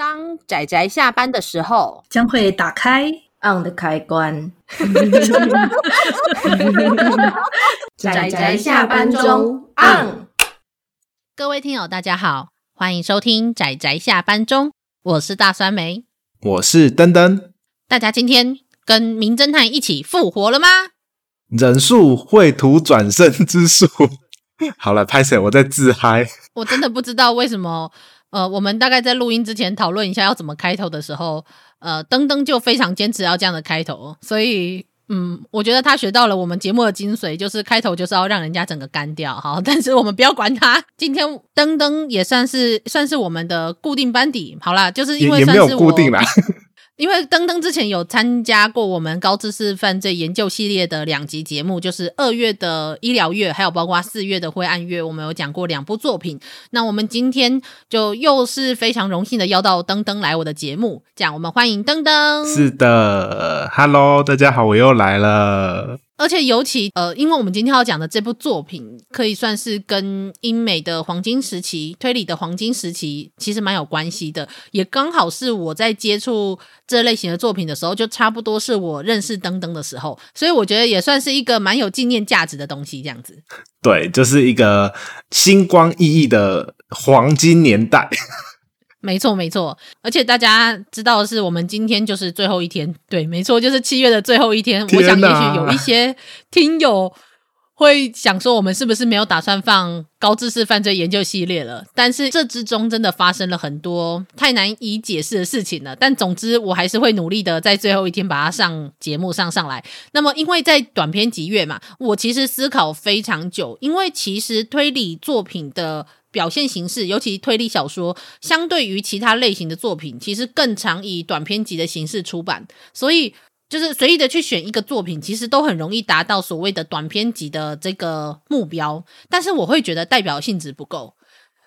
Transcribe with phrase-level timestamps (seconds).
[0.00, 3.10] 当仔仔下班的时候，将会打开
[3.42, 4.50] on 的开关。
[7.98, 10.26] 仔仔下班中 on。
[11.36, 16.06] 各位听友，大家好，欢迎收听仔仔下班中，我是大酸梅，
[16.40, 17.52] 我是登登。
[17.86, 18.56] 大家今天
[18.86, 20.66] 跟名侦探一起复活了吗？
[21.50, 23.86] 忍术绘图转生之术。
[24.78, 26.26] 好了，拍谢，我在自嗨。
[26.54, 27.92] 我真的不知道为什么。
[28.30, 31.44] 呃，我们大概在录音之前讨论一下要怎么开头的时候，
[31.80, 40.82] 呃，登登就非常坚持要这样的开头，所以，嗯，我觉得他学到了我们节目的精髓，就是开头就是要让人家整个干掉，好， 但是我们不要管他。
[40.96, 45.68] 今天登登也算是算是我们的固定班底，好啦，就是因为算是我。
[45.68, 46.22] 也没有固定啦。
[47.00, 56.38] 因为登登之前有参加过我们高知识犯罪研究系列的两集节目，就是二月的医疗月，还有包括四月的灰暗月，我们有讲过两部作品。
[56.72, 62.44] 那我们今天就又是非常荣幸的邀到登登来我的节目，这样我们欢迎登登。
[62.44, 66.00] 是的，Hello，大家好，我又来了。
[66.20, 83.42] 而且尤其呃，因为我们今天要讲的这部作品，可以算是跟英美的黄金时期推理的黄金时期其实蛮有关系的，也刚好是我在接触这类型的作品的时候，就差不多是我认识登登的时候，所以我觉得也算是一个蛮有纪念价值的东西，这样子。
[83.80, 84.92] 对，就是一个
[85.30, 88.10] 星光熠熠的黄金年代。
[89.02, 92.94] 没错，没错，而且大家知道的是，我们今天就是最后一天。
[93.08, 94.86] 对，没错，就是七月的最后一天。
[94.86, 95.00] 天。
[95.00, 96.14] 我想，也许有一些
[96.50, 97.10] 听友
[97.72, 101.82] 会想说，我们是不是没有打算放高知识犯罪研究系列了？
[101.94, 105.96] 但是这之中真的发生了很多太难以解释的事情了。
[105.96, 109.82] 但总之，我还是会努力的在最后一天把它上节目上上来。
[110.12, 116.06] 那么，因为在短篇集月嘛，我其实思考非常久，因为其实推理作品的。
[116.30, 123.34] 表现形式，尤其推理小说，相对于其他类型的作品，其实更常以短篇集的形式出版，所以
[123.68, 129.04] 就是随意的去选一个作品，其实都很容易达到所谓的短篇集的这个目标。
[129.28, 131.14] 但是我会觉得代表性质不够，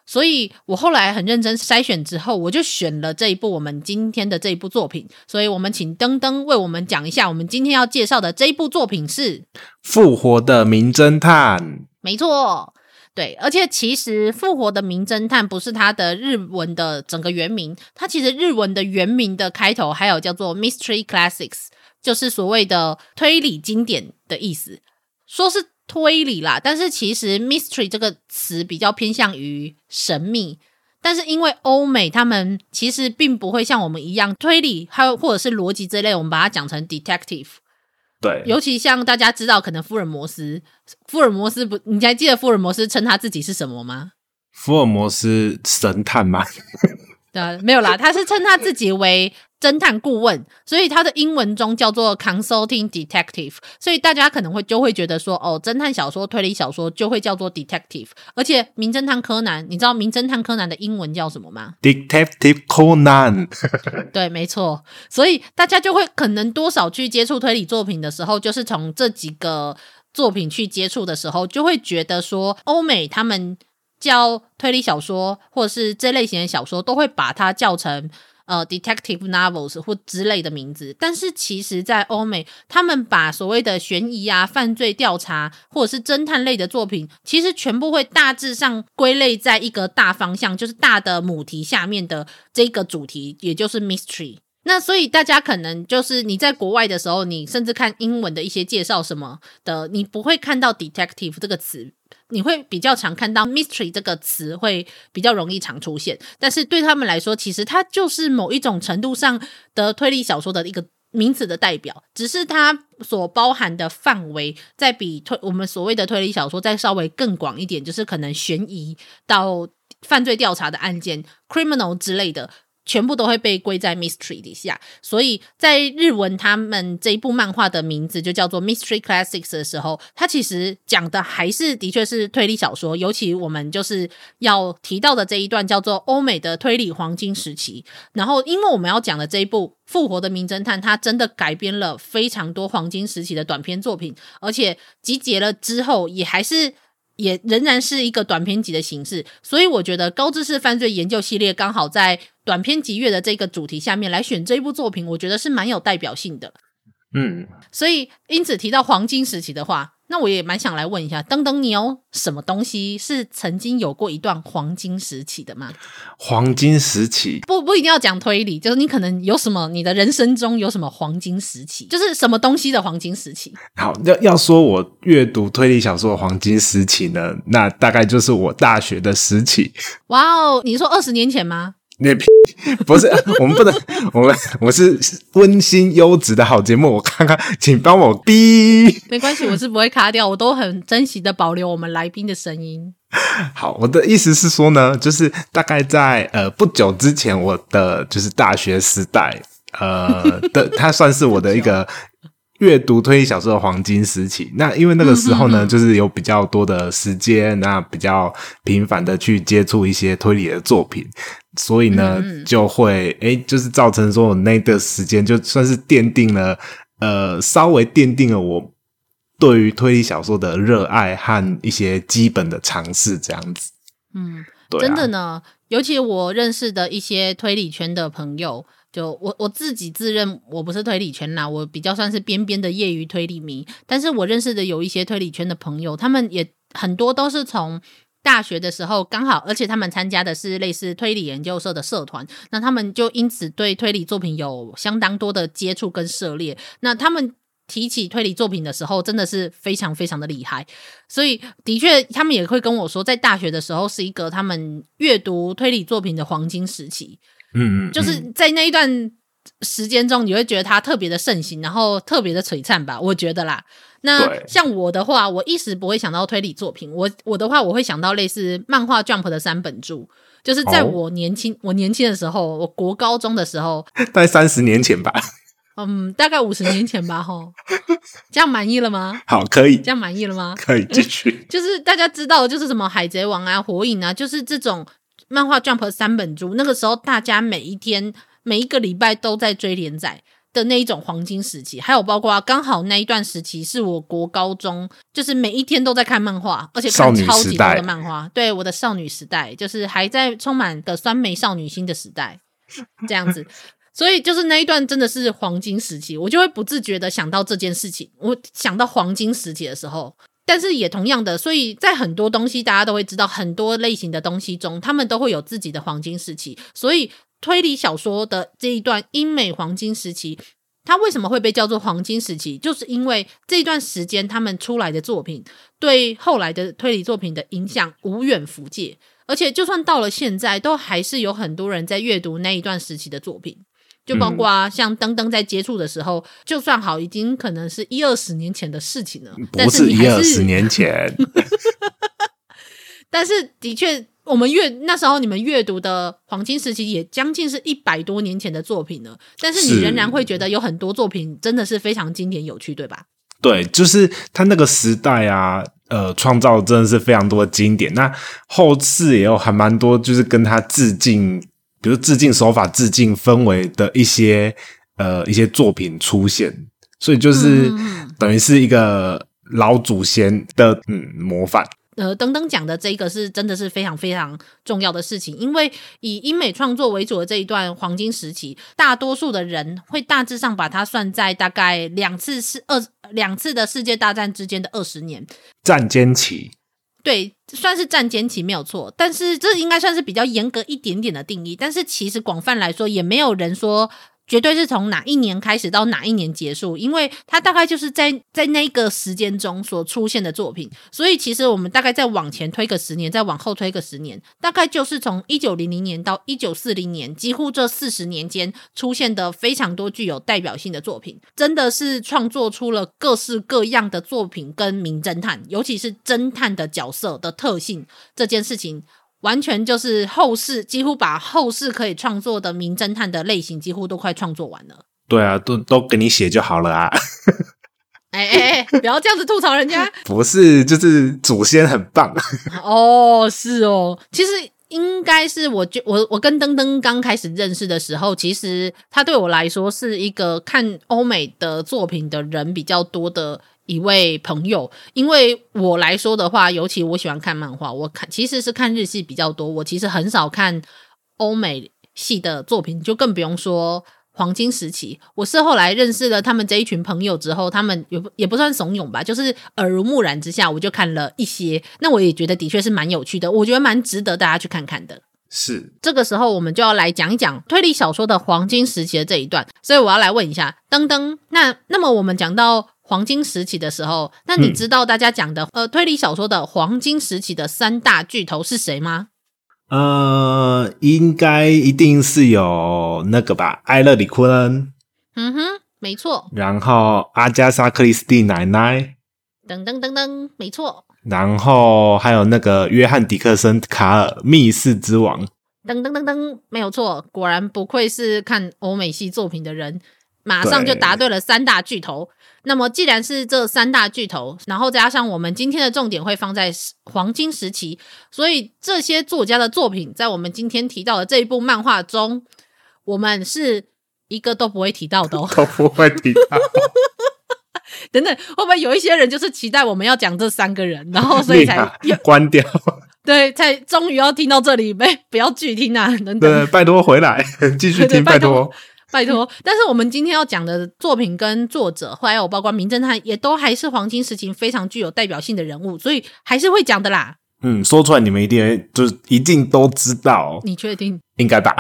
[0.06, 5.08] 所以我后来很认真筛选之后，我就选了这一部我们今天的这一部作品。
[5.28, 9.40] 所以我们请登登为我们讲一下，我们今天要介绍的这一部作品是
[9.82, 11.58] 《复活的名侦探》。
[12.02, 12.74] 没错。
[13.16, 21.68] 对，而且其实“复活的名侦探”不是它的日文的整个原名，它其实日文的原名的开头还有叫做 “Mystery Classics”，
[22.02, 24.82] 就是所谓的推理经典的意思。
[25.28, 30.58] 说是推理啦，但是其实 “mystery” 这个词比较偏向于神秘。
[31.00, 37.48] 但是因为欧美他们其实并不会像我们一样推理，还有或者是逻辑这类，我们把它讲成 “detective”。
[38.24, 40.62] 对，尤其像大家知道，可能福尔摩斯，
[41.08, 44.14] 福尔摩斯不，你还记得福尔摩斯称他自己是什么吗？
[44.52, 46.46] 福尔摩斯神探吗？
[47.34, 49.34] 对啊，没有啦，他是称他自己为。
[49.64, 63.48] 侦探顾问，所以他的英文中叫做 consulting detective，所以大家可能会就会觉得说，哦，侦探小说、推理小说就会叫做 detective，而且名侦探柯南，你知道名侦探柯南的英文叫什么吗？Detective Conan。
[64.12, 69.78] 对，没错，所以大家就会可能多少去接触推理作品的时候，就是从这几个
[70.14, 73.58] 作品去接触的时候，就会觉得说，欧美他们
[73.98, 78.10] 教推理小说或者是这类型的小说，都会把它叫成。
[78.46, 94.38] 呃，detective novels 或之类的名字，但是其实，在欧美，他们把所谓的悬疑啊、犯罪调查或者是侦探类的作品，其实全部会大致上归类在一个大方向，就是大的母题下面的这个主题，也就是 mystery。
[94.64, 101.94] 那所以大家可能就是你在国外的时候，你甚至看英文的一些介绍什么的，你不会看到 detective 这个词。
[102.30, 109.40] 你会比较常看到 mystery 这个词会比较容易常出现，但是对他们来说，其实它就是某一种程度上
[109.76, 118.98] 的推理小说的一个名词的代表，只是它所包含的范围在比推我们所谓的推理小说再稍微更广一点，就是可能悬疑
[119.28, 119.68] 到
[120.02, 122.50] 犯罪调查的案件，criminal 之类的。
[122.86, 134.10] 全部都会被归在 mystery 底下，所以在日文他们这一部漫画的名字就叫做 Mystery Classics 的时候，它其实讲的还是的确是推理小说，尤其我们就是
[134.40, 137.86] 要提到的这一段叫做欧美的推理黄金时期。
[138.14, 146.74] 然后，因为我们要讲的这一部《复活的名侦探》，它真的改编了非常多黄金时期的短篇作品，而且集结了之后也还是。
[147.16, 156.54] 也仍然是一个短篇集的形式，所以我觉得高知识犯罪研究系列刚好在短篇集月的这个主题下面来选这一部作品，我觉得是蛮有代表性的。
[157.16, 165.72] 嗯，所以因此提到黄金时期的话，那我也蛮想来问一下，灯灯，你有什么东西是曾经有过一段黄金时期的吗？
[166.18, 173.54] 黄金时期不不一定要讲推理，就是你可能有什么，你的人生中有什么黄金时期，就是什么东西的黄金时期？
[173.76, 179.72] 好，要要说我阅读推理小说的黄金时期呢，那大概就是我大学的时期。
[180.08, 181.76] 哇哦，你说二十年前吗？
[182.04, 182.14] 那
[182.86, 183.08] 不是，
[183.40, 183.74] 我们不能，
[184.12, 185.00] 我们我是
[185.34, 189.02] 温馨优质的好节目，我看看，请帮我逼。
[189.10, 192.94] 没关系，我是不会卡掉，我都很珍惜的保留我们来宾的声音。
[193.54, 199.42] 好，我的意思是说呢，就是大概在呃不久之前，我的就是大学时代，
[199.80, 201.88] 呃的，它算是我的一个。
[202.64, 208.34] 阅读推理小说的黄金时期，那因为那个时候呢，就是有比较多的时间，那比较
[208.64, 211.06] 频繁的去接触一些推理的作品，
[211.60, 216.58] 所以呢，就会诶，就是造成说我那个时间就算是奠定了，
[217.02, 218.72] 呃，稍微奠定了我
[219.38, 223.72] 对于推理小说的热爱和一些基本的尝试，这样子。
[224.16, 228.66] 嗯，对啊，真的呢，尤其我认识的一些推理圈的朋友。
[228.94, 233.68] 就我我自己自认我不是推理圈啦，我比较算是边边的业余推理迷。
[233.88, 237.82] 但是我认识的有一些推理圈的朋友，他们也很多都是从
[238.22, 246.56] 大学的时候刚好，而且他们参加的是类似推理研究社的社团，那他们就因此对推理作品有相当多的接触跟涉猎。
[246.82, 247.34] 那他们
[247.66, 250.68] 提起推理作品的时候，真的是非常非常的厉害。
[251.10, 257.20] 所以的确，他们也会跟我说，在大学的时候是一个他们阅读推理作品的黄金时期。
[257.54, 259.12] 嗯，嗯，就是在那一段
[259.62, 263.00] 时间中，你会觉得它特别的盛行，然后特别的璀璨吧？
[263.00, 263.64] 我觉得啦。
[264.06, 266.92] 那像我的话，我一时不会想到推理作品。
[266.92, 270.10] 我我的话，我会想到类似漫画 Jump 的三本柱，
[270.44, 275.14] 就是在我年轻、哦、我年轻的时候，我国高中的时候， 大概三十年前吧。
[275.78, 277.24] 嗯，大概五十年前吧。
[277.24, 277.54] 吼，
[278.30, 279.22] 这样满意了吗？
[279.26, 279.78] 好，可以。
[279.78, 280.54] 这样满意了吗？
[280.58, 281.46] 可以继续。
[281.50, 284.86] 就是大家知道，就是什么海贼王啊、火影啊，就是这种。
[285.34, 288.14] 漫画 Jump 三本柱，那个时候大家每一天、
[288.44, 290.22] 每一个礼拜都在追连载
[290.54, 298.30] 的那一种黄金时期，还有包括刚好那一段时期是我国高中，就是每一天都在看漫画，而且看超级多的漫画。
[298.32, 302.40] 对，我的少女时代，就是还在充满的酸梅少女心的时代，
[303.08, 303.44] 这样子。
[303.92, 308.12] 所以就是那一段真的是黄金时期，我就会不自觉的想到这件事情。
[308.20, 310.16] 我想到黄金时期的时候。
[310.46, 316.58] 但是也同样的，所以在很多东西大家都会知道，很多类型的东西中，他们都会有自己的黄金时期。
[316.74, 320.38] 所以推理小说的这一段英美黄金时期，
[320.84, 322.58] 它为什么会被叫做黄金时期？
[322.58, 325.44] 就是因为这段时间他们出来的作品，
[325.80, 328.98] 对后来的推理作品的影响无远弗届，
[329.28, 333.58] 而且就算到了现在，都还是有很多人在阅读那一段时期的作品。
[334.06, 339.32] 就包括像登登在接触的时候，嗯、就算好，已经可能是一二十年前的事情了。
[339.52, 341.16] 不是一二十年前，
[343.10, 349.18] 但是的确，我们阅那时候你们阅读的黄金时期，也将近是一百多年前的作品了。
[349.40, 353.06] 但是你仍然会觉得有很多作品真的是非常经典有趣，对吧？
[353.42, 357.94] 对，就是他那个时代啊，呃，创造真的是非常多的经典。
[357.94, 358.12] 那
[358.48, 361.42] 后世也有还蛮多，就是跟他致敬。
[361.84, 364.56] 比如致敬手法、致敬氛围的一些
[364.96, 366.66] 呃一些作品出现，
[367.00, 367.70] 所以就是
[368.18, 371.64] 等于是一个老祖先的嗯模范。
[371.96, 374.36] 呃，等等讲的这个是真的是非常非常
[374.66, 385.24] 重要的事情，因为以英美创作为主的这一段黄金时期，大多数的人会大致上把它算在大概两次世二两次的世界大战之间的二十年
[385.62, 386.50] 战间期。
[387.04, 391.56] 对，算是站间期没有错，但是这应该算是比较严格一点点的定义。
[391.56, 393.92] 但是其实广泛来说，也没有人说。
[394.28, 418.84] 绝对是从哪一年开始到哪一年结束，因为它大概就是在在那个时间中所出现的作品，所以其实我们大概再往前推个十年，再往后推个十年，大概就是从一九零零年到一九四零年，几乎这四十年间出现的非常多具有代表性的作品，真的是创作出了各式各样的作品跟名侦探，尤其是侦探的角色的特性这件事情。
[419.24, 424.86] 完全就是后世几乎把后世可以创作的名侦探的类型几乎都快创作完了。
[425.10, 426.90] 对啊，都都给你写就好了啊！
[428.12, 429.92] 哎哎哎，不要这样子吐槽人家。
[430.06, 432.14] 不是，就是祖先很棒。
[432.64, 434.00] 哦，是哦。
[434.12, 434.32] 其实
[434.70, 443.42] 应该是我，就我我跟登登刚开始认识的时候，其实他对我来说是一个看欧美的作品的人比较多的。
[443.66, 450.62] 一位朋友，因为我来说的话，尤其我喜欢看漫画，我看其实是看日系比较多，我其实很少看
[451.18, 455.00] 欧美系的作品，就更不用说黄金时期。
[455.16, 461.64] 我是后来认识了他们这一群朋友之后，他们也不也不算怂恿吧，就是耳濡目染之下，我就看了一些。
[461.80, 465.02] 那我也觉得的确是蛮有趣的，我觉得蛮值得大家去看看的。
[465.36, 469.48] 是这个时候，我们就要来讲一讲推理小说的黄金时期的这一段。
[469.64, 479.08] 所以我要来问一下，噔噔，那那么我们讲到黄金时期的时候，那你知道大家讲的、嗯、呃推理小说的黄金时期的三大巨头是谁吗？
[479.70, 484.74] 呃，应该一定是有那个吧，埃勒里昆恩。
[485.16, 485.40] 嗯哼，
[485.80, 486.30] 没错。
[486.34, 488.96] 然后阿加莎克里斯蒂奶奶。
[489.48, 490.86] 噔噔噔噔，没错。
[491.04, 495.26] 然后还有那个约翰·迪克森·卡尔，《密室之王》。
[495.66, 499.80] 噔噔噔噔，没有错，果然不愧是看欧美系作品的人，
[500.24, 502.10] 马上就答对了三大巨头。
[502.46, 506.52] 那么既然是这三大巨头，然后再加上我们今天的重点会放在
[506.86, 507.80] 黄金时期，
[508.12, 512.24] 所以这些作家的作品在我们今天提到的这一部漫画中，
[512.86, 513.66] 我们是
[514.08, 516.22] 一个都不会提到的哦， 都不会提到。
[517.92, 521.58] 等等，会不会有一些人就是期待我们要讲这三个人，然后所以才
[522.04, 522.44] 关掉？
[523.04, 525.88] 对，才终于要听到这里，没不要拒听啊！
[525.88, 527.24] 等等，对，拜托回来
[527.60, 528.52] 继续听，拜托，拜
[529.06, 529.30] 托。
[529.44, 537.16] 但是我们今天要讲的作品跟作者，还有包括名侦探，也都还是黄金时期非常具有代表性的人物，所以还是会讲的啦。
[537.42, 540.40] 嗯，说出来你们一定就是一定都知道。
[540.44, 541.00] 你确定？
[541.18, 541.56] 应该吧？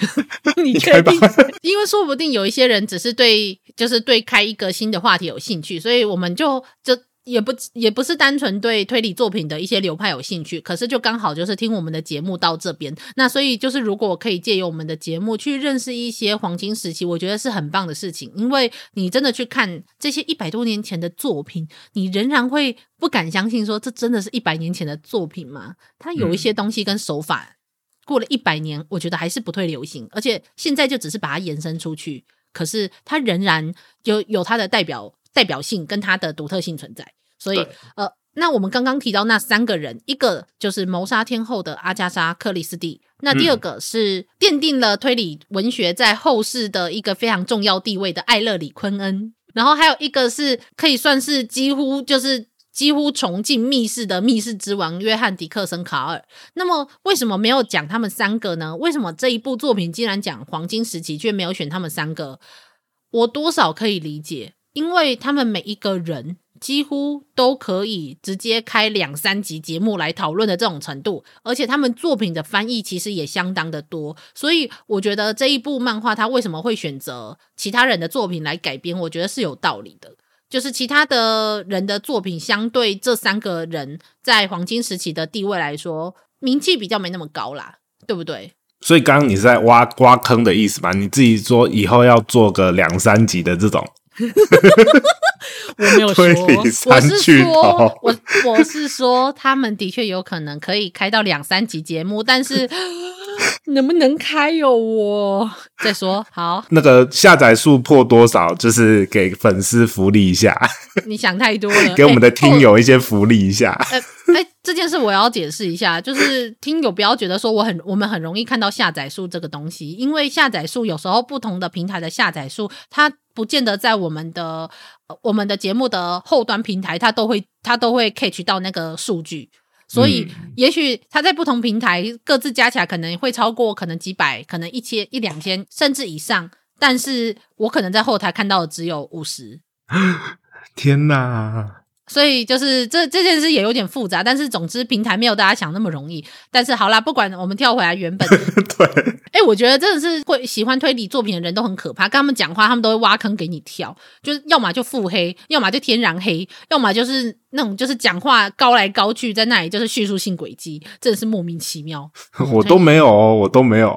[0.62, 1.12] 你确定？
[1.62, 6.96] 因为说不定有一些人只是对，就是对开一个新的话题有兴趣，所以我们就就。
[7.30, 18.32] 也不也不是单纯对推理作品的一些流派有兴趣，可是就刚好就是听我们的节目到这边，那所以就是如果可以借由我们的节目去认识一些黄金时期，我觉得是很棒的事情。
[18.36, 25.76] 因为你真的去看这些一百多年前的作品，你仍然会不敢相信说这真的是一百年前的作品吗？
[25.98, 27.56] 它有一些东西跟手法，
[28.04, 33.72] 过了一百年，我觉得还是不退流行，而且现在就只是把它延伸出去，可是它仍然
[34.04, 37.06] 有有它的代表代表性跟它的独特性存在。
[37.40, 37.58] 所以，
[37.96, 56.22] 呃，那我们刚刚提到那三个人，一个就是谋杀天后的阿加莎·克里斯蒂，那第二个是奠定了推理文学在后世的一个非常重要地位的艾勒里·昆恩，然后还有一个是可以算是几乎就是几乎重进密室的密室之王约翰·迪克森·卡尔。
[56.54, 58.76] 那么，为什么没有讲他们三个呢？
[58.76, 62.38] 为什么这一部作品竟然讲黄金时期，却没有选他们三个？
[63.10, 66.36] 我多少可以理解，因为他们每一个人。
[66.60, 80.12] 几乎都可以直接开两三集节目来讨论的这种程度，而且他们作品的翻译其实也相当的多，所以我觉得这一部漫画它为什么会选择其他人的作品来改编，我觉得是有道理的。
[80.50, 87.76] 就是其他的人的作品相对这三个人在黄金时期的地位来说，名气比较没那么高啦，
[88.06, 88.52] 对不对？
[88.80, 90.90] 所以刚刚你是在挖挖坑的意思吧？
[90.92, 93.86] 你自己说以后要做个两三集的这种。
[95.78, 96.24] 我没有说，
[96.86, 102.68] 我是说，我我是说，他们的确有可能可以开到两三集节目，但是
[103.72, 104.76] 能不能开哟？
[104.76, 105.50] 我
[105.82, 110.58] 再说好，那个下载数破多少，就是给粉丝福利一下。
[111.06, 113.72] 你想太多了，给我们的听友一些福利一下。
[113.90, 123.10] 哎、欸欸，这件事我要解释一下，就是听友不要觉得说我很我们很容易看到下载数这个东西，因为下载数有时候不同的平台的下载数它。
[123.34, 124.70] 不见得在我们的
[125.22, 129.50] 我们的节目的后端平台，它都会它都会 catch 到那个数据，
[129.88, 139.60] 所以也许它在不同平台各自加起来可能会超过可能几百，可能一千一两千甚至以上，但是我可能在后台看到的只有五十。
[140.76, 141.79] 天哪！
[142.10, 146.24] 所以就是这这件事也有点复杂，但是总之平台没有大家想那么容易。
[146.50, 148.28] 但是好啦，不管我们跳回来原本，
[148.76, 148.86] 对，
[149.30, 152.08] 哎、欸，我觉得真的是会喜欢推理作品的人都很可怕。
[152.08, 162.10] 跟他们讲话，他们都会挖坑给你跳，就是要么就腹黑，要么就天然黑，要么就是那种就是讲话高来高去，在那里就是叙述性轨迹，真的是莫名其妙。
[162.52, 163.96] 我都没有哦，我都没有。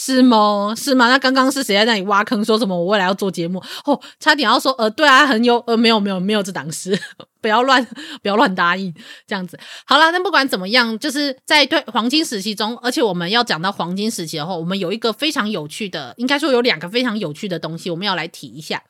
[0.00, 0.72] 是吗？
[0.76, 1.08] 是吗？
[1.08, 3.60] 那刚刚是谁在那里挖坑，说什么我未来要做节目？
[3.84, 6.96] 哦，差点要说呃，对啊，很有呃，没有没有没有这档事，
[7.42, 7.84] 不要乱
[8.22, 8.94] 不要乱答应
[9.26, 9.58] 这样子。
[9.84, 18.80] 好啦，那不管怎么样，就是在对黄金时期中，而且我们要讲到黄金时期的话，我们有一个非常有趣的，应该说有两个非常有趣的东西，我们要来提一下，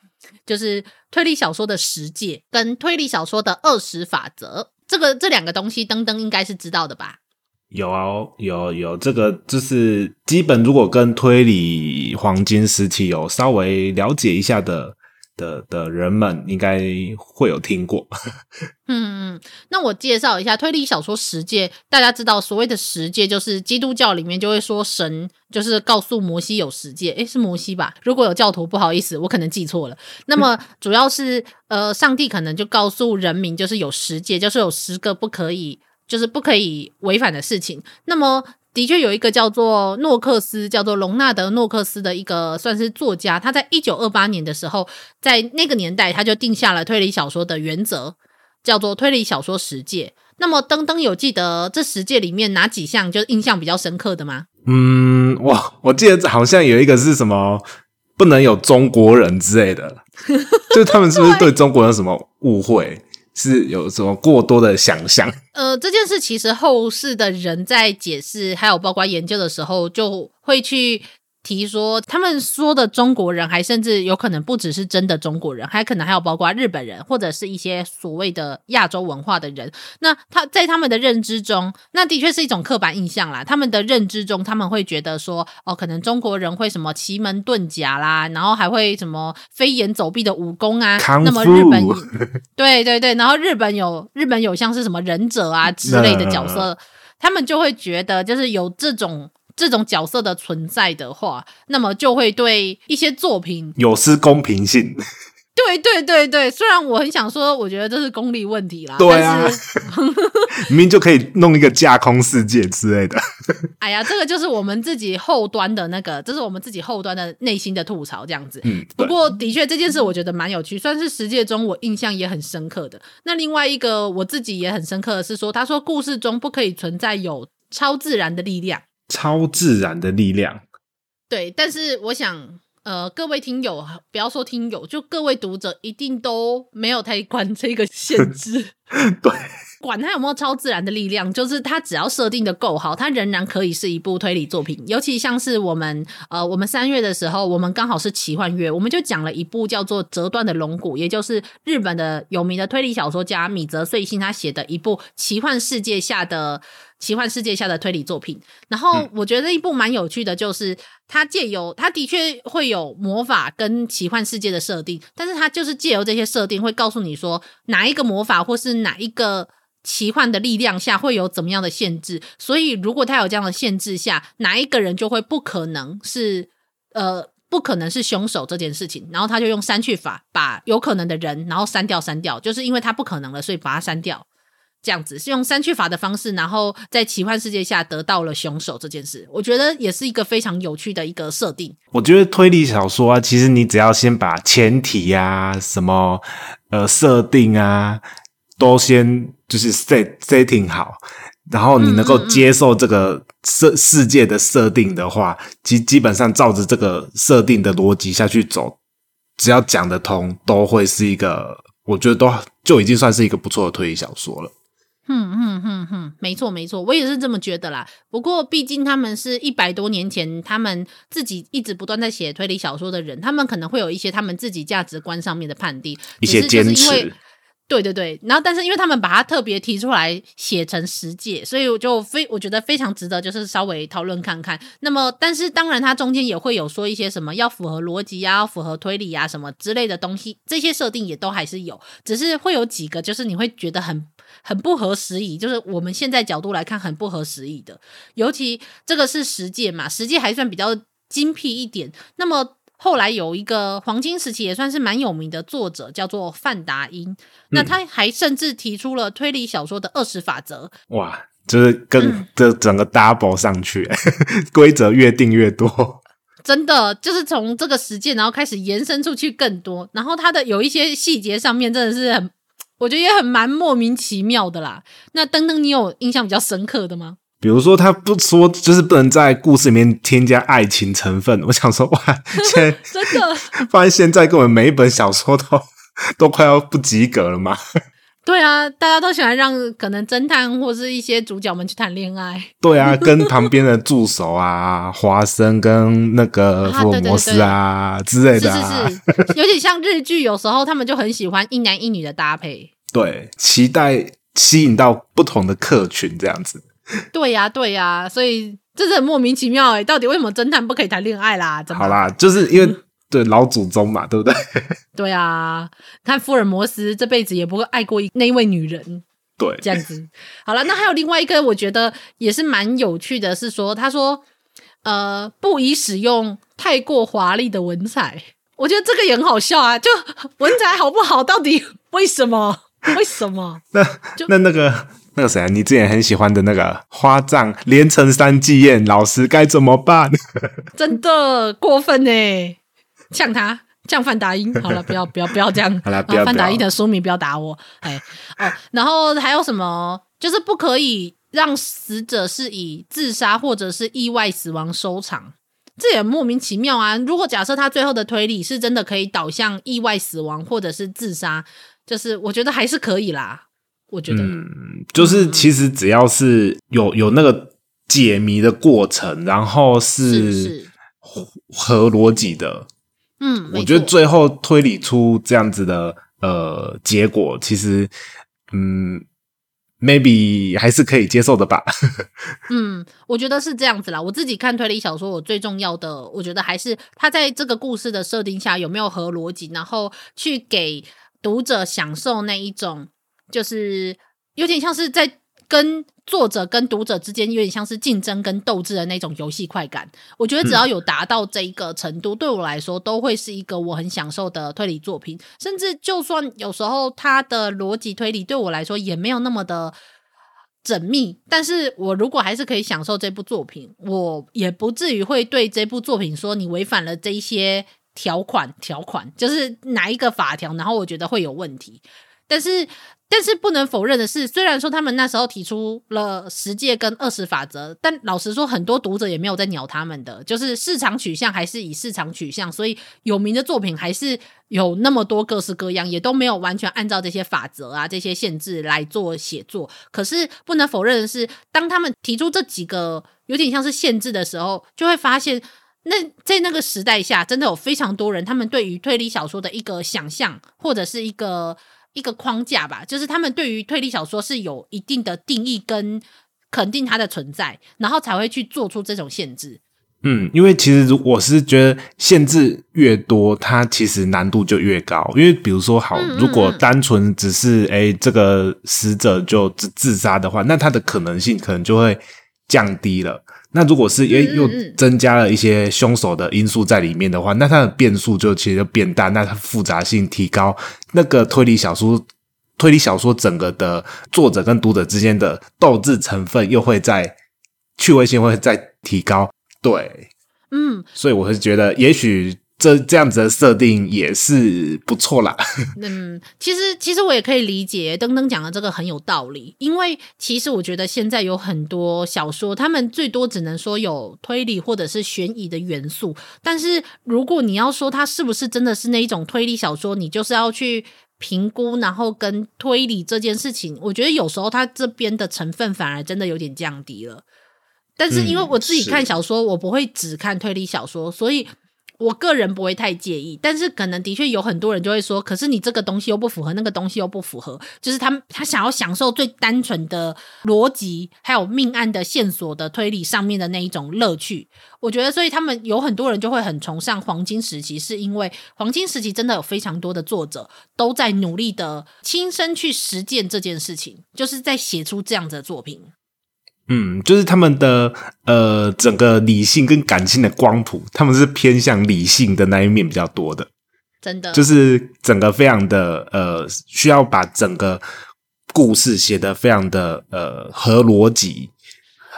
[0.45, 4.73] 就是推理小说的十诫跟推理小说的二十法则。
[4.87, 7.21] 这个这两个东西，登登应该是知道的吧？
[7.71, 8.05] 有啊，
[8.39, 14.95] 有有这个，就是基本如果跟推理黄金时期有稍微了解一下的
[15.37, 16.81] 的的人们应该
[17.19, 18.09] 会有听过。
[18.89, 21.71] 嗯嗯，那我介绍一下推理小说十诫。
[21.91, 27.93] 大家知道所谓的十诫，就是基督教里面就会说神就是告诉摩西有十诫，诶，是摩西吧？
[28.03, 29.97] 如果有教徒，不好意思，我可能记错了。
[30.27, 35.79] 那么主要是呃，上帝可能就告诉人民，就是有十诫，就是有十个不可以，
[36.09, 37.81] 就是不可以违反的事情。
[38.07, 38.43] 那么。
[38.75, 44.87] 的确有一个叫做诺克斯，叫做隆纳德·诺克斯的一个算是作家，他在一九二八年的时候，
[45.21, 48.15] 在那个年代他就定下了推理小说的原则，
[48.63, 50.13] 叫做推理小说十诫。
[50.37, 54.45] 那么登登有记得这十诫里面哪几项就是印象比较深刻的吗？
[54.67, 57.61] 嗯，哇，我记得好像有一个是什么
[58.17, 60.05] 不能有中国人之类的，
[60.73, 63.03] 就他们是不是对中国人有什么误会？
[63.39, 65.33] 是有什么过多的想象？
[65.53, 71.01] 呃，这件事其实后世的人在解释，还有包括研究的时候，就会去。
[71.49, 79.73] 提说，他们说的中国人，还甚至有可能不只是真的中国人，还可能还有包括日本人，或者是一些所谓的亚洲文化的人。
[80.01, 83.43] 那他在他们的认知中，那的确是一种刻板印象啦。
[83.43, 90.99] 他们的认知中，他们会觉得说，哦，可能中国人会什么奇门遁甲啦，然后还会什么飞檐走壁的武功啊。
[91.25, 91.83] 那么日本，
[92.55, 96.77] 对对对，然后日本有日本有像是什么忍者啊之类的角色，
[97.19, 99.31] 他们就会觉得就是有这种。
[99.59, 104.97] 这种角色的存在的话，那么就会对一些作品有失公平性。
[105.67, 108.97] 对对对对，虽然我很想说，我觉得这是功利问题啦。
[108.97, 109.45] 对啊，
[110.69, 113.21] 明明就可以弄一个架空世界之类的。
[113.81, 118.61] 哎呀，这个就是我们自己后端的那个，这是我们自己后端的内心的吐槽，这样子。
[118.63, 123.01] 嗯，不过的确这件事我觉得蛮有趣，算是十界中我印象也很深刻的。
[123.25, 128.81] 那另外一个我自己也很深刻的是说，他说故事中不可以存在有超自然的力量。
[129.09, 130.63] 超自然的力量，
[131.29, 138.73] 对，但是我想，呃，各位听友，不要说听友，就各位读者，一定都没有太关这个限制，
[139.23, 139.33] 对。
[139.81, 144.83] 管它有没有超自然的力量，就是它只要设定的够好，它仍然可以是一部推理作品。
[144.89, 156.61] 尤其像是我们，呃，我们三月的时候，我们刚好是奇幻月，我们就讲了一部叫做《折断的龙骨》，也就是日本的有名的推理小说家米泽穗信他写的一部奇幻世界下的
[156.99, 158.41] 奇幻世界下的推理作品。
[158.67, 169.49] 然后我觉得一部蛮有趣的，就是它借由它的确会有魔法跟奇幻世界的设定，但是它就是借由这些设定，会告诉你说哪一个魔法或是哪一个。
[169.89, 172.21] 奇幻的力量下会有怎么样的限制？
[172.39, 176.51] 所以如果他有这样的限制下，哪一个人就会不可能是
[176.93, 179.09] 呃不可能是凶手这件事情。
[179.11, 184.27] 然后他就用删去法把有可能的人然后删掉删掉，就是因为他不可能了，所以把它删掉。
[184.81, 191.75] 这样子是用删去法的方式，然后在奇幻世界下得到了凶手这件事，我觉得也是一个非常有趣的一个设定。
[191.93, 196.21] 我觉得推理小说啊，其实你只要先把前提啊什么
[196.71, 198.01] 呃设定啊。
[198.59, 200.93] 都先就是 set setting 好，
[201.51, 208.79] 然后你能够接受这个设世界的设定的话，基基本上照着这个设定的逻辑下去走，
[209.37, 212.33] 只要讲得通，都会是一个，我觉得都
[212.65, 214.53] 就已经算是一个不错的推理小说了。
[215.11, 217.89] 嗯嗯嗯嗯，没错没错，我也是这么觉得啦。
[218.11, 227.15] 不过毕竟他们是一百多年前，他们自己一直不断在写推理小说的人，他们可能会有一些他们自己价值观上面的判定，一些坚持。
[227.69, 234.59] 对对对，然后但是因为他们把它特别提出来写成十诫，所以我就非我觉得非常值得，就是稍微讨论看看。
[234.81, 244.07] 那么，但是当然它中间也会有说一些什么要符合逻辑啊，要符合推理啊什么之类的东西，这些设定也都还是有，只是会有几个就是你会觉得很
[244.43, 247.79] 很不合时宜，就是我们现在角度来看很不合时宜的，
[248.15, 250.75] 尤其这个是十诫嘛，十诫还算比较
[251.11, 252.55] 精辟一点，那么。
[252.81, 257.17] 后来有一个黄金时期也算是蛮有名的作者，叫做范达因。
[257.51, 260.71] 那他还甚至提出了推理小说的二十法则。
[260.89, 266.01] 哇，就是跟这整个 double 上去，嗯、 规则越定越多。
[266.45, 269.87] 真的，就是从这个实践，然后开始延伸出去更多。
[269.93, 272.31] 然后他的有一些细节上面真的是很，
[272.79, 274.83] 我觉得也很蛮莫名其妙的啦。
[275.13, 277.18] 那登登，你有印象比较深刻的吗？
[277.41, 281.41] 比如说，他不说，就是不能在故事里面添加爱情成分。
[281.47, 282.01] 我想说，哇，
[282.53, 283.35] 现在 真的
[283.71, 285.45] 发现现在根本每一本小说都
[286.17, 287.57] 都快要不及格了嘛？
[288.25, 292.43] 对啊，大家都喜欢让可能侦探或是一些主角们去谈恋爱。
[292.61, 302.69] 对啊，跟旁边的助手啊，华生跟那个福尔摩斯啊，之类的、啊，是是是，有点像日剧，有时候他们就很喜欢一男一女的搭配。
[302.93, 306.63] 对，期待吸引到不同的客群，这样子。
[307.13, 311.63] 对呀、啊，对呀、啊，所以这是很莫名其妙哎，到底为什么侦探不可以谈恋爱啦？
[311.63, 311.81] 怎么？
[311.83, 312.77] 好啦，就是因为
[313.11, 314.35] 对老祖宗嘛，对不对？
[314.97, 315.69] 对啊，
[316.05, 319.03] 看福尔摩斯这辈子也不会爱过一那一位女人。
[319.37, 320.09] 对，这样子。
[320.45, 324.25] 好了，那还有另外一个，我觉得也是蛮有趣的，是说他说，
[324.83, 328.21] 呃，不宜使用太过华丽的文采。
[328.57, 329.89] 我觉得这个也很好笑啊，就
[330.39, 332.63] 文采好不好，到底为什么？
[332.97, 333.61] 为什么？
[333.71, 333.87] 那
[334.27, 335.47] 那那个那个谁啊？
[335.49, 340.11] 你之前很喜欢的那个花葬连成三祭宴，老师该怎么办？
[340.79, 342.57] 真的过分呢，
[343.11, 343.63] 呛他。
[343.89, 345.81] 像范达英，好了，不要不要不要这样。
[345.83, 347.59] 好了，不要范达英的书迷不要打我。
[347.81, 347.99] 哎
[348.39, 349.99] 哦，然后还有什么？
[350.21, 355.33] 就是不可以让死者是以自杀或者是意外死亡收场，
[355.81, 356.99] 这也莫名其妙啊！
[356.99, 361.43] 如果假设他最后的推理是真的可以导向意外死亡或者是自杀，
[361.87, 363.45] 就是我觉得还是可以啦。
[363.91, 367.53] 我觉得，嗯，就是其实只要是有有那个
[367.87, 370.67] 解谜的过程，然后是
[371.49, 372.67] 合逻辑的。
[373.21, 377.89] 嗯，我觉得最后推理出这样子的呃结果，其实
[378.53, 379.05] 嗯
[379.81, 381.65] ，maybe 还是可以接受的吧。
[382.51, 384.01] 嗯，我觉得是这样子啦。
[384.01, 390.85] 我自己看推理小说，我最重要的，我觉得还是他在这个故事的设定下有没有合逻辑，然后去给
[391.21, 392.87] 读者享受那一种，
[393.31, 393.97] 就是
[394.35, 395.19] 有点像是在。
[395.51, 405.19] 跟作者跟读者之间有点像是竞争跟斗志的那种游戏快感，我觉得只要有达到这一个程度，嗯，对我来说都会是一个我很享受的推理作品。
[405.41, 409.73] 甚至就算有时候它的逻辑推理对我来说也没有那么的
[410.63, 417.65] 缜密，但是我如果还是可以享受这部作品，我也不至于会对这部作品说你违反了这一些
[417.95, 421.81] 条款条款，就是哪一个法条，然后我觉得会有问题，
[422.27, 422.69] 但是。
[423.11, 439.71] 但是不能否认的是，虽然说他们那时候提出了十戒跟二十法则，但老实说，很多读者也没有在鸟他们的，就是市场取向还是以市场取向，所以有名的作品还是有那么多各式各样，也都没有完全按照这些法则啊、这些限制来做写作。
[439.91, 445.41] 可是不能否认的是，当他们提出这几个有点像是限制的时候，就会发现，
[445.85, 451.57] 那在那个时代下，真的有非常多人，他们对于推理小说的一个想象，或者是一个。
[451.93, 456.01] 一个框架吧，就是他们对于推理小说是有一定的定义跟
[456.51, 459.61] 肯定它的存在，然后才会去做出这种限制。
[460.05, 465.05] 嗯，因为其实如我是觉得限制越多，它其实难度就越高。
[465.17, 471.99] 因为比如说，好，如果单纯只是诶这个死者就自自杀的话，那它的可能性可能就会
[472.47, 473.21] 降低了。
[473.53, 480.57] 那如果是也又增加了一些凶手的因素在里面的话，那它的变数就其实就变大，那它复杂性提高，
[480.93, 482.05] 那个推理小说、
[482.57, 487.17] 推理小说整个的作者跟读者之间的斗智成分又会在
[487.79, 489.31] 趣味性会再提高，
[489.63, 490.09] 对，
[490.51, 492.37] 嗯，所以我是觉得也许。
[492.59, 495.37] 这这样子的设定也是不错啦。
[495.81, 510.85] 嗯，其实其实我也可以理解登登讲的这个很有道理，因为其实我觉得现在有很多小说，他们最多只能说有推理或者是悬疑的元素，但是如果你要说它是不是真的是那一种推理小说，你就是要去
[511.19, 517.23] 评估，然后跟推理这件事情，我觉得有时候它这边的成分反而真的有点降低了。
[517.97, 521.47] 但是因为我自己看小说，我不会只看推理小说，所以。
[521.99, 534.49] 我个人不会太介意，但是可能的确有很多人就会说，可是你这个东西又不符合，那个东西又不符合，就是他们他想要享受最单纯的逻辑，还有命案的线索的推理上面的那一种乐趣。
[534.81, 545.83] 我觉得，所以他们有很多人就会很崇尚黄金时期，是因为黄金时期真的有非常多的作者都在努力的亲身去实践这件事情，就是在写出这样子的作品。
[546.69, 547.93] 嗯，就是他们的
[548.27, 553.49] 呃，整个理性跟感性的光谱，他们是偏向理性的那一面比较多的，
[554.01, 557.81] 真的，就是整个非常的呃，需要把整个
[558.53, 561.51] 故事写得非常的呃合逻辑，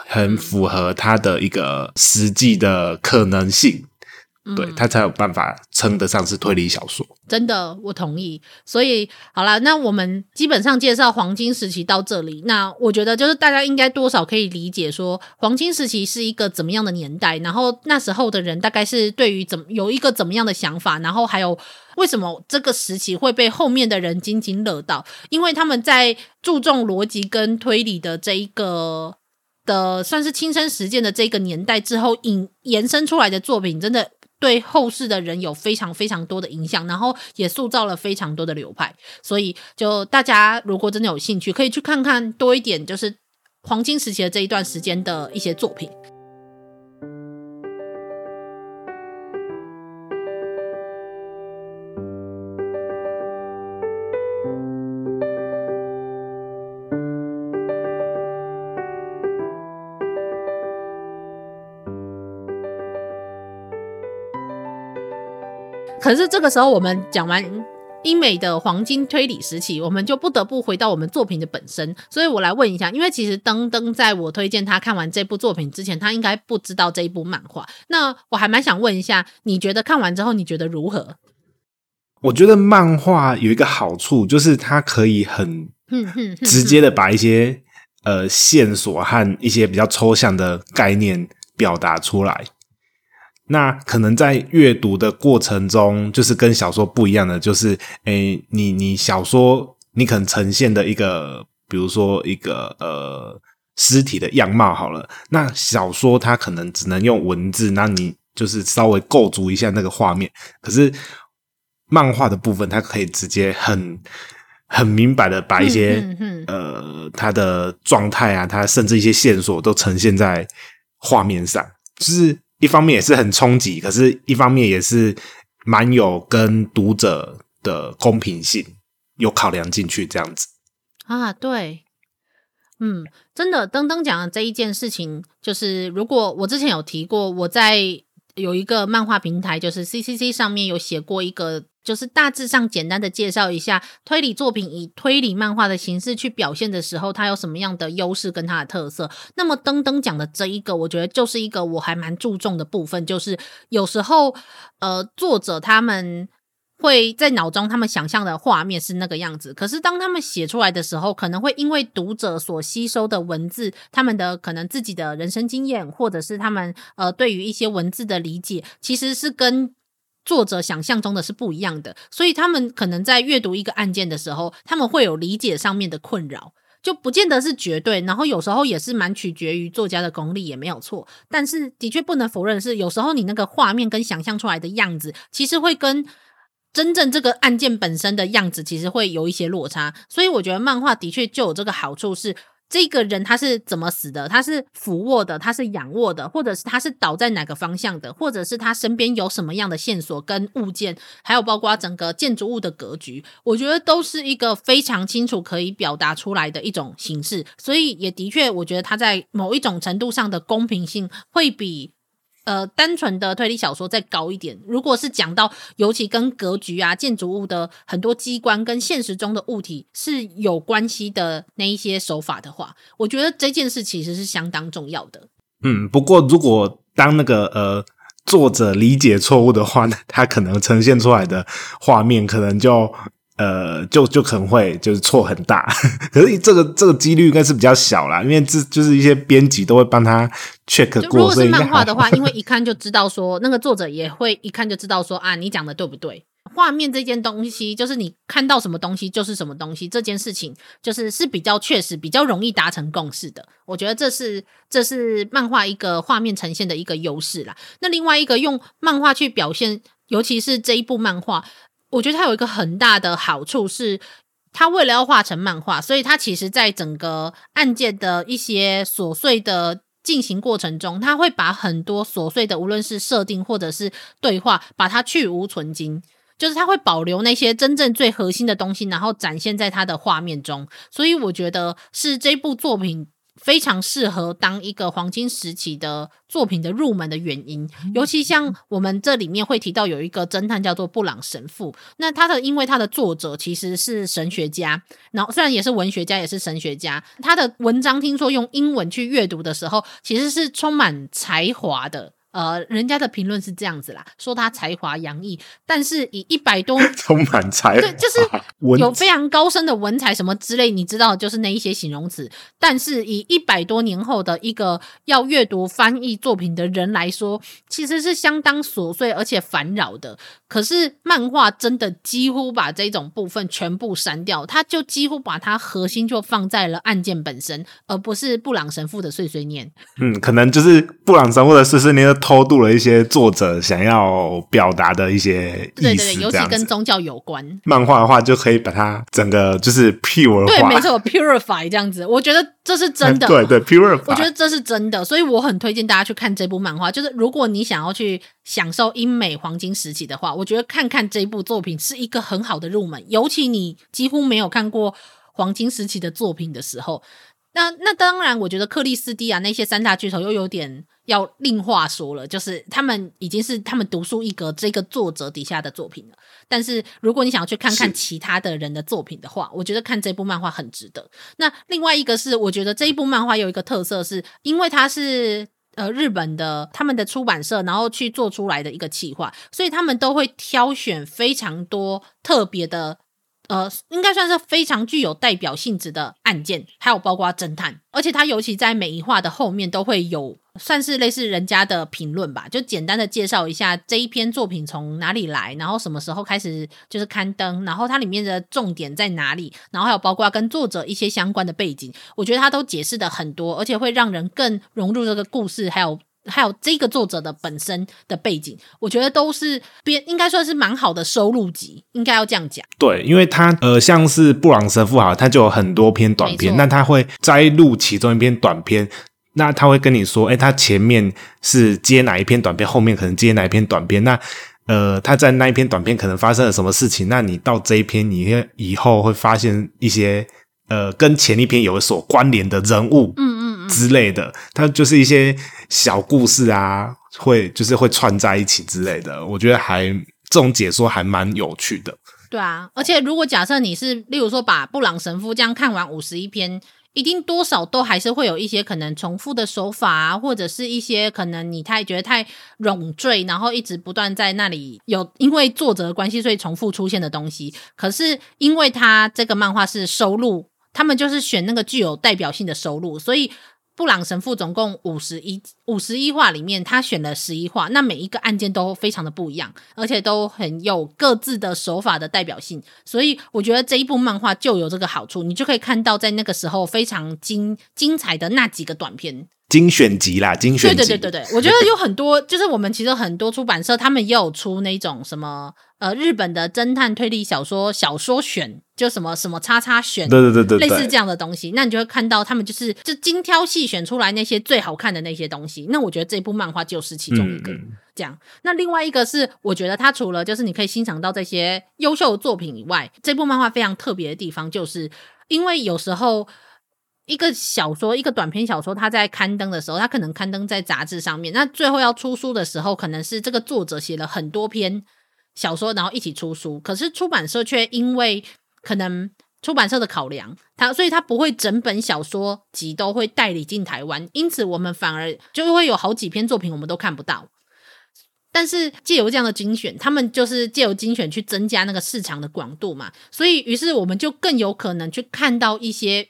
[0.08, 3.84] 很符合他的一个实际的可能性。
[4.56, 7.06] 对，他才有办法称得上是推理小说。
[7.28, 8.40] 真的，我同意。
[8.64, 12.42] 所以好了，那我们基本上介绍黄金时期到这里。
[12.44, 21.56] 那我觉得就是大家应该多少可以理解说，黄金时期是一个怎么样的年代，然后那时候的人大概是对于怎么有一个怎么样的想法，然后还有
[21.96, 29.16] 为什么这个时期会被后面的人津津乐道，因为他们在注重逻辑跟推理的这一个
[29.64, 34.10] 的算是亲身实践的这个年代之后引延伸出来的作品，真的。
[34.40, 38.92] 对后世的人有非常非常多的影响，然后也塑造了非常多的流派。
[39.22, 43.14] 所以，就大家如果真的有兴趣，可以去看看多一点，就是
[43.62, 45.88] 黄金时期的这一段时间的一些作品。
[66.10, 67.40] 可是这个时候，我们讲完
[68.02, 71.94] 英美的黄金推理时期，我们就不得不回到我们作品的本身。
[72.10, 77.64] 所以我来问一下，因为其实登登在我推荐他看完这部作品之前，他应该不知道这一部漫画。
[77.86, 81.14] 那我还蛮想问一下，你觉得看完之后你觉得如何？
[82.22, 85.68] 我觉得漫画有一个好处，就是它可以很
[86.42, 87.62] 直接的把一些
[88.02, 92.46] 呃线索和一些比较抽象的概念表达出来。
[93.52, 97.70] 那可能在阅读的过程中，就是跟小说不一样的，就是
[98.04, 103.40] 诶、欸，你你小说你可能呈现的一个，比如说一个呃
[103.76, 110.30] 尸体的样貌好了，那小说它可能只能用文字，那你就是稍微构筑一下那个画面。
[110.60, 110.92] 可是
[111.88, 113.98] 漫画的部分，它可以直接很
[114.68, 120.46] 很明白的把一些嗯嗯嗯呃它的状态啊，它甚至一些线索都呈现在
[120.98, 122.38] 画面上，就是。
[122.60, 125.16] 一方面也是很冲击，可是一方面也是
[125.66, 128.64] 蛮有跟读者的公平性
[129.16, 130.46] 有考量进去这样子
[131.06, 131.32] 啊。
[131.32, 131.84] 对，
[132.78, 138.04] 嗯，真的，登登讲的这一件事情，就是如果我之前有提过，我在。
[138.36, 149.10] 有一个漫画平台，就是 CCC 上面有写过一个，就是大致上简单的介绍一下推理作品以推理漫画的形式去表现的时候，它有什么样的优势跟它的特色。
[149.36, 153.38] 那么登登讲的这一个，我觉得就是一个我还蛮注重的部分，就是
[153.68, 154.34] 有时候
[154.80, 156.28] 呃作者他们。
[156.82, 159.52] 会在脑中，他们想象的画面是那个样子。
[159.52, 169.74] 可是当他们写出来的时候，可能会因为读者所吸收的文字，他们的可能自己的人生经验，或者是他们呃对于一些文字的理解，其实是跟
[170.24, 171.96] 作者想象中的是不一样的。
[172.10, 176.52] 所以他们可能在阅读一个案件的时候，他们会有理解上面的困扰，
[176.82, 178.00] 就不见得是绝对。
[178.00, 181.06] 然后有时候也是蛮取决于作家的功力，也没有错。
[181.28, 186.06] 但是的确不能否认是，有时候你那个画面跟想象出来的样子，其实会跟。
[186.72, 192.36] 真正这个案件本身的样子，其实会有一些落差，所以我觉得漫画的确就有这个好处是，
[192.70, 211.92] 这个人他是怎么死的，他是俯卧的，他是仰卧的，或者是他是倒在哪个方向的，或者是他身边有什么样的线索跟物件，还有包括整个建筑物的格局，我觉得都是一个非常清楚可以表达出来的一种形式，所以也的确，我觉得他在某一种程度上的公平性会比。
[212.50, 214.58] 呃，单纯的推理小说再高一点。
[214.66, 225.28] 如果是讲到，尤其跟格局啊、建筑物的很多机关跟现实中的物体是有关系的那一些手法的话，我觉得这件事其实是相当重要的。
[225.62, 227.84] 嗯，不过如果当那个呃
[228.26, 231.46] 作者理解错误的话呢，他可能呈现出来的
[231.80, 232.92] 画面可能就。
[233.40, 235.66] 呃，就就可能会就是错很大，
[236.12, 240.30] 可是这个这个几率应该是比较小啦，因为这就是一些编辑都会帮他
[240.66, 241.18] check 过。
[241.18, 246.26] 如果是漫画的话， 因为一看就知道说，那个作者也会一看就知道说啊，你讲的对不对？
[246.54, 253.48] 画面这件东西，就是你看到什么东西就是什么东西，这件事情就是是比较确实、比较容易达成共识的。
[253.64, 257.56] 我觉得这是这是漫画一个画面呈现的一个优势啦。
[257.80, 261.42] 那另外一个用漫画去表现，尤其是这一部漫画。
[261.90, 264.00] 我觉得它有一个很大的好处是，
[264.52, 276.02] 它为了要画成漫画，所以它其实在整个案件的一些琐碎的进行过程中，它会把很多琐碎的，无论是设定或者是对话，把它去芜存菁，
[276.38, 280.66] 就是它会保留那些真正最核心的东西，然后展现在它的画面中。
[280.90, 283.08] 所以我觉得是这部作品。
[283.40, 302.12] 非常适合当一个黄金时期的作品的入门的原因，尤其像我们这里面会提到有一个侦探叫做布朗神父，那他的因为他的作者其实是神学家，然后虽然也是文学家，也是神学家，他的文章听说用英文去阅读的时候，其实是充满才华的。
[302.32, 308.20] 呃，人家的评论是这样子啦，说他才华洋溢，但是以一百多 充满才华，对，就是
[308.78, 312.30] 有非常高深的文采什么之类，你知道，就是那一些形容词。
[312.58, 320.16] 但是以一百多年后的一个要阅读翻译作品的人来说，其实是相当琐碎而且烦扰的。
[320.46, 329.72] 可是漫画真的几乎把这种部分全部删掉，他就几乎把它核心就放在了案件本身，而不是布朗神父的碎碎念。
[330.00, 332.14] 嗯，可能就是布朗神父的碎碎念。
[332.20, 337.60] 偷渡了一些作者想要表达的一些意思，对对对，尤其跟宗教有关。
[337.64, 342.06] 漫画的话，就可以把它整个就是 pure 化，对，没错，purify 这样子。
[342.06, 344.02] 我觉得这是真的， 对对，purify。
[344.06, 346.92] 我觉得这是真的，所以我很推荐大家去看这部漫画。
[346.92, 353.04] 就是如果你想要去享受英美黄金时期的话，我觉得看看这部作品是一个很好的入门。
[353.08, 354.94] 尤其你几乎没有看过
[355.32, 357.02] 黄金时期的作品的时候，
[357.54, 360.84] 那那当然，我觉得克里斯蒂啊那些三大巨头又有点。
[361.10, 366.16] 要另话说了，就是他们已经是他们独树一格这个作者底下的作品了。
[366.48, 371.10] 但是如果你想要去看看其他的人的作品的话，我觉得看这部漫画很值得。
[371.36, 382.98] 那另外一个是，我觉得这一部漫画有一个特色是，是因为它是呃日本的他们的出版社，然后去做出来的一个企划，所以他们都会挑选非常多特别的。
[383.50, 405.98] 呃，应该算是非常具有代表性质的案件，还有包括侦探，而且它尤其在每一话的后面都会有，算是类似人家的评论吧，就简单的介绍一下这一篇作品从哪里来，然后什么时候开始就是刊登，然后它里面的重点在哪里，然后还有包括跟作者一些相关的背景，我觉得它都解释的很多，而且会让人更融入这个故事，还有。
[406.26, 412.64] 还有这个作者的本身的背景，我觉得都是编，应该算是蛮好的收录集，应该要这样讲。
[412.78, 418.86] 对，因为他呃，像是布朗神父哈，他就有很多篇短篇，那他会摘录其中一篇短篇，
[419.34, 424.20] 那他会跟你说，哎，他前面是接哪一篇短篇，后面可能接哪一篇短篇，那
[424.66, 430.26] 呃，他在那一篇短篇可能发生了什么事情，那你到这一篇，你以后会发现一些
[430.68, 433.50] 呃，跟前一篇有所关联的人物，嗯嗯。
[433.70, 435.36] 之类的，他就是一些
[435.70, 439.24] 小故事啊，会就是会串在一起之类的。
[439.24, 439.86] 我觉得还
[440.28, 441.96] 这种解说还蛮有趣的。
[442.28, 446.60] 对啊，而且如果假设你是，例如说把布朗神父这样看完五十一篇，
[446.92, 452.24] 一定多少都还是会有一些可能重复的手法啊，或者是一些可能你太觉得太
[452.58, 457.54] 冗赘，然后一直不断在那里有因为作者的关系所以重复出现的东西。
[457.76, 463.30] 可是因为他这个漫画是收录，他们就是选那个具有代表性的收录，所以。
[463.80, 479.26] 布朗神父总共五十一五十一话里面，他选了十一话，那每一个案件都非常的不一样，而且都很有各自的手法的代表性，所以我觉得这一部漫画就有这个好处，你就可以看到在那个时候非常精精彩的那几个短片。
[479.48, 480.76] 精选集啦，精选集。
[480.76, 491.50] 对对对对对，我觉得有很多，就是我们其实很多出版社，他们也有出那种什么呃日本的侦探推理小说小说选，就什么什么叉叉选，对对对对，类似这样的东西。
[491.50, 495.66] 那你就会看到他们就是就精挑细选出来那些最好看的那些东西。
[495.70, 497.50] 那我觉得这部漫画就是其中一个。
[497.50, 504.90] 嗯、这样，那另外一个是我觉得它除了就是你可以欣赏到这些优秀的作品以外，这部漫画非常特别的地方，就是
[505.28, 506.28] 因为有时候。
[507.06, 511.34] 一个小说，一个短篇小说，它在刊登的时候，它可能刊登在杂志上面。
[511.34, 514.84] 那最后要出书的时候，可能是这个作者写了很多篇
[515.34, 516.60] 小说，然后一起出书。
[516.60, 518.22] 可是出版社却因为
[518.62, 519.10] 可能
[519.42, 527.28] 出版社的考量，他所以他不会整本小说集都会代理进台湾，因此我们反而就会有好几篇作品我们都看不到。
[528.32, 536.08] 但是借由这样的精选，他们就是借由精选去增加那个市场的广度嘛，所以于是我们就更有可能去看到一些。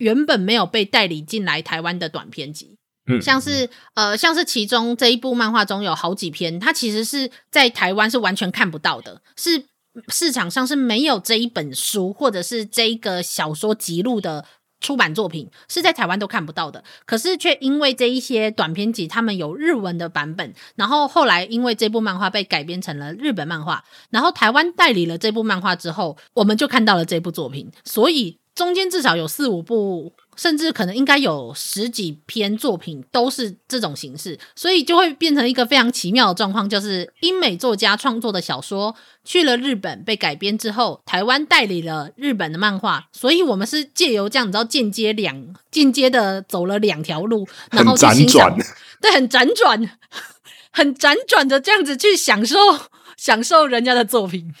[0.00, 2.78] 原本没有被代理进来台湾的短篇集，
[3.18, 9.64] 像是呃，像是其中这一部漫画中有好几篇，它其实是在台湾是完全看不到的，是
[10.08, 14.44] 市场上是没有这一本书或者是这一个小说集录的
[14.80, 16.84] 出版作品，是在台湾都看不到的。
[17.06, 28.38] 可是却因为这一些短篇集，他们有日文的版本，然后后来因为这部漫画被改编成了日本漫画，然后台湾代理了这部漫画之后，我们就看到了这部作品，所以。
[28.52, 48.56] 中间至少有四五部，甚至可能应该有十几篇作品都是这种形式，所以就会变成一个非常奇妙的状况，就是英美作家创作的小说去了日本被改编之后，台湾代理了日本的漫画，所以我们是借由这样，你知道间接两间接的走了两条路，然后去欣赏，
[49.02, 49.90] 对，很辗转，
[50.70, 52.56] 很辗转的这样子去享受
[53.18, 54.54] 享受人家的作品。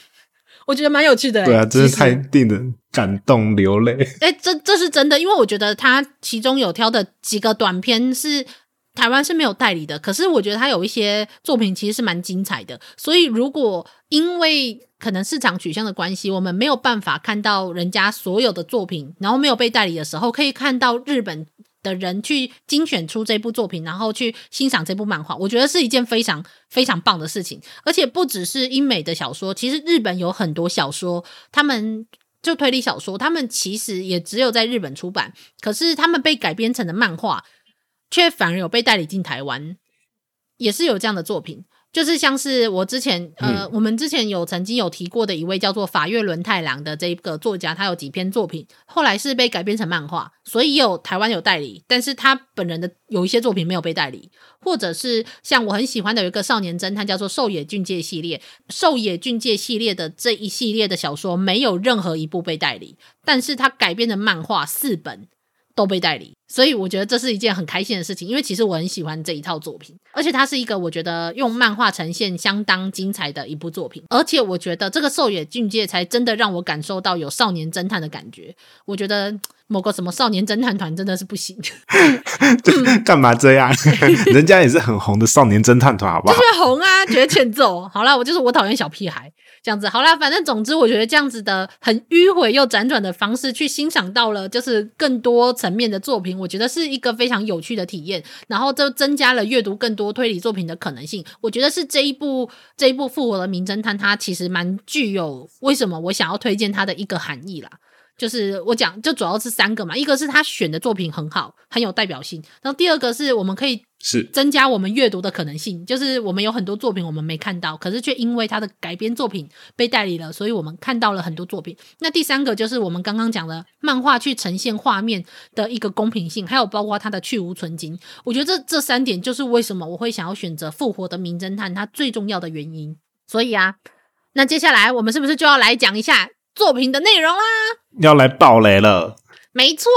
[0.70, 3.92] 我觉得蛮有趣的，对啊，真是太令人感动流泪。
[4.22, 8.46] 哎，这这是真的，因为我觉得他其中有挑的几个短片是
[8.94, 12.80] 台湾是没有代理的，可是我觉得他有一些作品其实是蛮精彩的。
[12.96, 21.46] 所以如果因为可能市场取向的关系，我们没有办法看到人家所有的作品，然后没有被代理的时候，可以看到日本。
[21.82, 27.60] 的人去精选出这部作品，然后去欣赏这部漫画，我觉得是一件非常非常棒的事情。
[27.84, 32.06] 而且不只是英美的小说，其实日本有很多小说，他们
[32.42, 37.44] 就推理小说，他们其实也只有在日本出版，可是他们被改编成的漫画，
[38.10, 39.76] 却反而有被代理进台湾，
[40.56, 41.64] 也是有这样的作品。
[41.92, 54.30] 就是像是我之前呃，我们之前有曾经有提过的一位叫做法月轮太郎的这个作家，他有几篇作品后来是被改编成漫画，所以有台湾有代理，但是他本人的有一些作品没有被代理，
[54.60, 65.26] 或者是像我很喜欢的有一个少年侦探叫做狩野俊介系列，狩野俊介系列的这一系列的小说没有任何一部被代理，但是他改编的漫画四本
[65.74, 68.28] 都被代理，所以我觉得这是一件很开心的事情。
[68.28, 74.02] 因为其实我很喜欢这一套作品，而且它是一个我觉得用漫画呈现相当精彩的一部作品。
[74.10, 78.54] 而且我觉得这个狩野俊介才真的让我感受到有少年侦探的感觉。
[78.84, 79.34] 我觉得
[79.68, 81.56] 某个什么少年侦探团真的是不行，
[83.04, 83.72] 干嘛这样？
[84.26, 86.34] 人家也是很红的少年侦探团，好不好？
[86.34, 87.88] 就是红啊，觉得欠揍。
[87.88, 89.32] 好啦，我就是我讨厌小屁孩。
[89.62, 98.24] 这样子好啦，反正总之，我觉得这样子的很迂回又辗转的方式去欣赏到了，就是更多层面的作品，我觉得是一个非常有趣的体验。
[98.48, 101.24] 然后就增加了阅读更多推理作品的可能性。
[101.40, 107.70] 我觉得是这一部这一部复活的名侦探，它其实蛮具有为什么我想要推荐它的一个含义啦。
[108.20, 121.74] 就是我讲，就主要是三个嘛，一个是他选的作品很好，很有代表性，然后第二个是我们可以是增加我们阅读的可能性，就是我们有很多作品我们没看到，可是却因为他的改编作品被代理了，所以我们看到了很多作品。
[122.00, 127.98] 那第三个就是我们刚刚讲的漫画去呈现画面的一个公平性，还有包括它的去无存菁。
[128.24, 132.98] 我觉得这这三点就是为什么我会想要选择复活的名侦探它最重要的原因。
[133.26, 133.76] 所以啊，
[134.34, 136.28] 那接下来我们是不是就要来讲一下？
[136.60, 137.40] 作品的内容啦，
[138.02, 139.16] 要来爆雷了。
[139.52, 139.88] 没错，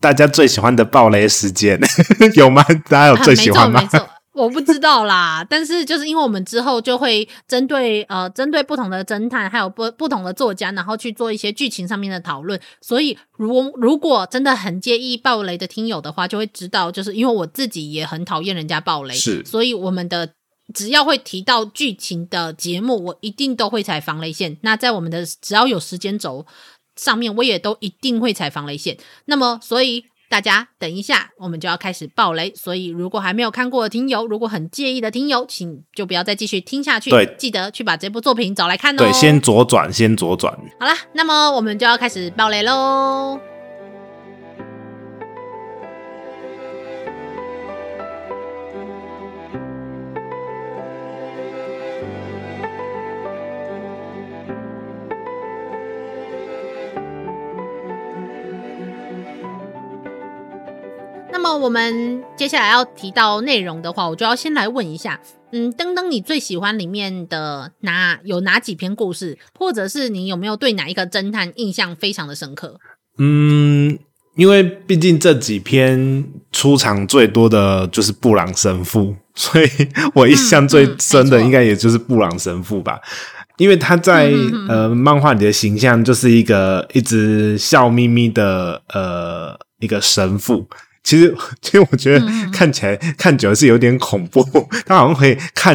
[0.00, 1.78] 大家最喜欢的爆雷时间
[2.34, 2.64] 有吗？
[2.88, 3.78] 大家有最喜欢吗？
[3.78, 5.46] 啊、没错，没错，我不知道啦。
[5.48, 12.60] 但是就是因为我们之后就会针对呃针对不同的侦探，还有不不同的作家，然后去做一些剧情上面的讨论。
[12.80, 20.30] 所以如如果真的很介意爆雷的听友的话，就会知道，就是因为我自己也很讨厌人家爆雷，是，所以我们的。
[20.74, 24.56] 只要会提到剧情的节目，我一定都会踩防雷线。
[24.62, 26.46] 那在我们的只要有时间轴
[26.96, 28.96] 上面，我也都一定会踩防雷线。
[29.24, 32.52] 那么，所以大家等一下，我们就要开始爆雷。
[32.54, 37.08] 所以，如果还没有看过的听友，如果很介意的听友，请就不要再继续听下去。
[37.08, 38.98] 对，记得去把这部作品找来看哦。
[38.98, 40.52] 对，先左转，先左转。
[40.78, 43.57] 好啦，那么我们就要开始爆雷喽。
[61.40, 65.20] 那么我们接下来要提到内容的话，我就要先来问一下，
[65.52, 72.80] 嗯，登登，你最喜欢里面的哪有哪几篇故事，或者是你有没有对哪一个侦探印象非常的深刻？
[73.18, 73.96] 嗯，
[74.34, 79.68] 因为毕竟这几篇出场最多的就是布朗神父， 所以
[80.14, 82.98] 我印象最深的应该也就是布朗神父吧，
[83.58, 90.66] 因为他在嗯嗯嗯呃漫画里的形象就是一个一直笑眯眯的呃一个神父。
[91.08, 94.44] 其实， 其实我觉得看起来、嗯、看久了是有点恐怖。
[94.84, 95.74] 他好像可以看，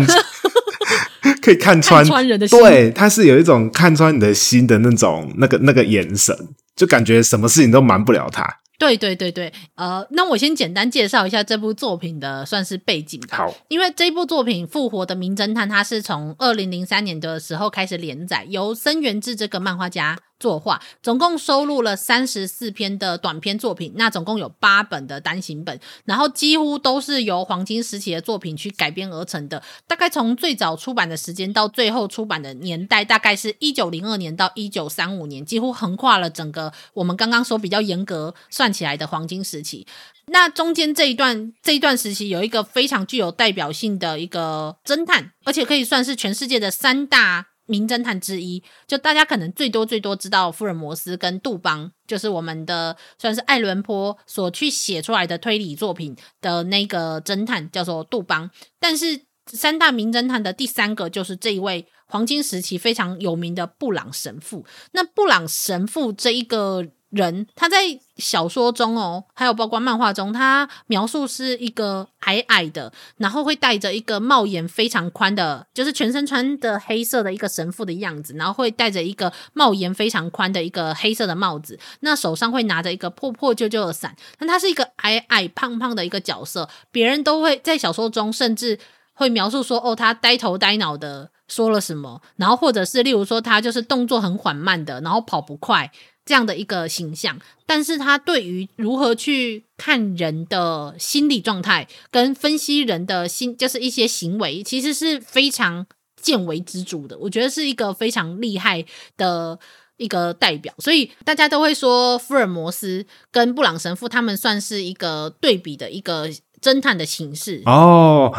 [1.41, 2.59] 可以看穿，看穿人的心。
[2.59, 6.37] 对，他是有一种看穿你的心的那种那个那个眼神，
[6.75, 8.47] 就感觉什么事情都瞒不了他。
[8.77, 13.37] 对对对对，呃，那我先简单介绍一下这部作品的算是背景吧。
[13.37, 29.63] 好，因为这部作品《复活的名侦探》，它是从二零零三年的时候开始连载，由森原智这个漫画家作画，总共收录了三十四篇的短篇作品，那总共有八本的单行本，然后几乎都是由黄金时期的作品去改编而成的。
[29.87, 39.87] 大概从最早出版的时间到最后出版的年代，大概是一九零二年到一九三五年，几乎横跨了整个我们刚刚说比较严格算起来的黄金时期。
[40.25, 47.47] 那中间这一段这一段时期，有一个非常具有代表性的一个侦探，而且可以算是全世界的三大。
[47.73, 58.51] 名侦探之一，就大家可能最多最多知道福尔摩斯跟杜邦，就是我们的算是爱伦坡所去写出来的推理作品的那个侦探，叫做杜邦。
[58.79, 64.63] 但是三大名侦探的第三个就是这一位黄金时期非常有名的布朗神父。
[64.91, 66.85] 那布朗神父这一个。
[67.13, 67.77] 人他在
[68.17, 88.79] 小说中哦，还有包括漫画中，他描述是一个矮矮的，然后会戴着一个帽檐非常宽的，就是全身穿的黑色的一个神父的样子，然后会戴着一个帽檐非常宽的一个黑色的帽子，那手上会拿着一个破破旧旧的伞，那他是一个矮矮胖胖的一个角色，别人都会在小说中甚至
[89.13, 95.91] 会描述说，哦，他呆头呆脑的说了什么，然后或者是例如说他就是动作很缓慢的，然后跑不快。
[96.25, 105.85] 这样的一个形象，但是他对于如何去看人的心理状态，跟分析人的心，就是一些行为，其实是非常
[106.21, 107.17] 见微知著的。
[107.17, 108.85] 我觉得是一个非常厉害
[109.17, 109.59] 的
[109.97, 116.29] 一个代表，所以大家都会说福尔摩斯跟布朗神父他们算是一个对比的一个
[116.61, 117.61] 侦探的形式。
[117.65, 118.33] 哦，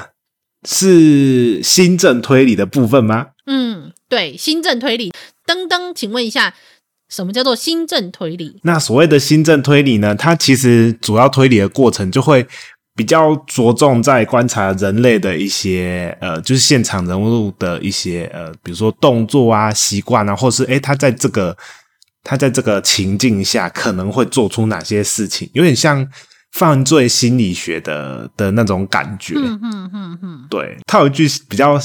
[0.66, 3.32] 是新政推理的部分吗？
[3.45, 5.12] 嗯，对，新政推理。
[5.47, 6.55] 登登，请问一下。
[7.09, 8.61] 什么叫做新政推理？
[8.63, 10.15] 那所谓的新政推理呢？
[10.15, 12.47] 它其实主要推理的过程就会
[12.97, 21.57] 比较着重在观察人类的一些呃，就是现场人物的一些呃，比如说动作啊、习惯啊，或是诶，他在这个
[22.23, 26.09] 他在这个情境下可能会做出哪些事情，有点像
[26.53, 29.35] 犯罪心理学的的那种感觉。
[29.37, 31.79] 嗯嗯嗯嗯，对，他有一句比较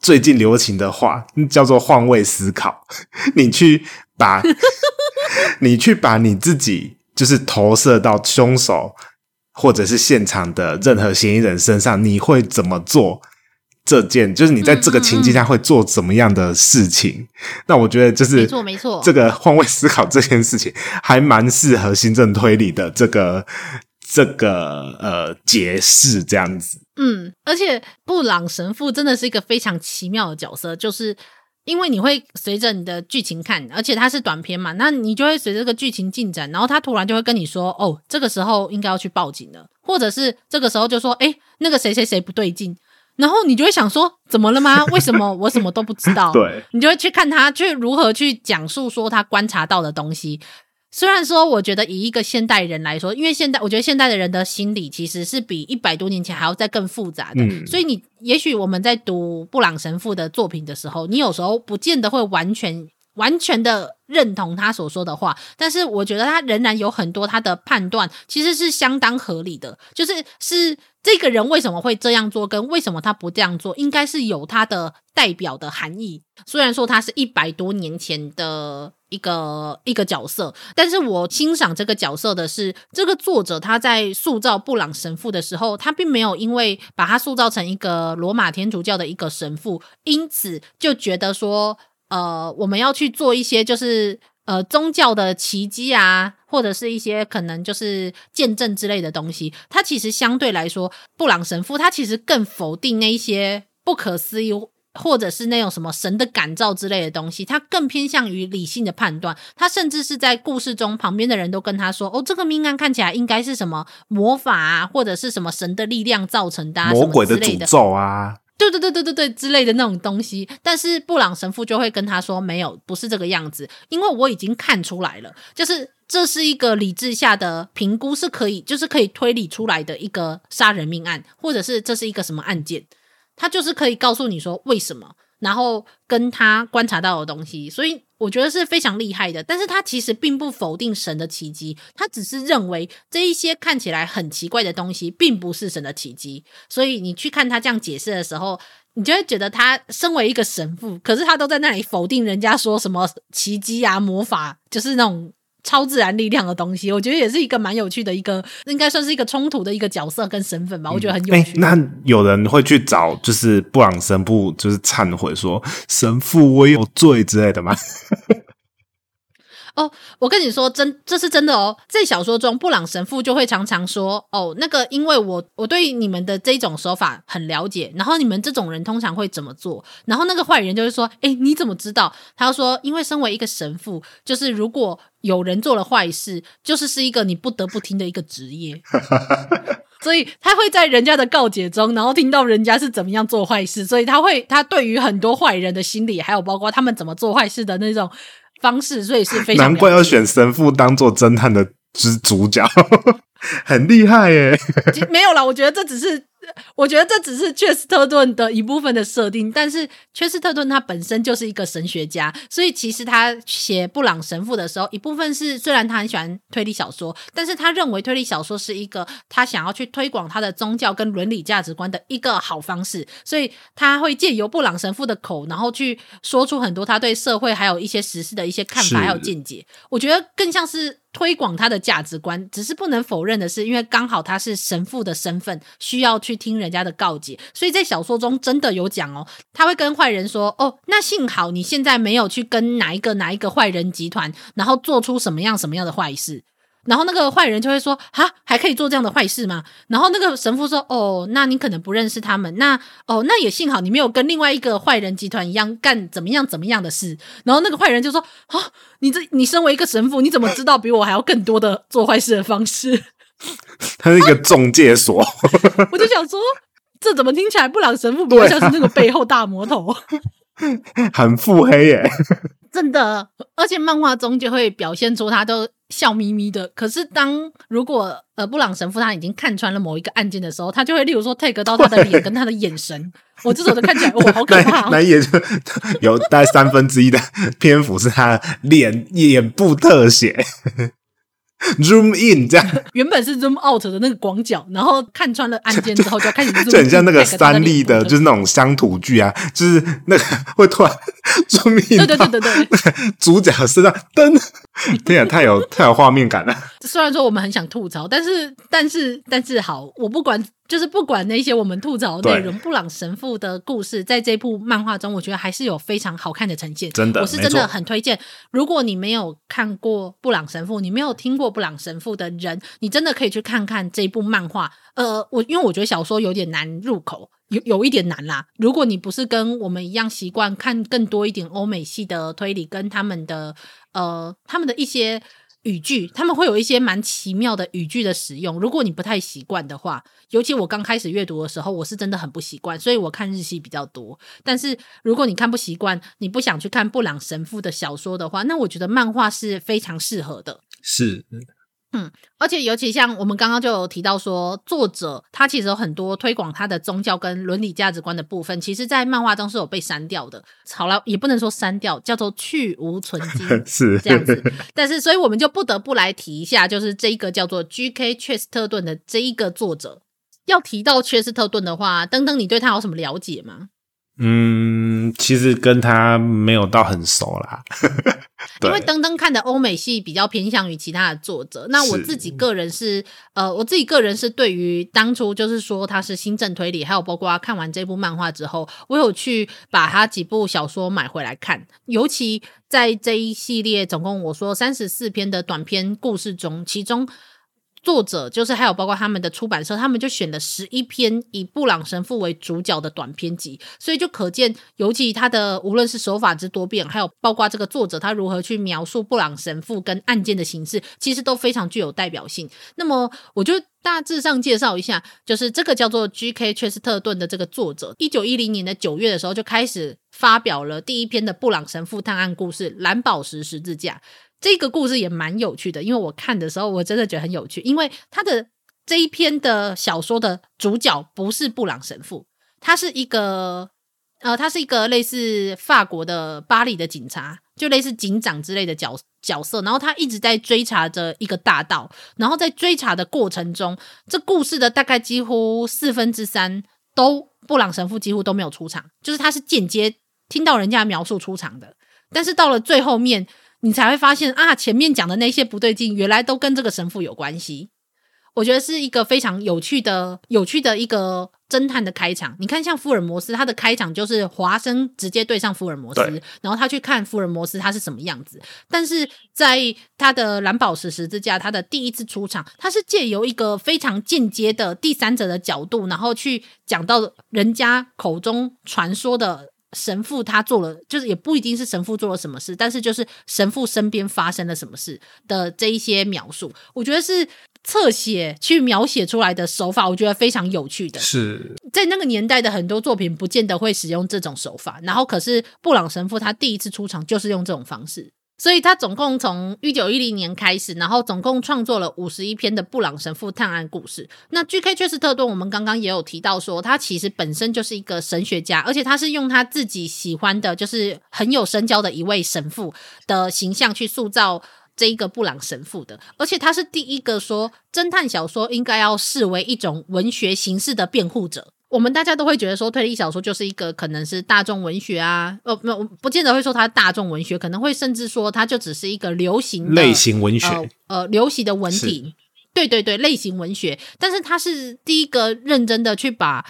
[0.00, 2.82] 最近流行的话，叫做换位思考，
[3.36, 3.84] 你去。
[4.16, 4.42] 把，
[5.60, 8.94] 你去把你自己就是投射到凶手
[9.52, 13.22] 或者是现场的任何嫌疑人身上，你会怎么做？
[13.84, 17.12] 这件就是你在这个情境下会做怎么样的事情？
[17.12, 20.72] 嗯嗯嗯，那我觉得就是没错没错，这个换位思考这件事情
[21.04, 23.46] 还蛮适合行政推理的这个
[24.04, 26.80] 这个呃解释这样子。
[26.96, 31.16] 嗯，而且布朗神父真的是一个非常奇妙的角色，就是。
[31.66, 42.76] 因为你会随着你的剧情看，而且它是短片嘛，那你就会随着这个剧情进展，然后他突然就会跟你说：“哦，这个时候应该要去报警了。”或者是这个时候就说：“诶，那个谁谁谁不对劲。”
[43.16, 44.84] 然后你就会想说：“怎么了吗？
[44.92, 50.38] 为什么我什么都不知道？”对，你就会去看他去如何去讲述说他观察到的东西。
[50.98, 57.42] 虽然说，我觉得以一个现代人来说，因为现代，我觉得现代的人的心理其实是比一百多年前还要再更复杂的。
[57.42, 76.22] 嗯，所以你也许我们在读布朗神父的作品的时候，你有时候不见得会完全完全的认同他所说的话，但是我觉得他仍然有很多他的判断其实是相当合理的，就是是这个人为什么会这样做，跟为什么他不这样做，应该是有他的代表的含义。
[76.46, 78.92] 虽然说他是一百多年前的。
[79.08, 91.78] 一个一个角色，但是我欣赏这个角色的是，这个作者他在塑造布朗神父的时候，他并没有因为把他塑造成一个罗马天主教的一个神父，因此就觉得说，
[92.08, 99.52] 呃，我们要去做一些就是呃宗教的奇迹啊，或者是一些可能就是见证之类的东西。
[99.68, 104.52] 他其实相对来说，布朗神父他其实更否定那一些不可思议。
[104.98, 109.36] 或者是那种什么神的感召之类的东西，他更偏向于理性的判断。
[109.54, 120.48] 他甚至是在故事中，旁边的人都跟他说：“哦，这个命案看起来应该是什么魔法啊，或者是什么神的力量造成的，啊，魔鬼的诅咒啊。”对对对对对对之类的那种东西。
[120.62, 132.86] 但是布朗神父就会跟他说：“没有，不是这个样子，因为我已经看出来了，就是这是一个理智下的评估是可以，就是可以推理出来的一个杀人命案，或者是这是一个什么案件。”
[133.36, 139.42] 他就是可以告诉你说为什么，然后跟他观察到的东西，所以我觉得是非常厉害的。
[139.42, 146.44] 但是他其实并不否定神的奇迹，他只是认为这一些看起来很奇怪的东西并不是神的奇迹。
[146.68, 148.58] 所以你去看他这样解释的时候，
[148.94, 155.32] 你就会觉得他身为一个神父，可是他都在那里否定人家说什么奇迹啊、魔法，就是那种。
[155.66, 160.92] 超自然力量的东西，我觉得也是一个蛮有趣的一个，应该算是一个冲突的一个角色跟身份吧。
[160.92, 161.42] 我觉得很有趣。
[161.42, 167.74] 欸，那有人会去找就是布朗神父，就是忏悔说神父我有罪之类的吗？
[169.76, 171.76] 哦，我跟你说，真这是真的哦。
[171.86, 179.84] 在小说中，布朗神父就会常常说：“哦，那个，因为我我对你们的这种手法很了解，然后你们这种人通常会怎么做？
[180.06, 188.80] 然后那个坏人就会说：‘诶，你怎么知道？’他说：‘因为身为一个神父，就是如果有人做了坏事，就是是一个你不得不听的一个职业，
[190.00, 198.10] 所以他会在人家的告解中，然后听到人家是怎么样做坏事，所以他会他对于很多坏人的心理，还有包括他们怎么做坏事的那种。”
[198.60, 202.66] 方式，所以是非常难怪要选神父当做侦探的之主角，
[203.64, 204.58] 很厉害耶！
[205.10, 206.24] 没有啦，我觉得这只是。
[206.74, 229.66] 我觉得这只是切斯特顿的一部分的设定，但是切斯特顿他本身就是一个神学家，所以其实他写布朗神父的时候，一部分是虽然他很喜欢推理小说，但是他认为推理小说是一个他想要去推广他的宗教跟伦理价值观的一个好方式，所以他会借由布朗神父的口，然后去说出很多他对社会还有一些时事的一些看法还有见解。
[229.90, 231.00] 我觉得更像是。
[231.12, 246.44] 推广他的价值观，只是不能否认的是，因为刚好他是神父的身份，需要去听人家的告解，所以在小说中真的有讲哦，他会跟坏人说：“哦，那幸好你现在没有去跟哪一个哪一个坏人集团，然后做出什么样什么样的坏事。”
[246.86, 252.54] 然后那个坏人就会说：“哈，还可以做这样的坏事吗？”然后那个神父说：“哦，那你可能不认识他们。
[252.58, 252.78] 那
[253.08, 258.70] 哦，那也幸好你没有跟另外一个坏人集团一样干怎么样怎么样的事。”然后那个坏人就说：“啊，
[259.00, 263.02] 你这你身为一个神父，你怎么知道比我还要更多的做坏事的方式？”
[263.98, 265.24] 他是一个中介所。
[265.92, 266.40] 我就想说，
[267.00, 269.94] 这怎么听起来布朗神父比较像是那个背后大魔头，
[271.12, 272.10] 很腹黑耶。
[272.72, 276.68] 真的，而且漫画中就会表现出他都笑眯眯的。
[276.68, 283.10] 可是当如果呃布朗神父他已经看穿了某一个案件的时候，他就会例如说 take 到他的脸跟他的眼神，
[283.44, 284.88] 我这种就看起来哇好可怕，哦。
[284.92, 285.40] 那也就
[286.02, 287.18] 有大概三分之一的
[287.58, 290.44] 篇幅是他脸眼部特写。
[291.80, 300.24] Zoom in 这样， 原本是 Zoom out 的那个广角，然后看穿了案件之后，就开始 Zoom， 就很像那个三立的，就是那种乡土剧啊，就是那个
[300.56, 300.92] 会突然
[301.48, 304.38] Zoom in，对对对对对，主角身上灯，
[305.04, 306.54] 对啊，太有太有画面感了。
[306.86, 310.42] 虽然说我们很想吐槽，但是但是但是好，我不管。
[310.68, 316.90] 就是不管那些我们吐槽的内容，布朗神父的故事在这部漫画中，我觉得还是有非常好看的呈现。
[316.90, 318.18] 真的，我是真的很推荐。
[318.50, 324.72] 如果你没有看过布朗神父，你没有听过布朗神父的人，你真的可以去看看这部漫画。
[324.96, 328.46] 呃，我因为我觉得小说有点难入口，有有一点难啦。
[328.58, 333.54] 如果你不是跟我们一样习惯看更多一点欧美系的推理，跟他们的
[333.96, 335.20] 呃他们的一些。
[335.62, 338.60] 语句，他们会有一些蛮奇妙的语句的使用。
[338.60, 344.16] 如果你不太习惯的话，尤其我刚开始阅读的时候，我是真的很不习惯，所以我看日系比较多。
[344.44, 350.60] 但是如果你看不习惯，你不想去看布朗神父的小说的话，那我觉得漫画是非常适合的。
[350.80, 351.26] 是。
[351.96, 360.44] 嗯，而且尤其像我们刚刚就有提到说，作者他其实有很多推广他的宗教跟伦理价值观的部分，其实，在漫画中是有被删掉的。
[360.74, 364.42] 好了，也不能说删掉，叫做去无存 菁，是这样子。
[364.74, 368.14] 但是，所以我们就不得不来提一下，就是这一个叫做 G.K.
[368.14, 370.02] 切斯特顿的这一个作者。
[370.44, 373.68] 要提到切斯特顿的话，登登，你对他有什么了解吗？
[374.18, 377.62] 嗯，其实跟他没有到很熟啦，
[378.64, 381.66] 因为登登看的欧美系比较偏向于其他的作者。
[381.68, 383.04] 那我自己个人是，是
[383.34, 391.66] 呃，我自己个人是对于当初就是说他是新政推理，还有包括看完这部漫画之后，我有去把他几部小说买回来看。
[391.84, 397.06] 尤其在这一系列总共我说三十四篇的短篇故事中，其中。
[397.86, 412.50] 作者就是还有包括他们的出版社，他们就选了十一篇以布朗神父为主角的短篇集，所以就可见，尤其他的无论是手法之多变，还有包括这个作者他如何去描述布朗神父跟案件的形式，其实都非常具有代表性。
[412.74, 416.54] 那么，我就大致上介绍一下，就是这个叫做 G.K.
[416.54, 423.94] 切斯特顿的这个作者，一九一零年的九月的时候就开始发表了第一篇的布朗神父探案故事《蓝宝石十字架》。
[424.40, 428.46] 这个故事也蛮有趣的，因为我看的时候我真的觉得很有趣，因为他的
[428.84, 432.26] 这一篇的小说的主角不是布朗神父，
[432.60, 433.70] 他是一个
[434.20, 443.76] 呃，他是一个类似法国的巴黎的警察，就类似警长之类的角角色，然后他一直在追查着一个大盗，然后在追查的过程中，
[444.06, 446.62] 这故事的大概几乎四分之三
[446.94, 449.96] 都布朗神父几乎都没有出场，就是他是间接
[450.28, 451.74] 听到人家描述出场的，
[452.10, 453.26] 但是到了最后面。
[453.66, 457.70] 你才会发现啊，前面讲的那些不对劲，原来都跟这个神父有关系。
[458.34, 462.36] 我觉得是一个非常有趣的、有趣的一个侦探的开场。
[462.38, 468.40] 你看，像福尔摩斯，他的开场就是华生直接对上福尔摩斯，然后他去看福尔摩斯他是什么样子。
[468.68, 479.48] 但是在他的蓝宝石十字架，他的第一次出场，他是借由一个非常间接的第三者的角度，然后去讲到人家口中传说的。
[479.76, 484.98] 神父他做了，就是也不一定是神父做了什么事，但是就是神父身边发生了什么事
[485.28, 487.28] 的这一些描述，我觉得是
[487.62, 490.98] 侧写去描写出来的手法，我觉得非常有趣的。
[490.98, 498.10] 是在那个年代的很多作品不见得会使用这种手法，然后可是布朗神父他第一次出场就是用这种方式。
[498.38, 504.08] 所以他总共从一九一零年开始，然后总共创作了五十一篇的布朗神父探案故事。
[504.30, 504.74] 那 G.K.
[504.74, 512.74] 确实特顿，我们刚刚也有提到说，他其实本身就是一个神学家，而且他是用他自己喜欢的，就是很有深交的一位神父
[513.06, 514.42] 的形象去塑造
[514.76, 515.98] 这一个布朗神父的。
[516.18, 521.54] 而且他是第一个说，侦探小说应该要视为一种文学形式的辩护者。
[521.68, 530.46] 我们大家都会觉得说，推理小说就是一个可能是大众文学啊，呃，没有，不见得会说它大众文学，可能会甚至说它就只是一个流行的类型文学，
[530.86, 532.14] 呃，呃，流行的文体，
[532.54, 533.78] 对对对，类型文学。
[533.98, 536.44] 但是他是第一个认真的去把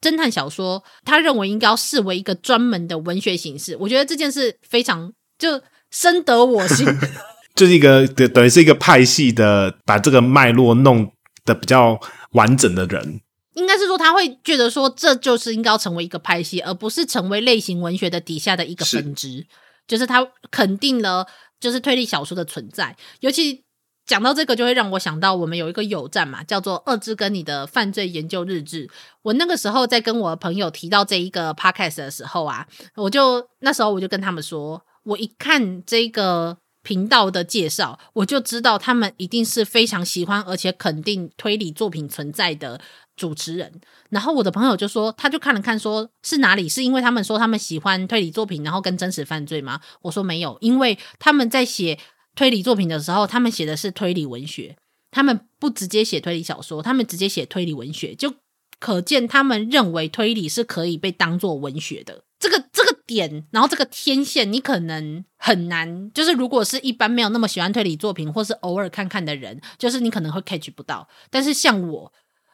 [0.00, 3.74] 侦探小说，他认为应该要视为一个专门的文学形式。
[3.80, 6.86] 我觉得这件事非常就深得我心，
[7.56, 11.10] 就是一个等于是一个派系的，把这个脉络弄
[11.46, 11.98] 得比较
[12.32, 13.22] 完整的人。
[13.54, 19.38] 应该是说，他会觉得说，这就是应该要成为一个派系，而不是成为类型文学的底下的一个分支。
[19.38, 19.46] 是
[19.88, 21.26] 就是他肯定了，
[21.58, 22.96] 就是推理小说的存在。
[23.18, 23.64] 尤其
[24.06, 28.88] 讲到这个，就会让我想到我们有一个友站嘛，叫做“二之跟你的犯罪研究日志”。
[29.22, 42.80] 我那个时候在跟我的朋友提到这一个 podcast 的时候啊，我就那时候我就跟他们说，我一看这个频道的介绍，我就知道他们一定是非常喜欢而且肯定推理作品存在的
[43.20, 43.70] 主持人。
[44.08, 46.66] 然后我的朋友就说，他就看了看，说是哪里？
[46.66, 49.82] 是因为他们说他们喜欢推理作品，然后跟真实犯罪吗？
[50.00, 51.98] 我说没有，因为他们在写
[52.34, 54.78] 推理作品的时候，他们写的是推理文学，
[55.10, 58.32] 他们不直接写推理小说，他们直接写推理文学，就
[58.78, 62.24] 可见他们认为推理是可以被当作文学的。
[62.38, 71.06] 这个这个点，然后这个天线，你可能很难，就是如果是一般没有那么喜欢推理作品，或是偶尔看看的人，就是你可能会 catch 不到。
[71.28, 72.10] 但是像我，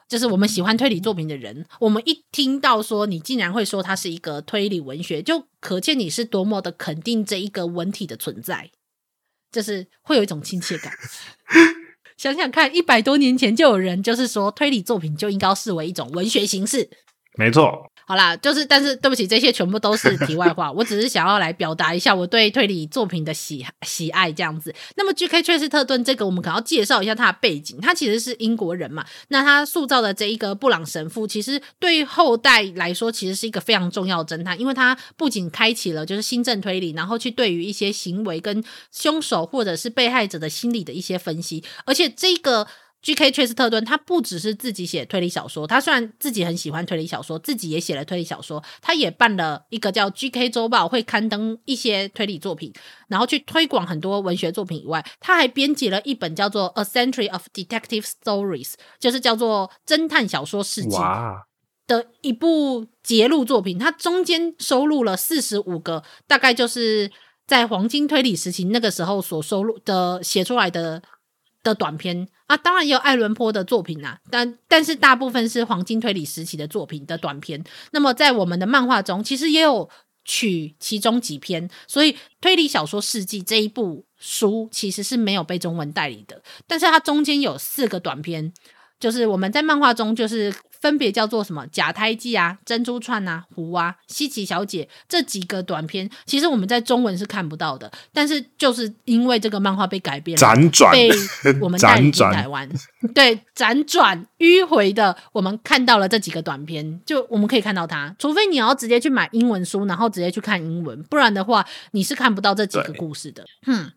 [0.08, 8.70] 就是我们喜欢推理作品的人，我们一听到说你竟然会说它是一个推理文学，就可见你是多么的肯定这一个文体的存在，
[9.50, 10.92] 就是会有一种亲切感。
[12.16, 16.88] 想想看，一百多年前就有人就是说推理作品就应该视为一种文学形式，
[17.36, 17.90] 没错。
[18.08, 20.70] 好啦，就是，但是对不起，这些全部都是题外话。
[20.72, 24.72] 我只是想要来表达一下我对推理作品的喜喜爱这样子。
[24.96, 25.42] 那么，G.K.
[25.42, 27.80] 崔斯特顿这个，我们可能要介绍一下他的背景。
[27.80, 42.68] 他其实是英国人嘛，那他塑造的这一个布朗神父，其实对于后代来说，其实是一个非常重要的侦探，因为他不仅开启了就是新政推理，然后去对于一些行为跟凶手或者是被害者的心理的一些分析，而且这个。
[43.06, 43.30] G.K.
[43.30, 50.50] 切斯特顿，他不只是自己写推理小说，他虽然自己很喜欢推理小说，自己也写了推理小说，他也办了一个叫 G.K.
[50.50, 52.72] 周报，会刊登一些推理作品，
[53.06, 60.96] 然后去推广很多文学作品以外，他还编辑了一本叫做《A Century of Detective Stories》，就是叫做侦探小说世纪
[61.86, 67.12] 的一部节录作品，它中间收录了四十五个，大概就是
[67.46, 71.00] 在黄金推理时期那个时候所收录的写出来的。
[71.66, 77.62] 的短篇啊，当然也有爱伦坡的作品啊，但但是大部分是黄金推理时期的作品的短篇。
[77.90, 79.88] 那么在我们的漫画中，其实也有
[80.24, 88.52] 取其中几篇，所以推理小说世纪这一部书其实是没有被中文代理的，但是它中间有四个短篇，
[89.00, 90.54] 就是我们在漫画中就是。
[90.78, 97.90] 分别叫做什么假胎记啊、珍珠串啊、狐啊、西奇小姐这几个短片，其实我们在中文是看不到的。
[98.12, 101.10] 但是就是因为这个漫画被改编，辗转被
[101.60, 102.68] 我们带进台湾，
[103.14, 108.14] 对，辗转迂回的，我们看到了这几个短片，就我们可以看到它。
[108.18, 113.44] 除非你要直接去买英文书，然后直接去看英文，不然的话你是看不到这几个故事的。
[113.66, 113.90] 嗯。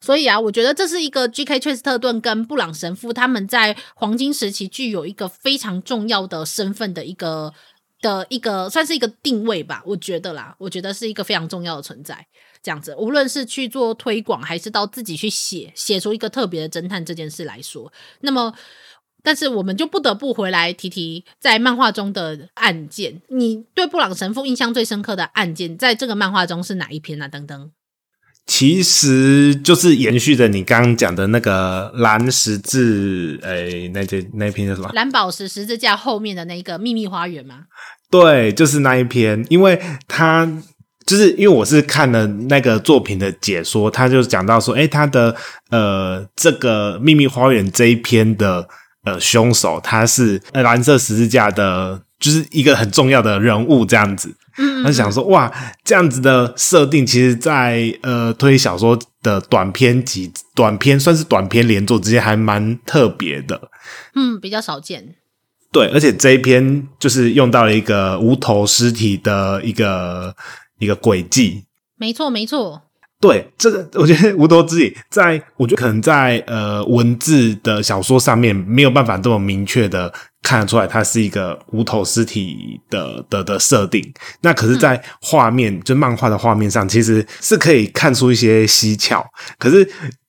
[0.00, 1.60] 所以啊，我觉得这是一个 G.K.
[1.60, 7.52] 崔斯特顿跟布朗神父他们在黄金时期具有一个非常重要的身份的一个
[8.00, 9.82] 的一个算是一个定位吧。
[9.84, 12.26] 我觉得啦，我觉得是一个非常重要的存在。
[12.62, 17.90] 这样子，无论是去做推广，还是到自己去写写出一个特别的侦探这件事来说，
[18.20, 18.54] 那么，
[19.22, 23.22] 但是我们就不得不回来提提在漫画中的案件。
[23.28, 27.26] 你对布朗神父印象最深刻的案件，在这个漫画中是哪一篇啊？
[27.26, 27.72] 等等。
[28.50, 34.90] 其实就是延续着你刚刚讲的那个蓝十字，诶、欸，那这那一篇叫什么？
[34.92, 37.60] 蓝宝石十字架后面的那个秘密花园吗？
[38.10, 39.46] 对，就是那一篇。
[39.48, 40.44] 因为他
[41.06, 45.36] 就是因为我是看了那个作品的解说，他就讲到说，诶、欸，他的
[45.70, 48.68] 呃这个秘密花园这一篇的
[49.04, 54.34] 呃凶手，他是蓝色十字架的，就是一个很重要的人物，这样子。
[54.82, 55.50] 他就想说，哇，
[55.84, 63.70] 这样子的设定，其实在呃推理小说的短篇集、短篇算是短篇连作之间，还蛮特别的。
[64.14, 65.14] 嗯，比较少见。
[65.72, 70.34] 对，而且这一篇就是用到了一个无头尸体的一个
[70.78, 71.64] 一个轨迹。
[71.96, 72.82] 没错，没错。
[73.20, 80.10] 对，这个我觉得无头之体，在我觉得可能在呃文字的小说上面没有办法这么明确的
[80.42, 84.02] 看得出来，它是一个无头尸体的的的设定。
[84.40, 89.22] 那可是，在画面、嗯、就漫画的画面上，其实是可以看出一些蹊跷。
[89.58, 89.86] 可是，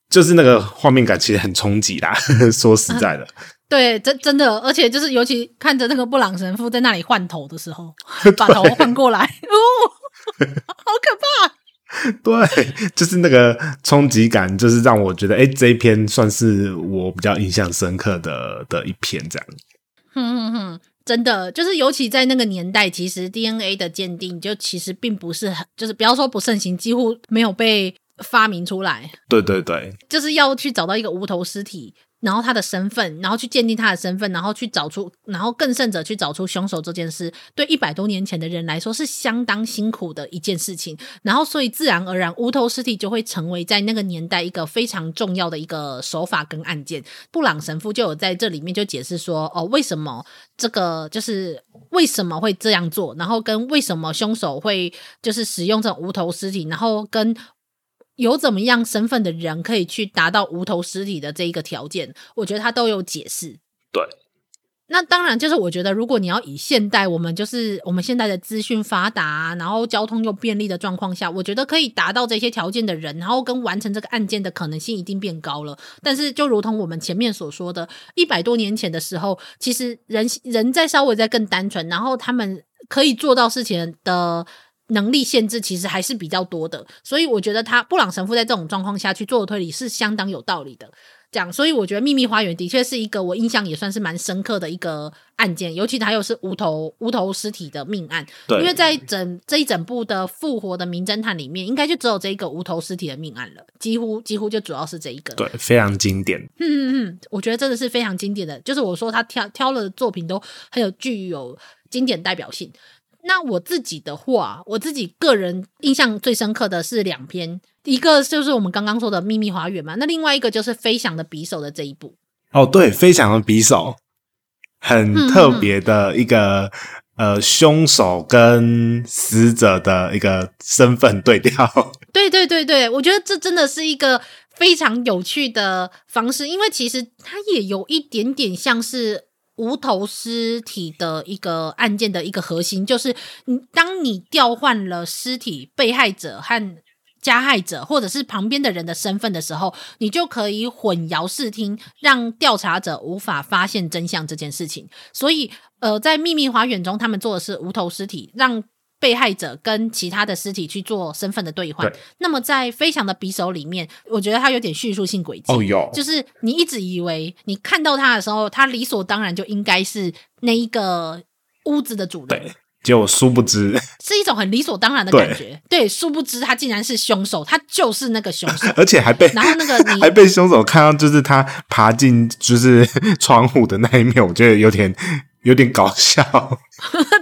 [0.10, 2.14] 就是那个画面感其实很冲击啦。
[2.52, 3.28] 说实在的，啊、
[3.70, 7.94] 对，真真的，而且就是尤其看着那个布朗神父在那里换头的时候，
[8.36, 9.56] 把头换过来，哦，
[10.68, 11.16] 好可
[11.48, 11.61] 怕。
[12.24, 19.48] 对，就是那个冲击感，就是让我觉得，哎，这一篇算是我比较印象深刻的的一篇，这样。
[20.14, 29.12] 哼哼哼，真的，就是尤其在那个年代，其实 DNA 的鉴定就其实并不是很，就是不要说不盛行，几乎没有被发明出来。
[29.30, 31.94] 对对对，就是要去找到一个无头尸体。
[32.22, 40.98] 然后他的身份，然后去鉴定他的身份，然后去找出，然后更甚者去找出凶手这件事，对一百多年前的人来说是相当辛苦的一件事情。
[41.24, 47.04] 然后，所以自然而然，无头尸体就会成为在那个年代一个非常重要的一个手法跟案件。
[47.32, 57.36] 布朗神父就有在这里面就解释说，哦，为什么这个就是为什么会这样做，然后跟为什么凶手会就是使用这种无头尸体，然后跟。
[58.22, 63.58] 有怎么样身份的人可以去达到无头尸体的这一个条件，我觉得他都有解释。
[63.92, 64.04] 对。
[64.94, 75.78] 那当然，就是我觉得，如果你要以现代我们就是我们现在的资讯发达啊，然后交通又便利的状况下，我觉得可以达到这些条件的人，然后跟完成这个案件的可能性一定变高了。
[76.04, 84.46] 但是，就如同我们前面所说的，一百多年前的时候，其实人人在稍微在更单纯，然后他们可以做到事情的
[84.92, 86.86] 能力限制其实还是比较多的。
[87.04, 90.92] 所以，我觉得他布朗神父在这种状况下去做的推理是相当有道理的。
[91.32, 98.26] 这样，所以我觉得《秘密花园》的确是一个我印象也算是蛮深刻的一个案件，尤其它又是无头无头尸体的命案。
[98.50, 105.34] 对，因为在整这一整部的复活的名侦探里面，应该就只有这一个无头尸体的命案了，几乎几乎就主要是这一个。
[105.36, 106.38] 对，非常经典。
[106.60, 110.38] 嗯 嗯嗯，我觉得真的是非常经典的，就是我说他挑挑了的作品都
[110.70, 111.58] 很有具有
[111.89, 112.70] 经典代表性。
[113.24, 122.16] 那我自己的话，我自己个人印象最深刻的是两篇，一个就是我们刚刚说的《秘密花园》嘛，那另外一个就是《飞翔的匕首》的这一部。
[122.52, 123.96] 哦，对，《飞翔的匕首》
[124.80, 126.72] 很特别的一个、
[127.18, 131.70] 嗯、呃，凶手跟死者的一个身份对调。
[132.12, 139.26] 对对对对，我觉得这真的是一个非常有趣的方式，因为其实它也有一点点像是。
[139.56, 146.78] 无头尸体的一个案件的一个核心，就是你当你调换了尸体被害者和
[147.22, 154.89] 加害者，或者是旁边的人的身份的时候，你就可以混淆视听，让调查者无法发现真相这件事情。
[155.14, 158.64] 所以，呃，在秘密花园中，他们做的是无头尸体，让。
[159.02, 161.91] 被害者跟其他的尸体去做身份的兑换。
[162.20, 165.52] 那么在飞翔的匕首里面，我觉得它有点叙述性轨迹。
[165.52, 171.22] 哦哟，就是你一直以为你看到他的时候，他理所当然就应该是那一个
[171.66, 172.52] 屋子的主人。
[172.84, 175.62] 对，结果殊不知 是一种很理所当然的感觉。
[175.70, 182.86] 对，对，殊不知他竟然是凶手，他就是那个凶手， 而且还被然后那个你 还被凶手看到，就是他爬进就是
[183.20, 184.96] 窗户的那一面，我觉得有点。
[185.44, 186.22] 有点搞笑，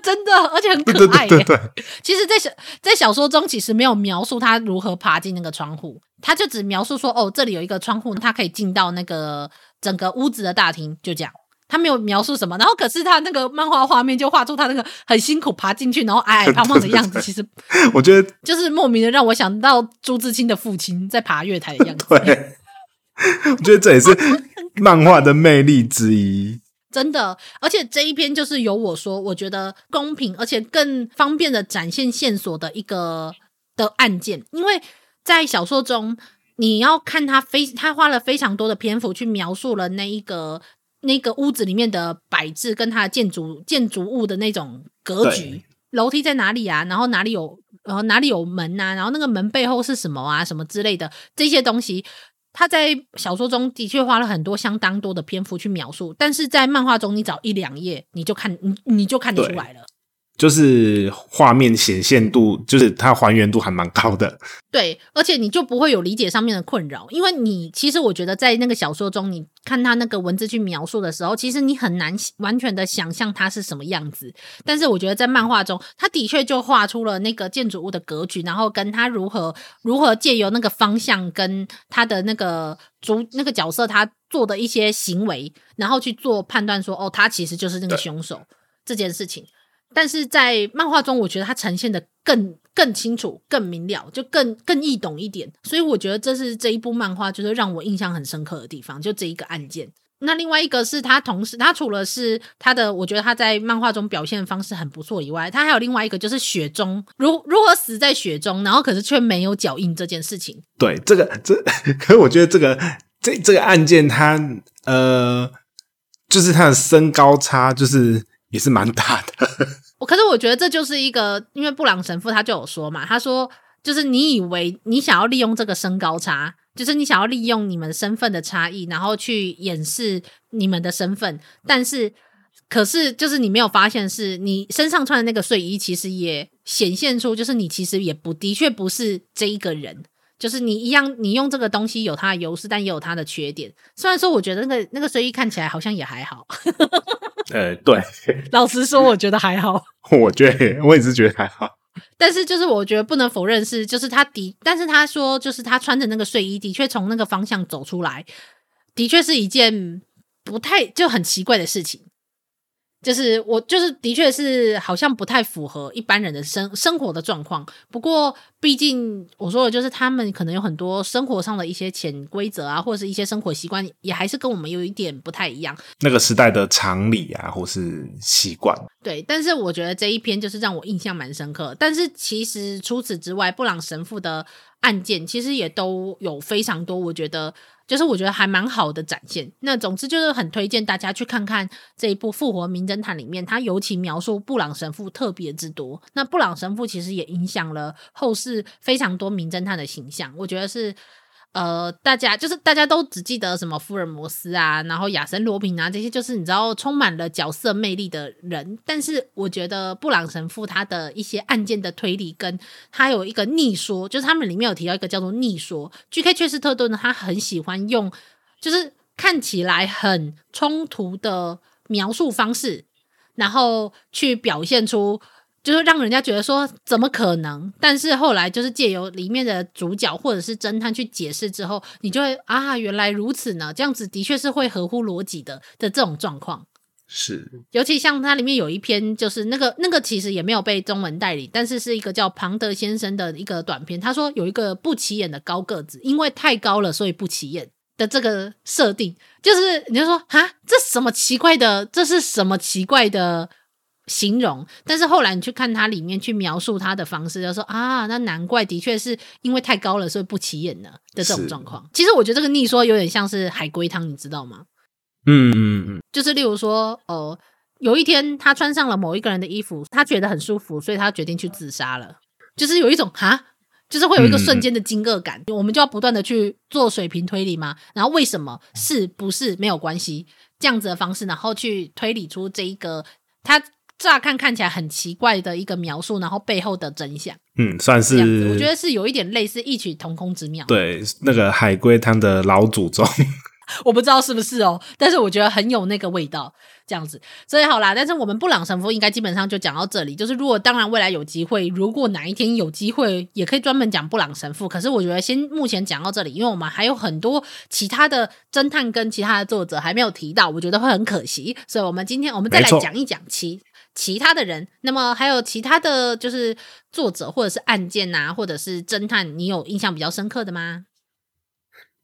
[0.03, 1.30] 真的，而且很可爱耶。
[1.30, 2.49] 对对对对，其实，在小
[2.82, 9.49] 在小说中，其实没有描述他如何爬进那个窗户，他就只描述说，哦，这里有一个窗户，他可以进到那个
[9.80, 11.32] 整个屋子的大厅，就这样。
[11.70, 17.22] 他没有描述什么，然后可是他那个漫画画面就画出他那个很辛苦爬进去，然后矮矮胖胖的样子。
[17.22, 17.45] 其实，
[17.93, 22.05] 我觉得就是莫名的让我想到朱自清的父亲在爬月台的样子。
[22.09, 22.55] 对，
[23.55, 24.09] 我觉得这也是
[24.82, 26.59] 漫画的魅力之一。
[26.91, 33.32] 真的，而且这一篇就是由我说，我觉得公平，而且更方便的展现线索的一个
[33.76, 34.43] 的案件。
[34.53, 34.82] 因为
[35.24, 36.17] 在小说中，
[36.55, 40.63] 你要看他非他花了非常多的篇幅去描述了那一个
[41.02, 46.84] 那个屋子里面的摆置，跟它的建筑建筑物的那种格局，楼梯在哪里啊？
[46.86, 48.93] 然后哪里有呃哪里有门啊？
[48.95, 50.43] 然后那个门背后是什么啊？
[50.43, 52.06] 什么之类的这些东西。
[52.52, 59.86] 他在小说中的确花了很多相当多的篇幅去描述，但是在漫画中，你找一两页，你就看你你就看得出来了。
[60.39, 64.39] 就是画面显现度，就是它还原度还蛮高的。
[64.71, 74.33] 对，而且你就不会有理解上面的困扰，因为你其实我觉得在那个小说中，你看他那个文字去描述的时候，其实你很难完全的想象它是什么样子。
[74.63, 88.39] 但是我觉得在漫画中，他的确就画出了那个建筑物的格局，然后跟他如何如何借由那个方向跟他的那个主那个角色他做的一些行为，然后去做判断说，哦，他其实就是那个凶手
[88.85, 89.43] 这件事情。
[89.93, 95.51] 但是在漫画中，我觉得它呈现的更更清楚、更明了，就更更易懂一点。
[95.63, 99.89] 所以我觉得这是这一部漫画就是让我印象很深刻的地方，就这一个案件。
[100.19, 110.61] 那另外一个是他同时，他除了是他的，我觉得他在漫画中表现的方式很不错以外，他还有另外一个就是雪中如如何死在雪中，然后可是却没有脚印这件事情。
[110.77, 111.55] 对，这个这，
[111.97, 112.77] 可是我觉得这个
[113.21, 114.43] 这这个案件它，他
[114.85, 115.51] 呃，
[116.27, 118.23] 就是他的身高差就是。
[118.50, 119.47] 也是蛮大的，
[120.00, 123.50] 我可是我觉得这就是一个，因为布朗神父他就有说嘛，他说
[123.84, 130.22] 就是你以为你想要利用这个身高差，就是你想要利用你们身份的差异，然后去掩饰
[130.52, 132.14] 你们的身份，但是
[132.68, 140.04] 可是就是你没有发现是你身上穿的那个睡衣，其实也显现出就是你其实也不的确不是这一个人。
[140.39, 143.70] 就是你一样，你用这个东西有它的优势，但也有它的缺点。
[143.97, 146.47] 虽然说，我觉得那个那个睡衣看起来好像也还好。
[147.52, 148.02] 呃，对，
[148.52, 149.84] 老实说，我觉得还好。
[150.12, 151.78] 我觉得我也是觉得还好。
[152.18, 158.26] 但是，就是我觉得不能否认是，就是他的，但是他说，就是他穿着那个睡衣，的确从那个方向走出来，
[158.95, 160.02] 的确是一件
[160.43, 162.02] 不太就很奇怪的事情。
[163.02, 167.66] 就是我就是的确是好像不太符合一般人的生生活的状况。
[167.89, 175.78] 不过毕竟我说的就是他们可能有很多生活上的一些潜规则啊，或者是一些生活习惯，也还是跟我们有一点不太一样。
[176.02, 178.78] 那个时代的常理啊，或是习惯。
[179.02, 181.74] 对，但是我觉得这一篇就是让我印象蛮深刻。
[181.80, 184.45] 但是其实除此之外，布朗神父的
[184.82, 187.53] 案件其实也都有非常多，我觉得。
[187.88, 189.51] 就是我觉得还蛮好的展现。
[189.61, 191.67] 那总之就是很推荐大家去看看
[191.97, 195.99] 这一部《复活名侦探》里面，他尤其描述布朗神父特别之多。
[196.13, 200.32] 那布朗神父其实也影响了后世非常多名侦探的形象。
[200.38, 200.93] 我觉得是。
[201.52, 208.78] 呃，大家就是大家都只记得什么福尔摩斯啊，然后亚森罗宾啊，这些就是你知道充满了角色魅力的人。
[208.86, 212.60] 但是我觉得布朗神父他的一些案件的推理，跟
[212.91, 215.91] 他有一个逆说，就是他们里面有提到一个叫做逆说。
[216.12, 216.36] G.K.
[216.36, 218.12] 确实特顿呢，他很喜欢用
[218.62, 222.86] 就是看起来很冲突的描述方式，
[223.34, 225.20] 然后去表现出。
[225.70, 227.72] 就是让人家觉得说怎么可能？
[227.80, 233.72] 但是后来就是借由里面的主角或者是侦探去解释之后，你就会啊，原来如此呢。
[233.72, 236.65] 这样子的确是会合乎逻辑的的这种状况。
[237.05, 243.99] 是，尤其像它里面有一篇，就是那个那个其实也没有被中文代理，但是是一个叫庞德先生的一个短片。
[243.99, 251.86] 他说有一个不起眼的高个子，因为太高了，所以不起眼的这个设定，就是你就说啊，这什么奇怪的？
[251.86, 253.49] 这是什么奇怪的？
[254.10, 261.88] 形容，但是后来你去看它里面去描述它的方式，就说啊，那难怪的确是因为太高了，所以不起眼了的这种状况。
[261.93, 264.66] 其实我觉得这个逆说有点像是海龟汤，你知道吗？
[265.28, 267.39] 嗯嗯嗯，就是例如说，哦、呃，
[267.80, 272.16] 有一天他穿上了某一个人的衣服，他觉得很舒服，所以他决定去自杀了。
[272.55, 273.39] 就是有一种哈，
[273.89, 277.76] 就是会有一个瞬间的惊愕感，嗯、我们就要不断的去做水平推理嘛。
[277.93, 280.26] 然后为什么是不是没有关系
[280.57, 283.05] 这样子的方式，然后去推理出这一个
[283.43, 283.62] 他。
[284.00, 290.66] 乍看看起来很奇怪的一个描述，然后背后的真相，嗯，算是我觉得是有一点类似异曲同工之妙。
[290.66, 293.06] 对，那个海龟汤的老祖宗，
[293.84, 296.54] 我不知道是不是哦，但是我觉得很有那个味道，
[296.88, 297.22] 这样子。
[297.45, 300.16] 所以好啦，但是我们布朗神父应该基本上就讲到这里。
[300.16, 304.68] 就是如果当然未来有机会，如果哪一天有机会，也可以专门讲布朗神父。
[304.68, 311.56] 可是我觉得先目前讲到这里，因为我们还有很多其他的侦探跟其他的作者还没有提到，我觉得会很可惜。
[311.68, 313.62] 所以我们今天我们再来讲一讲其。
[313.95, 316.55] 其他的人，那么还有其他的就是
[316.91, 320.85] 作者或者是案件啊，或者是侦探，你有印象比较深刻的吗？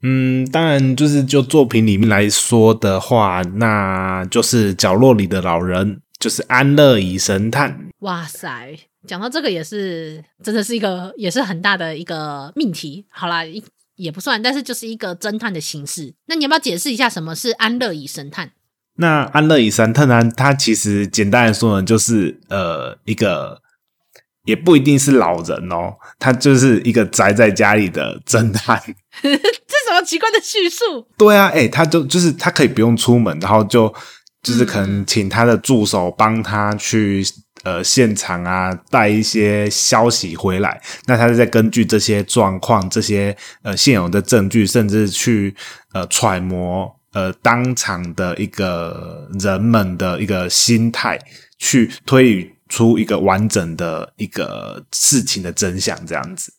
[0.04, 7.90] 嗯，当然就是就作品里面来说的话，那就是角落里的老人，就是安乐椅神探。
[8.00, 8.78] 哇塞，
[9.08, 13.06] 讲到这个也是真的是一个也是很大的一个命题。
[13.10, 13.44] 好啦，
[13.96, 16.14] 也不算，但是就是一个侦探的形式。
[16.26, 18.52] 那你要不要解释一下什么是安乐椅神探？
[18.98, 20.32] 那安乐椅神探呢？
[20.38, 23.62] 他其实简单来说呢，就是呃一个
[24.46, 28.82] 也不一定是老人哦，他就是一个宅在家里的侦探。
[29.22, 31.06] 这什么奇怪的叙述？
[31.18, 33.94] 对啊，诶、欸、他就就是他可以不用出门，然后就
[34.42, 37.22] 就是可能请他的助手帮他去
[37.64, 40.82] 呃现场啊带一些消息回来。
[41.06, 45.54] 那他是在根据这些状况、这些呃现有的证据，甚至去
[45.92, 46.95] 呃揣摩。
[47.16, 51.18] 呃，当场的一个人们的一个心态，
[51.58, 56.52] 去推理出一个完整的一个事情的真相，这样子。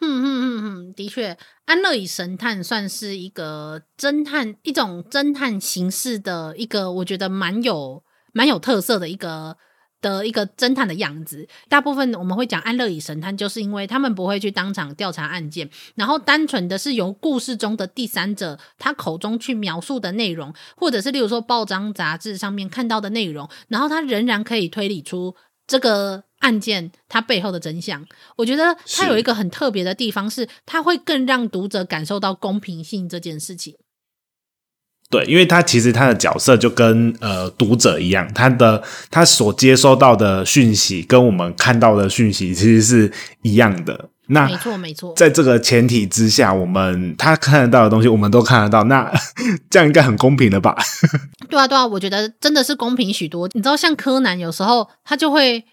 [0.00, 8.02] 嗯嗯嗯嗯，的确，安乐椅神探算是一个侦探，一种侦探形式的一个，我觉得蛮有
[8.32, 9.58] 蛮有特色的一个。
[10.00, 25.34] 的一个侦探的样子，大部分我们会讲安乐椅神探，就是因为他们不会去当场调查案件，然后单纯的是由故事中的第三者他口中去描述的内容，或者是例如说报章杂志上面看到的内容，然后他仍然可以推理出
[25.66, 28.06] 这个案件它背后的真相。
[28.36, 33.74] 我觉得它有一个很特别的地方是，它会更让读者感受到公平性这件事情。
[35.10, 44.10] 对，因为他其实他的角色就跟呃读者一样，他的他所接收到的讯息跟我们看到的讯息其实是一样的。
[44.30, 49.10] 那没错没错，在这个前提之下，我们他看得到的东西，我们都看得到，那
[49.70, 50.76] 这样应该很公平了吧？
[51.48, 53.48] 对啊对啊，我觉得真的是公平许多。
[53.54, 55.64] 你知道，像柯南有时候他就会。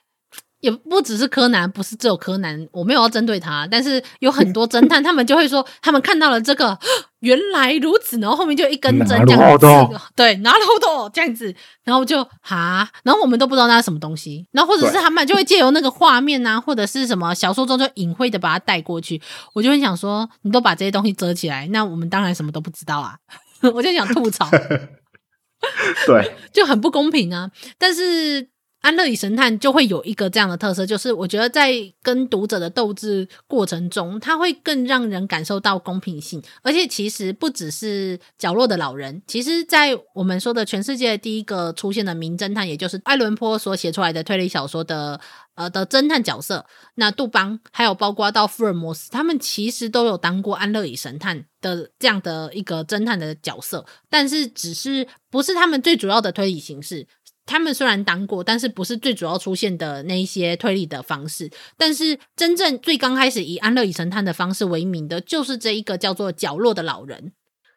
[0.66, 6.76] 也不只是柯南，不是只有柯南，我没有要针对他，但是有很多侦探， 他们就会说，他们看到了这个，
[7.22, 9.68] 原来如此，然后后面就一根针这样子，
[10.16, 11.54] 对，拿了好多这样子，
[11.84, 19.22] 然后就哈，然后我们都不知道那是什么东西，然后或者是他们就会借由那个画面啊，或者是什么小说中就隐晦的把它带过去，
[19.54, 23.16] 我就会想说，你都把这些东西遮起来，那我们当然什么都不知道啊，
[23.72, 24.50] 我就想吐槽。
[26.08, 27.52] 对，就很不公平啊。
[27.78, 28.50] 但是。
[28.86, 31.74] 安乐椅神探就会有一个这样的特色，就是我觉得在
[32.04, 36.40] 跟读者的斗智过程中，他会更让人感受到公平性。
[36.62, 45.20] 而且其实不只是角落的老人，其实，在我们说的全世界第一个出现的名侦探，也就是爱伦坡所写出来的推理小说的
[45.56, 46.64] 呃的侦探角色，
[46.94, 57.08] 那杜邦还有包括到福尔摩斯，他们其实都有当过安乐椅神探的这样的一个侦探的角色，但是只是不是他们最主要的推理形式。
[57.46, 61.52] 他们虽然当过，但是不是最主要出现的那一些推理的方式。
[61.78, 67.34] 但是真正最刚开始以安乐椅神探的方式为名的，就是这一个叫做角落的老人。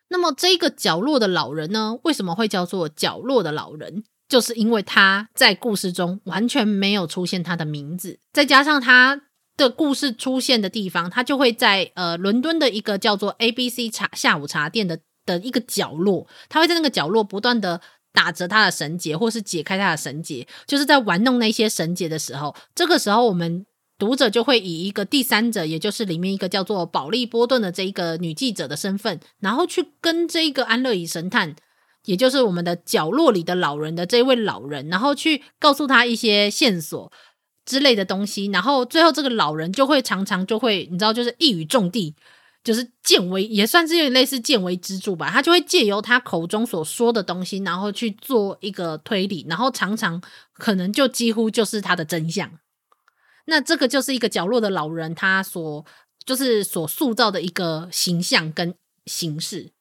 [0.08, 4.04] 那么这一个角落的老人呢，为什么会叫做角落的老人？
[4.26, 9.20] 就是因为他在故事中完全没有出现他的名字，再加上他
[9.56, 17.82] 的故事出现的地方，他就会在呃伦敦的一个叫做 ABC 茶下午茶店的的一个角落，他会在那个角落不断的。
[18.12, 23.64] 打折他的绳结，或是解开他的绳结，就是在玩弄那些绳结的时候，这个时候我们
[23.98, 31.54] 读者就会以一个第三者，也就是里面一个叫做保利波顿的这一个女记者的身份，然后去跟这一个安乐椅神探，
[32.04, 37.12] 也就是我们的角落里的老人的这位老人，然后去告诉他一些线索
[37.64, 42.14] 之类的东西，然后最后这个老人就会常常就会，你知道，就是一语中的。
[42.68, 50.20] 就是见微也算是有点类似见微知著吧，他就会借由他口中所说的东西，然后去做一个推理，然后常常
[50.52, 52.50] 可能就几乎就是他的真相。
[53.46, 55.86] 那这个就是一个角落的老人，他所
[56.26, 58.74] 就是所塑造的一个形象跟
[59.06, 59.72] 形式。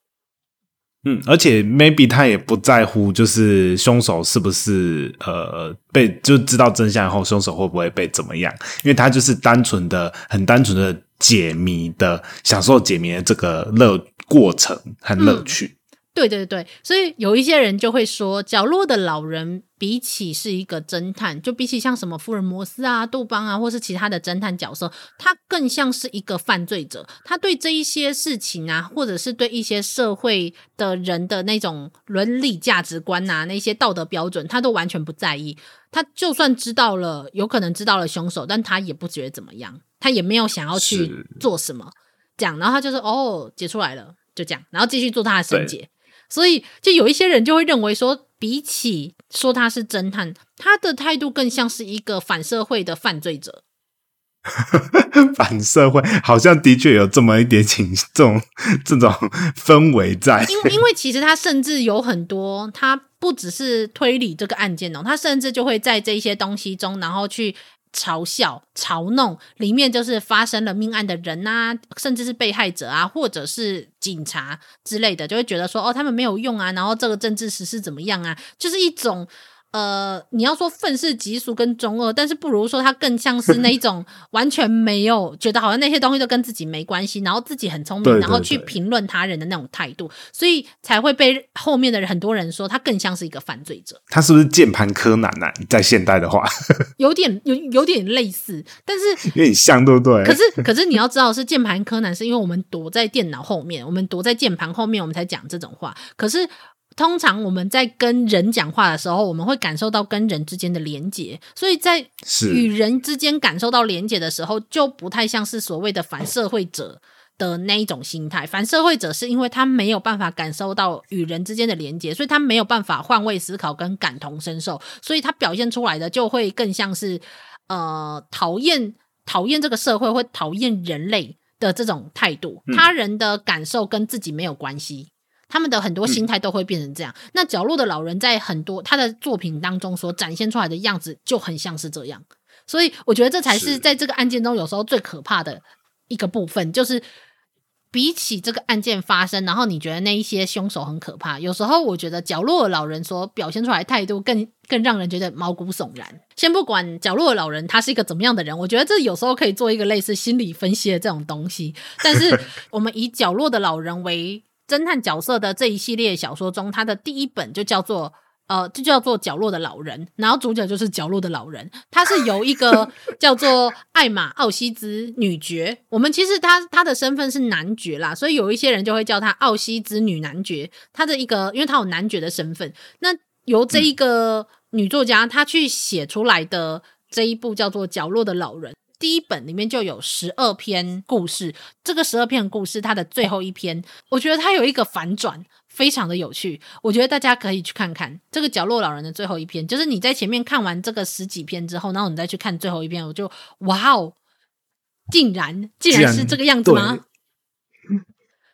[1.08, 8.54] 嗯，而且 maybe 他也不在乎，就是凶手是不是呃被就知道真相以后，凶手会不会被怎么样？
[8.84, 10.96] 因为他就是单纯的很单纯的。
[11.20, 15.76] 解谜的，享受解谜的这个乐过程和乐趣。
[16.18, 27.08] 对对对，所以有一些人就会说，角落的老人比起是一个侦探，就比起像什么福尔摩斯啊、杜邦啊，或是其他的侦探角色，他更像是一个犯罪者。
[27.24, 35.56] 他对这一些事情啊，或者是对一些社会的人的那种伦理价值观啊，那些道德标准，他都完全不在意。
[35.92, 39.80] 他就算知道了，有可能知道了凶手，但他也不觉得怎么样。
[40.00, 41.92] 他也没有想要去做什么，
[42.36, 45.90] 这样，然后他就说：“哦，解出来了，就这样，然后继续做他的绳结。”
[46.30, 53.64] 所以，就有一些人就会认为说，比起说他是侦探，他的态度更像是一个反社会的犯罪者。
[55.36, 58.42] 反社会好像的确有这么一点倾这种
[58.86, 59.12] 这种
[59.56, 60.46] 氛围在。
[60.50, 67.56] 因为因为其实他甚至有很多，他不只是推理这个案件哦，他甚至就会在这些东西中，然后去。
[67.94, 79.28] 嘲笑、嘲弄，里面就是发生了命案的人啊，甚至是被害者啊，或者是警察之类的，就会觉得说，哦，他们没有用啊，然后这个政治时事怎么样啊，就是一种。
[79.72, 94.02] 呃，你要说愤世嫉俗跟中二，但是不如说他更像是那一种 完全没有觉得好像那些东西都跟自己没关系，然后自己很聪明，对对对，然后去评论他人的那种态度，所以才会被后面的人很多人说他更像是一个犯罪者。
[94.08, 95.54] 他是不是键盘柯南呢、啊？
[95.70, 96.48] 在现代的话，
[96.98, 100.24] 有点有有点类似，但是 有点像，对不对？
[100.24, 105.96] 可是可是你要知道，是键盘柯南，是因为我们躲在电脑后面，我们躲在键盘后面，我们才讲这种话。
[106.16, 106.48] 可是。
[106.98, 112.00] 通常我们在跟人讲话的时候，我们会感受到跟人之间的连结，所以在
[112.52, 117.00] 与人之间感受到连结的时候，就不太像是所谓的反社会者
[117.38, 118.48] 的那一种心态。
[118.48, 127.22] 反社会者是因为他没有办法感受到与人之间的连结，所以他没有办法换位思考跟感同身受，所以他表现出来的就会更像是
[127.68, 132.64] 呃讨厌讨厌这个社会，会讨厌人类的这种态度。
[132.76, 135.10] 他人的感受跟自己没有关系。
[135.50, 137.14] 他们的很多心态都会变成这样。
[137.18, 142.24] 嗯、那角落的老人在很多他的作品当中所展现出来的样子就很像是这样，
[142.66, 145.62] 所以我觉得这才是在这个案件中有时候最可怕的
[146.08, 147.02] 一个部分，就是
[147.90, 156.06] 比起这个案件发生，然后你觉得那一些凶手很可怕，有时候我觉得角落的老人所表现出来态度更更让人觉得毛骨悚然。
[156.36, 161.74] 先不管角落的老人他是一个怎么样的人，我觉得这有时候可以做一个类似心理分析的这种东西。
[162.04, 162.38] 但是
[162.72, 168.14] 我们以角落的老人为侦探角色的这一系列小说中，他的第一本就叫做
[168.48, 171.70] 呃，就叫做《角落的老人》，然后主角就是角落的老人。
[171.92, 172.90] 他是由一个
[173.20, 180.72] 叫做艾玛奥西兹女爵，我们其实他他的身份是男爵啦，所以有一些人就会叫他奥西兹女男爵。
[180.94, 183.10] 他的一个，因为他有男爵的身份，那
[183.46, 188.72] 由这一个女作家她去写出来的这一部叫做《角落的老人》。
[189.00, 191.54] 第一本里面就有十二篇故事，
[191.84, 196.60] 这个十二篇故事，它的最后一篇，我觉得它有一个反转，非常的有趣。
[196.82, 204.14] 我觉得大家可以去看看这个角落老人的最后一篇，就是你在前面看完这个十几篇之后，然后你再去看最后一篇，我就哇哦，
[205.12, 207.00] 竟然竟然是这个样子吗？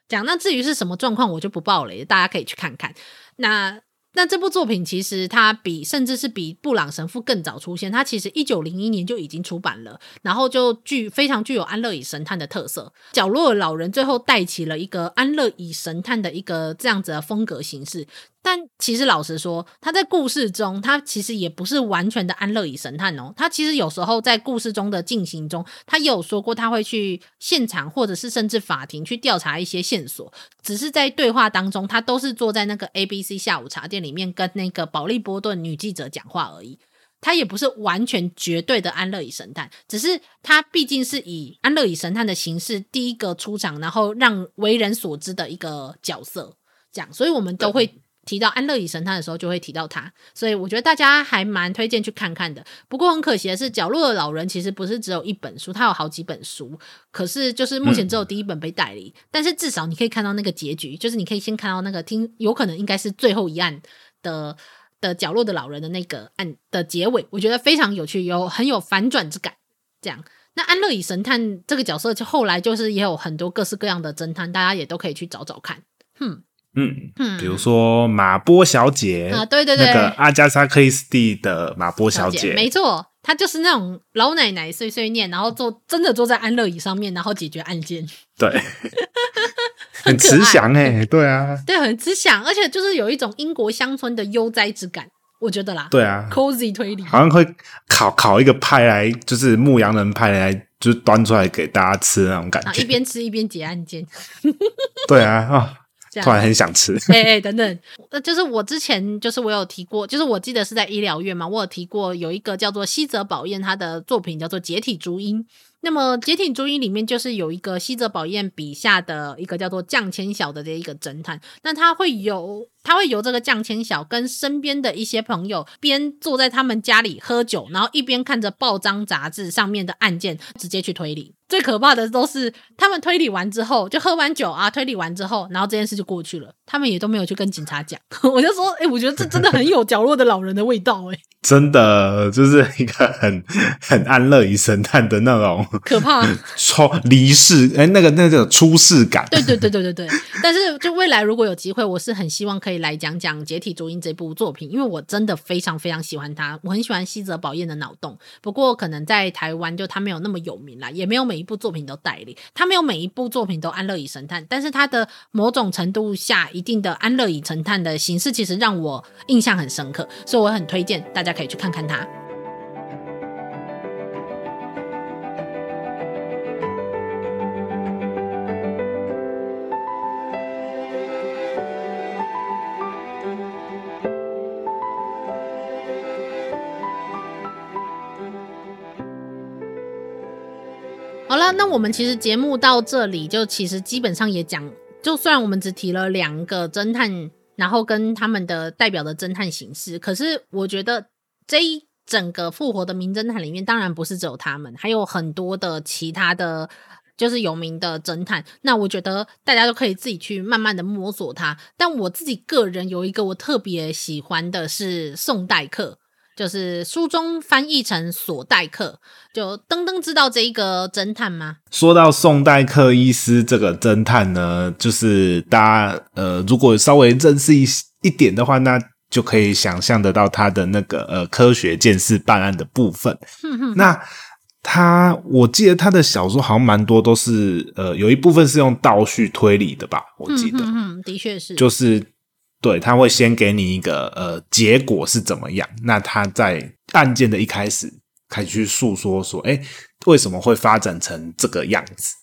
[0.07, 2.93] 讲那 至于是什么状况，我就不爆雷，大家可以去看看。
[3.37, 3.81] 那。
[4.13, 12.93] 那这部作品其实它比甚至是比布朗神父更早出现，它其实一九零一年就已经出版了，然后就具非常具有安乐椅神探的特色。
[13.11, 18.07] 角落老人最后带起了一个安乐椅神探的一个这样子的风格形式。
[18.45, 23.33] 但其实老实说，他在故事中，他其实也不是完全的安乐椅神探哦。
[23.37, 30.31] 他其实有时候在故事中的进行中，他也有说过他会去现场，或者是甚至法庭去调查一些线索。
[30.61, 36.77] 只是在对话当中，他都是坐在那个 ABC 下午茶店里面跟那个保利波顿女记者讲话而已。
[37.21, 46.57] 她也不是完全绝对的安乐椅神探，只是她毕竟是以安乐椅神探的形式第一个出场，然后让为人所知的一个角色。
[46.91, 48.02] 这样，所以我们都会。
[48.25, 52.65] 提到安乐椅神探的时候，就会提到他，所以我觉得大家还蛮推荐去看看的。
[52.87, 56.79] 不过很可惜的是，《角落的老人》其实不是只有一本书，它有好几本书，
[57.11, 59.13] 可是就是目前只有第一本被代理。
[59.29, 63.81] 但是至少你可以看到那个结局，就是你可以先看到那个听，有可能应该是最后一案
[64.21, 64.55] 的
[65.01, 69.55] 的《角落的老人》的那个案的结尾，我觉得非常有趣，有很有反转之感。
[70.01, 70.23] 这样，
[70.53, 75.83] 那安乐椅神探这个角色，就后来就是也有很多各式各样的侦探，大家也都可以去找找看。
[76.17, 76.43] 哼。
[77.39, 88.03] 比如说马波小姐啊，对对对，那个阿加莎克里斯蒂的马波小姐，小姐没错，她就是那种老奶奶碎碎念，然后坐真的坐在安乐椅上面，然后解决案件，
[88.39, 88.49] 对，
[90.03, 95.07] 很慈祥哎，对啊，对，很慈祥，而且就是有一种英国乡村的悠哉之感，
[95.39, 97.45] 我觉得啦，对啊，cozy 推理，好像会
[97.87, 104.03] 烤烤一个派来，就是牧羊人派来，就端出来给大家吃那种感觉，一边吃一边解案件，
[105.07, 105.73] 对啊啊。
[106.21, 107.79] 突然很想吃，哎哎，等等，
[108.11, 115.43] 那就是我之前就是我有提过，就是我记得是在医疗院嘛，我有提过有一个叫做西泽保彦，他的作品叫做《解体足音》。
[115.85, 131.33] 那么《解体足音》里面就是有一个西泽保彦笔下的一个叫做降千晓的这一个侦探，那他会有他会由这个降千晓跟身边的一些朋友边坐在他们家里喝酒，然后一边看着报章杂志上面的案件，直接去推理。
[131.53, 137.99] 最可怕的都是他们推理完之后，就喝完酒啊，推理完之后，然后这件事就过去了，他们也都没有去跟警察讲。
[138.23, 143.43] 我就说，哎、欸，我觉得这真的很有角落的老人的味道、欸，哎，真的就是一个很
[143.79, 146.25] 很安乐椅神探的那种可怕，
[146.57, 149.27] 出离世，哎、欸，那个那个出世感。
[149.29, 150.07] 对对对对对对。
[150.41, 158.17] 但是就未来如果有机会，我是很希望可以来讲讲《解体朱音》这部作品，因为我真的非常非常喜欢它，我很喜欢西泽保彦的脑洞。
[158.41, 172.22] 不过可能在台湾就他没有那么有名啦，也没有每一部作品都代理，他没有每一部作品都安乐以神探，但是他的某种程度下一定的安乐以神探的形式，其实让我印象很深刻，所以我很推荐大家可以去看看他。
[191.33, 201.07] 好了，那我们其实节目到这里就其实基本上也讲，就算我们只提了两个侦探，然后跟他们的代表的侦探形式，可是我觉得
[201.47, 206.69] 这一整个复活的名侦探里面，当然不是只有他们，还有很多的其他的
[207.17, 208.45] 就是有名的侦探。
[208.61, 211.57] 那我觉得大家都可以自己去慢慢的摸索他。
[211.75, 215.97] 但我自己个人有一个我特别喜欢的是宋代克。
[216.35, 218.99] 就是书中翻译成索代克，
[219.33, 221.57] 就登登知道这一个侦探吗？
[221.69, 227.65] 说到宋代克医师这个侦探呢，就是大家呃，如果稍微认识一
[228.01, 228.79] 一点的话，那
[229.09, 233.15] 就可以想象得到他的那个呃科学鉴识办案的部分。
[233.41, 234.01] 哼哼，那
[234.63, 240.01] 他我记得他的小说好像蛮多都是呃有一部分是用倒叙推理的吧？
[240.17, 242.03] 我记得，嗯，的确是，就是。
[242.63, 247.93] 对，他会先给你一个呃结果是怎么样，那他在案件的一开始
[248.29, 249.61] 开始去诉说说，哎，
[250.05, 252.15] 为什么会发展成这个样子？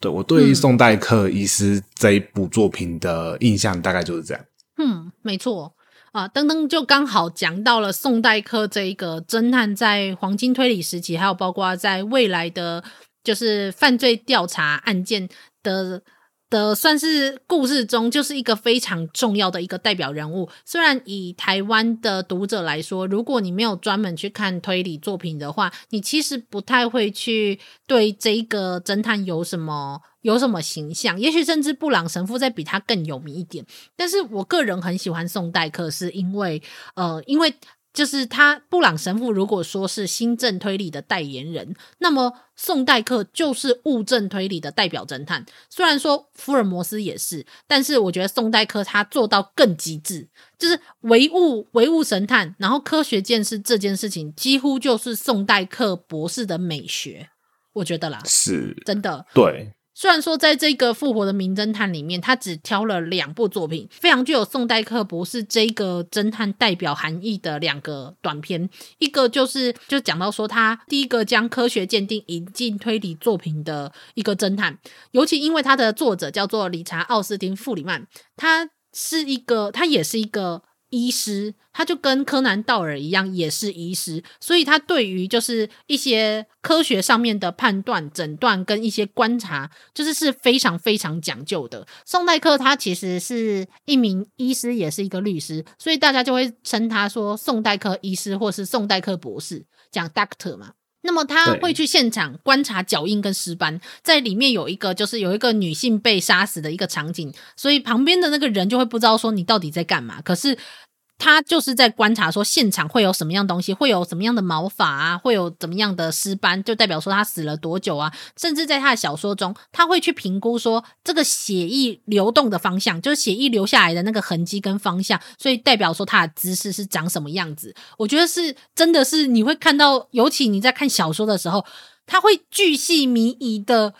[0.00, 4.44] 对，我对于宋代克医师这一部作品的印象大概就是这样。
[4.78, 5.76] 嗯，没错
[6.10, 12.82] 啊，登登就刚好讲到了宋代克这一个侦探在黄金推理时期，还有包括在未来的
[13.22, 15.28] 就是犯罪调查案件
[15.62, 16.02] 的。
[16.48, 20.48] 的算是故事中就是一个非常重要的一个代表人物。
[20.64, 31.18] 虽然以台湾的读者来说，如果你没有专门去看推理作品的话，你其实不太会去对这个侦探有什么有什么形象。
[31.20, 33.64] 也许甚至布朗神父再比他更有名一点。
[33.96, 36.62] 但是我个人很喜欢宋代克，是因为
[36.94, 37.54] 呃，因为。
[37.96, 45.46] 就是他，布朗神父如果说是新政推理的代言人，那么宋代克就是物证推理的代表侦探。
[45.70, 50.28] 虽然说福尔摩斯也是，但是我觉得宋代克他做到更极致，
[50.58, 57.30] 就是唯物唯物神探，然后科学鉴识这件事情，几乎就是宋代克博士的美学，
[57.72, 59.72] 我觉得啦，是真的，对。
[59.98, 68.68] 虽然说，在这个复活的名侦探里面，他只挑了两部作品，非常具有宋代克博士这个侦探代表含义的两个短篇。
[68.98, 74.78] 一个就是就讲到说，他第一个将科学鉴定引进推理作品的一个侦探，
[75.12, 78.06] 尤其因为他的作者叫做理查奥斯汀弗里曼，
[78.36, 80.64] 他是一个，他也是一个。
[80.90, 91.86] 医师，他就跟柯南道尔一样，也是医师，所以他对于就是一些科学上面的判断、诊断跟一些观察，就是是非常非常讲究的。
[92.04, 100.72] 宋代克他其实是一名医师，也是一个律师，所以大家就会称他说宋代克医师或是宋代克博士，讲 doctor 嘛。
[101.06, 110.58] 那么他会去现场观察脚印跟尸斑，在里面有一个就是有一个女性被杀死的一个场景，所以旁边的那个人就会不知道说你到底在干嘛，可是。
[111.18, 118.12] 他就是在观察说现场会有什么样东西，会有什么样的毛发啊，会有怎么样的尸斑，就代表说他死了多久啊。
[118.36, 127.74] 甚至在他的小说中，他会去评估说这个血液流动的方向，就是血液流下来的那个痕迹跟方向，所以代表说他的姿势是长什么样子。
[127.96, 131.64] 我觉得是真的是你会看到，尤其你在看小说的时候，
[132.06, 133.94] 他会巨细靡遗的。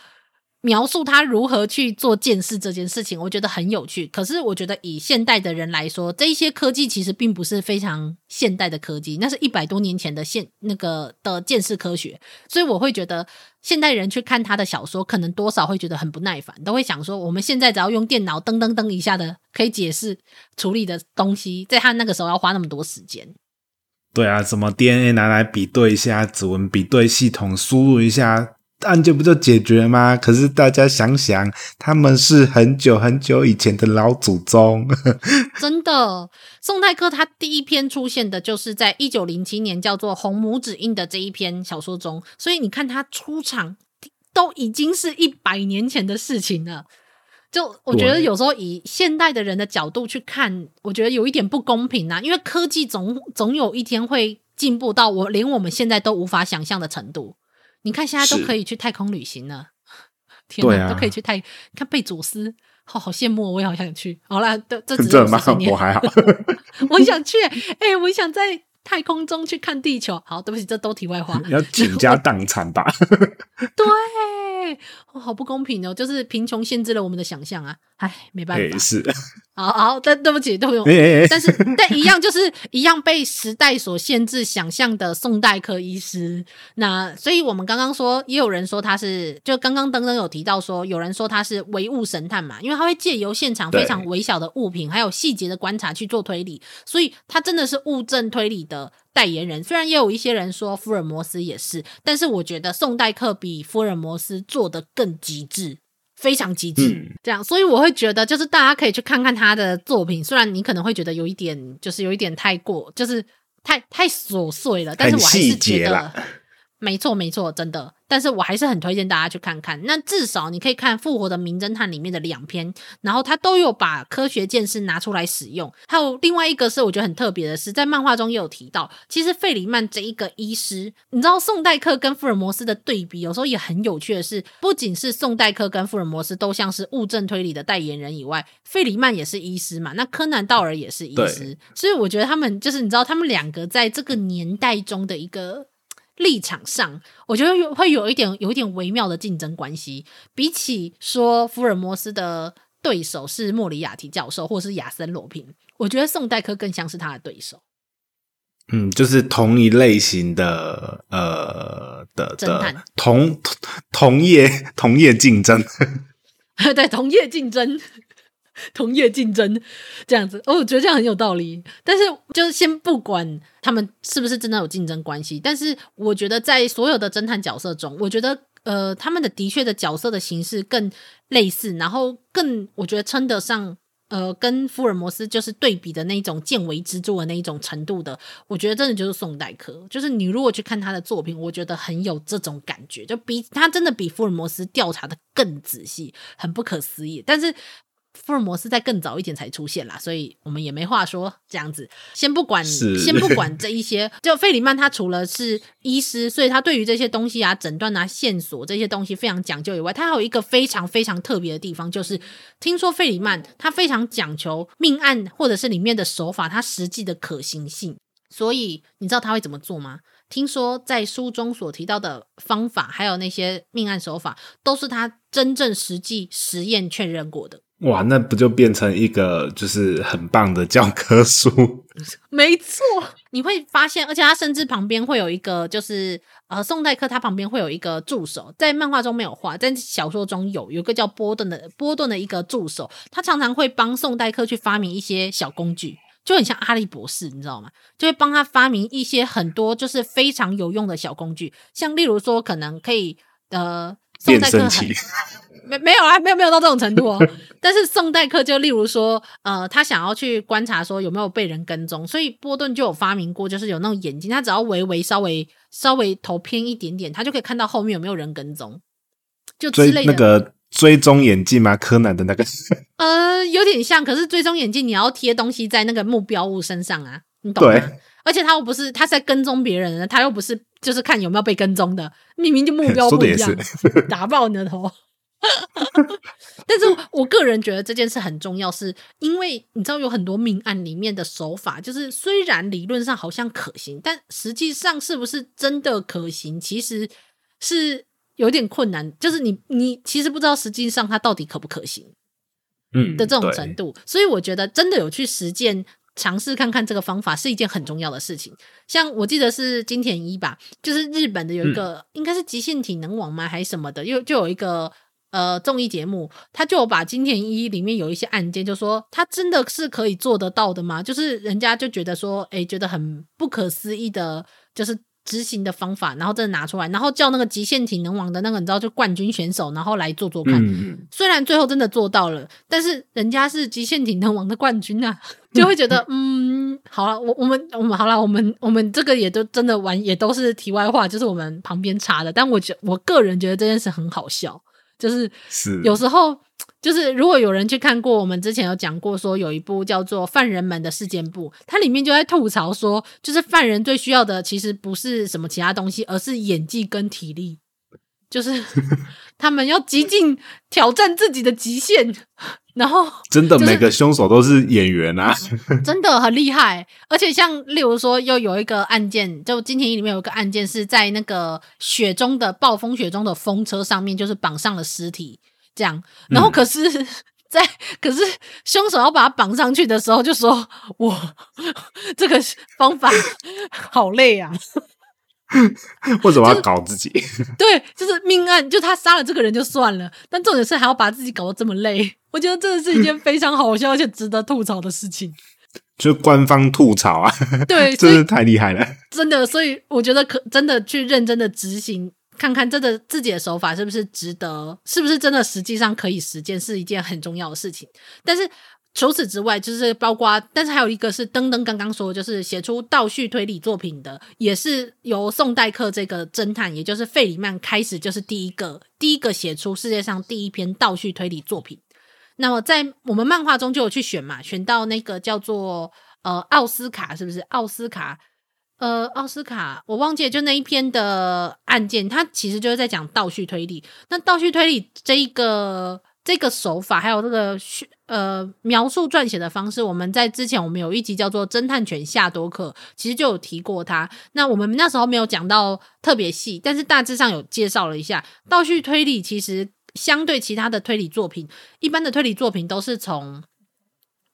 [0.66, 4.04] 描述他如何去做鉴识这件事情，我觉得很有趣。
[4.08, 12.20] 可是我觉得以现代的人来说，这一些科技其实并不是非常现代的科技，那是一百多年前的现那个的鉴识科学。
[12.48, 13.24] 所以我会觉得
[13.62, 20.18] 现代人去看他的小说，可能多少会觉得很不耐烦，都会想说，我们现在只要用电脑噔噔噔一下的可以解释
[20.56, 23.32] 处理的东西，在他那个时候要花那么多时间。
[24.12, 28.55] 对啊，什么 DNA 拿来比对一下，指纹比对系统输入一下。
[28.80, 30.16] 案件不就解决吗？
[30.16, 34.86] 可是大家想想，他们是很久很久以前的老祖宗。
[35.58, 36.28] 真的，
[36.60, 42.22] 宋代克他第一篇出现的就是在一九零七年，叫做《红拇指印》的这一篇小说中。
[42.36, 43.76] 所以你看他出场
[44.34, 46.84] 都已经是一百年前的事情了。
[47.50, 52.20] 就我觉得有时候以现代的人的角度去看，我觉得有一点不公平啊。
[52.20, 57.36] 因为科技总总有一天会进步到我连我们现在都无法想象的程度。
[57.86, 59.68] 你看，现在都可以去太空旅行了，
[60.48, 61.40] 天哪，啊、都可以去太。
[61.76, 62.52] 看贝佐斯，
[62.82, 64.20] 好好羡慕，我也好想去。
[64.28, 65.18] 好啦，这这只是
[65.70, 66.00] 我还好，
[66.90, 67.40] 我想去。
[67.78, 70.20] 哎、欸，我想在太空中去看地球。
[70.26, 71.40] 好，对不起，这都题外话。
[71.46, 72.84] 你要倾家荡产吧？
[73.76, 73.86] 对。
[75.12, 75.92] 哦，好不公平哦！
[75.92, 77.76] 就是贫穷限制了我们的想象啊！
[77.96, 78.62] 哎，没办法。
[78.62, 79.02] 欸、是，
[79.54, 81.26] 好好，但对不起，对不起。
[81.30, 86.44] 但是，但一样就是一样被时代所限制想象的宋代科医师。
[86.74, 98.92] 那所以，我们刚刚说，也有人说他是，就刚刚登登有提到说，有人说他是唯物神探嘛，因为他会借由现场非常微小的物品，还有细节的观察去做推理，所以他真的是物证推理的。
[99.16, 105.78] 代言人虽然也有一些人说福尔摩斯也是，但是我觉得宋代克比福尔摩斯做的更极致，
[106.20, 106.88] 非常极致。
[106.90, 110.22] 嗯、这样，所以我会觉得，就是大家可以去看看他的作品。
[110.22, 113.24] 虽然你可能会觉得有一点，就是有一点太过，就是
[113.64, 116.12] 太太琐碎了，但是我还是觉得，
[116.78, 117.94] 没错没错，真的。
[118.08, 119.80] 但是我还是很推荐大家去看看。
[119.84, 125.72] 那至少你可以看《复活的名侦探》里面的两篇，然后他都有把科学见识拿出来使用。
[125.88, 145.66] 还有另外一个是我觉得很特别的是，在漫画中也有提到，其实费里曼这一个医师，你知道宋代克跟福尔摩斯的对比，有时候也很有趣的是，不仅是宋代克跟福尔摩斯都像是物证推理的代言人以外，费里曼也是医师嘛，那柯南道尔也是医师，所以我觉得他们就是你知道，他们两个在这个年代中的一个。
[146.16, 150.04] 立场上，我觉得有会有一点有一点微妙的竞争关系。
[150.34, 157.62] 比起说福尔摩斯的对手是莫里亚提教授或是亚森罗平，我觉得宋代克更像是他的对手。
[158.72, 163.40] 嗯，就是同一类型的呃的侦探，同
[163.92, 165.62] 同业同业竞争，
[166.74, 167.80] 对，同业竞争。
[168.74, 169.60] 同业竞争
[170.06, 171.62] 这样子，哦，我觉得这样很有道理。
[171.84, 172.04] 但是，
[172.34, 180.90] 就是先不管他们是不是真的有竞争关系，但是我觉得在所有的侦探角色中，我觉得呃，他们的的确的角色的形式更
[181.28, 183.76] 类似，然后更我觉得称得上
[184.08, 197.54] 呃，跟福尔摩斯就是对比的那种见微知著的那一种程度的，我觉得真的就是宋代克，就是你如果去看他的作品，我觉得很有这种感觉，就比他真的比福尔摩斯调查的更仔细，很不可思议，但是。
[198.24, 201.32] 福尔摩斯在更早一点才出现啦，所以我们也没话说。
[201.48, 204.10] 这样子，先不管，先不管这一些。
[204.22, 212.20] 就费里曼他除了是医师，所以他对于这些东西啊、诊断啊、线索这些东西非常讲究以外，他还有一个非常非常特别的地方，就是
[212.58, 217.96] 听说费里曼他非常讲求命案或者是里面的手法，他实际的可行性。
[218.28, 220.00] 所以你知道他会怎么做吗？
[220.28, 227.60] 听说在书中所提到的方法，还有那些命案手法，都是他真正实际实验确认过的。
[227.80, 231.84] 哇，那不就变成一个就是很棒的教科书？
[232.30, 232.82] 没错，
[233.32, 247.68] 你会发现，而且他甚至旁边会有一个，就是呃，宋代克他旁边会有一个助手，在漫画中没有画，在小说中有，有一个叫波顿的波顿的一个助手，他常常会帮宋代克去发明一些小工具，就很像阿笠博士，你知道吗？
[247.98, 253.18] 就会帮他发明一些很多就是非常有用的小工具，像例如说可能可以
[253.50, 254.88] 呃，宋代克很。
[255.66, 257.18] 没没有啊，没有没有到这种程度哦。
[257.60, 268.80] 但是宋代克就例如说，呃，他想要去观察说有没有被人跟踪，所以波顿就有发明过，就是有那种眼睛，他只要微微稍微稍微头偏一点点，他就可以看到后面有没有人跟踪，
[269.58, 270.12] 就之类的。
[270.12, 271.76] 那个追踪眼镜吗？
[271.76, 272.44] 柯南的那个？
[272.98, 277.78] 呃，有点像，可是追踪眼镜你要贴东西在那个目标物身上啊，你懂吗？
[277.78, 277.98] 对。
[278.24, 283.56] 而且他又不是他是在跟踪别人的，他又不是就是看有没有被跟踪的，明明就目标不一样，
[284.08, 284.90] 打爆你的头。
[286.66, 297.08] 但是我个人觉得这件事很重要，是因为你知道有很多命案里面的手法，就是虽然理论上好像可行，但实际上是不是真的可行，其实
[297.60, 298.06] 是
[298.36, 299.16] 有点困难。
[299.18, 302.12] 就是你你其实不知道实际上它到底可不可行，
[302.92, 303.94] 嗯的这种程度。
[304.04, 305.84] 所以我觉得真的有去实践
[306.16, 308.52] 尝试看看这个方法是一件很重要的事情。
[308.88, 314.90] 像我记得是金田一吧，就是日本的有一个、嗯、应该是极限体能网吗还是什么的，又就有一个。
[315.36, 321.02] 呃，综艺节目，他就把金田一里面有一些案件，就说他真的是可以做得到的吗？
[321.02, 330.54] 就是人家就觉得说，哎、欸，觉得很不可思议的，就是执行的方法，然后真的拿出来，然后叫那个极限体能王的那个你知道就冠军选手，然后来做做看。
[330.54, 335.20] 嗯、虽然最后真的做到了，但是人家是极限体能王的冠军啊，
[335.52, 342.32] 就会觉得， 嗯，好了，我我们我们好了，我们我们这个也都真的玩，也都是题外话，就是我们旁边插的。
[342.32, 344.62] 但我觉我个人觉得这件事很好笑。
[344.98, 346.38] 就是是有时候，
[346.80, 357.58] 就是如果有人去看过，我们之前有讲过，说有一部叫做《犯人们的事件簿》，它里面就在吐槽说，就是犯人最需要的其实不是什么其他东西，而是演技跟体力，
[358.30, 358.64] 就是
[359.36, 360.38] 他们要极尽
[360.70, 362.14] 挑战自己的极限。
[362.76, 365.34] 然后 真的每个凶手都是演员啊，
[365.82, 366.86] 真的很厉害。
[367.08, 375.40] 而且像例如说，又有一个案件，就金田一里面有一个案件是在那个雪中的暴风雪中的风车上面，就是绑上了尸体
[375.74, 376.02] 这样。
[376.28, 376.90] 然后可是
[377.48, 377.70] 在，在
[378.00, 378.20] 可是
[378.64, 381.34] 凶手要把它绑上去的时候，就说：“我
[382.16, 382.38] 这个
[382.76, 383.10] 方法
[383.70, 384.52] 好累啊。”
[386.24, 387.08] 为什么要搞自己？
[387.10, 392.16] 就是、对，就是命案，就他杀了这个人就算了，但重点是还要把自己搞得这么累。
[392.32, 395.32] 我觉得这是一件 非常好笑而且值得吐槽的事情。
[395.96, 397.32] 就官方吐槽啊，
[397.66, 399.46] 对， 真是太厉害了，真的。
[399.46, 407.88] 所以我觉得可真的去认真的执行，看看真的自己的手法是不是值得，是不是真的实际上可以实践，是一件很重要的事情。
[408.24, 408.48] 但是。
[408.96, 421.78] 除此之外，就是包括，但是还有一个是登登刚刚说，就是写出倒叙推理作品的，也是由宋代克这个侦探，也就是费里曼开始，就是第一个第一个写出世界上第一篇倒叙推理作品。
[422.36, 425.92] 那么在我们漫画中就有去选嘛，选到那个叫做
[426.22, 428.18] 呃奥斯卡，是不是奥斯卡？
[428.78, 433.84] 呃，奥斯卡，我忘记了，就那一篇的案件，它其实就是在讲倒叙推理。
[434.08, 436.00] 那倒叙推理这一个。
[436.26, 437.56] 这个手法还有这个
[438.06, 444.10] 呃描述撰写的方式，我们在之前我们有一集叫做《侦探犬夏多克》，其实就有提过它。
[444.32, 449.22] 那我们那时候没有讲到特别细，但是大致上有介绍了一下倒叙推理。
[449.22, 451.48] 其实相对其他的推理作品，
[451.78, 453.44] 一般的推理作品都是从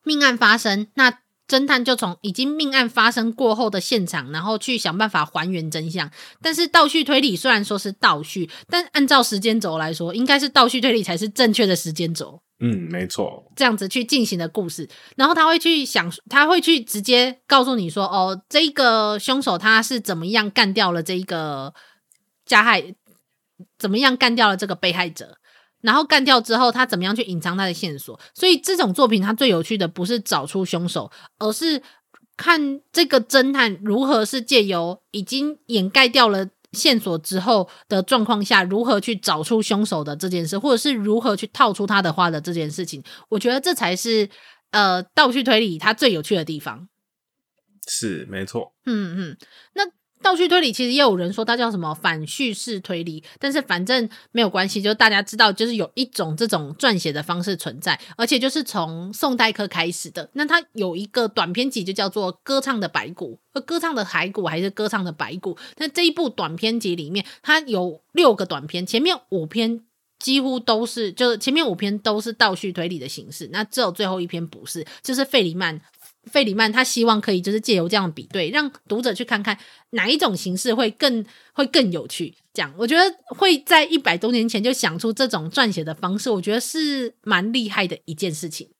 [0.02, 1.22] 命案发生那。
[1.48, 6.10] 侦探就从已经命案发生过后的现场，然后去想办法还原真相。
[6.40, 12.40] 但是倒叙推理虽然说是倒叙，但按照时间轴来说，应该是倒叙推理才是正确的时间轴。
[12.60, 13.44] 嗯，没错。
[13.56, 21.74] 这样子去进行的故事，然后他会去想，他会去直接告诉你说：“哦，这个凶手他是怎么样干掉了这一个
[22.47, 22.94] 加害。”
[23.78, 25.39] 怎么样干掉了这个被害者，
[25.83, 28.19] 然后干掉之后他怎么样去隐藏他的线索。
[28.35, 31.83] 所以这种作品它最有趣的不是找出凶手，而是
[32.37, 43.05] 看这个侦探如何是借由已经掩盖掉了线索之后的状况下，如何去找出凶手的这件事，或者是如何去套出他的话的这件事情。
[43.29, 44.29] 我觉得这才是
[44.71, 46.89] 呃倒叙推理它最有趣的地方。
[47.87, 49.37] 是没错，嗯嗯，
[49.75, 49.83] 那
[50.23, 60.31] 倒叙推理其实也有人说它叫什么反叙事推理，但是反正没有关系，就大家知道，就是有一种这种撰写的方式存在，而且就是从宋代科开始的。
[60.35, 65.59] 那它有一个短篇集，就叫做《歌唱的白骨》，呃，歌唱的骸骨还是歌唱的白骨？
[65.77, 69.81] 那这一部短篇集里面，它有六个短篇，前面五篇
[70.19, 75.81] 几乎都是，就是前面五篇都是倒叙推理的形式，那只有最后一篇不是，就是费里曼。
[76.31, 79.59] 费里曼他希望可以就是借由这样比对，让读者去看看
[79.90, 82.35] 哪一种形式会更会更有趣。
[82.55, 88.70] 这样，我觉得会在一百多年前就想出这种撰写的方式，我觉得是蛮厉害的一件事情。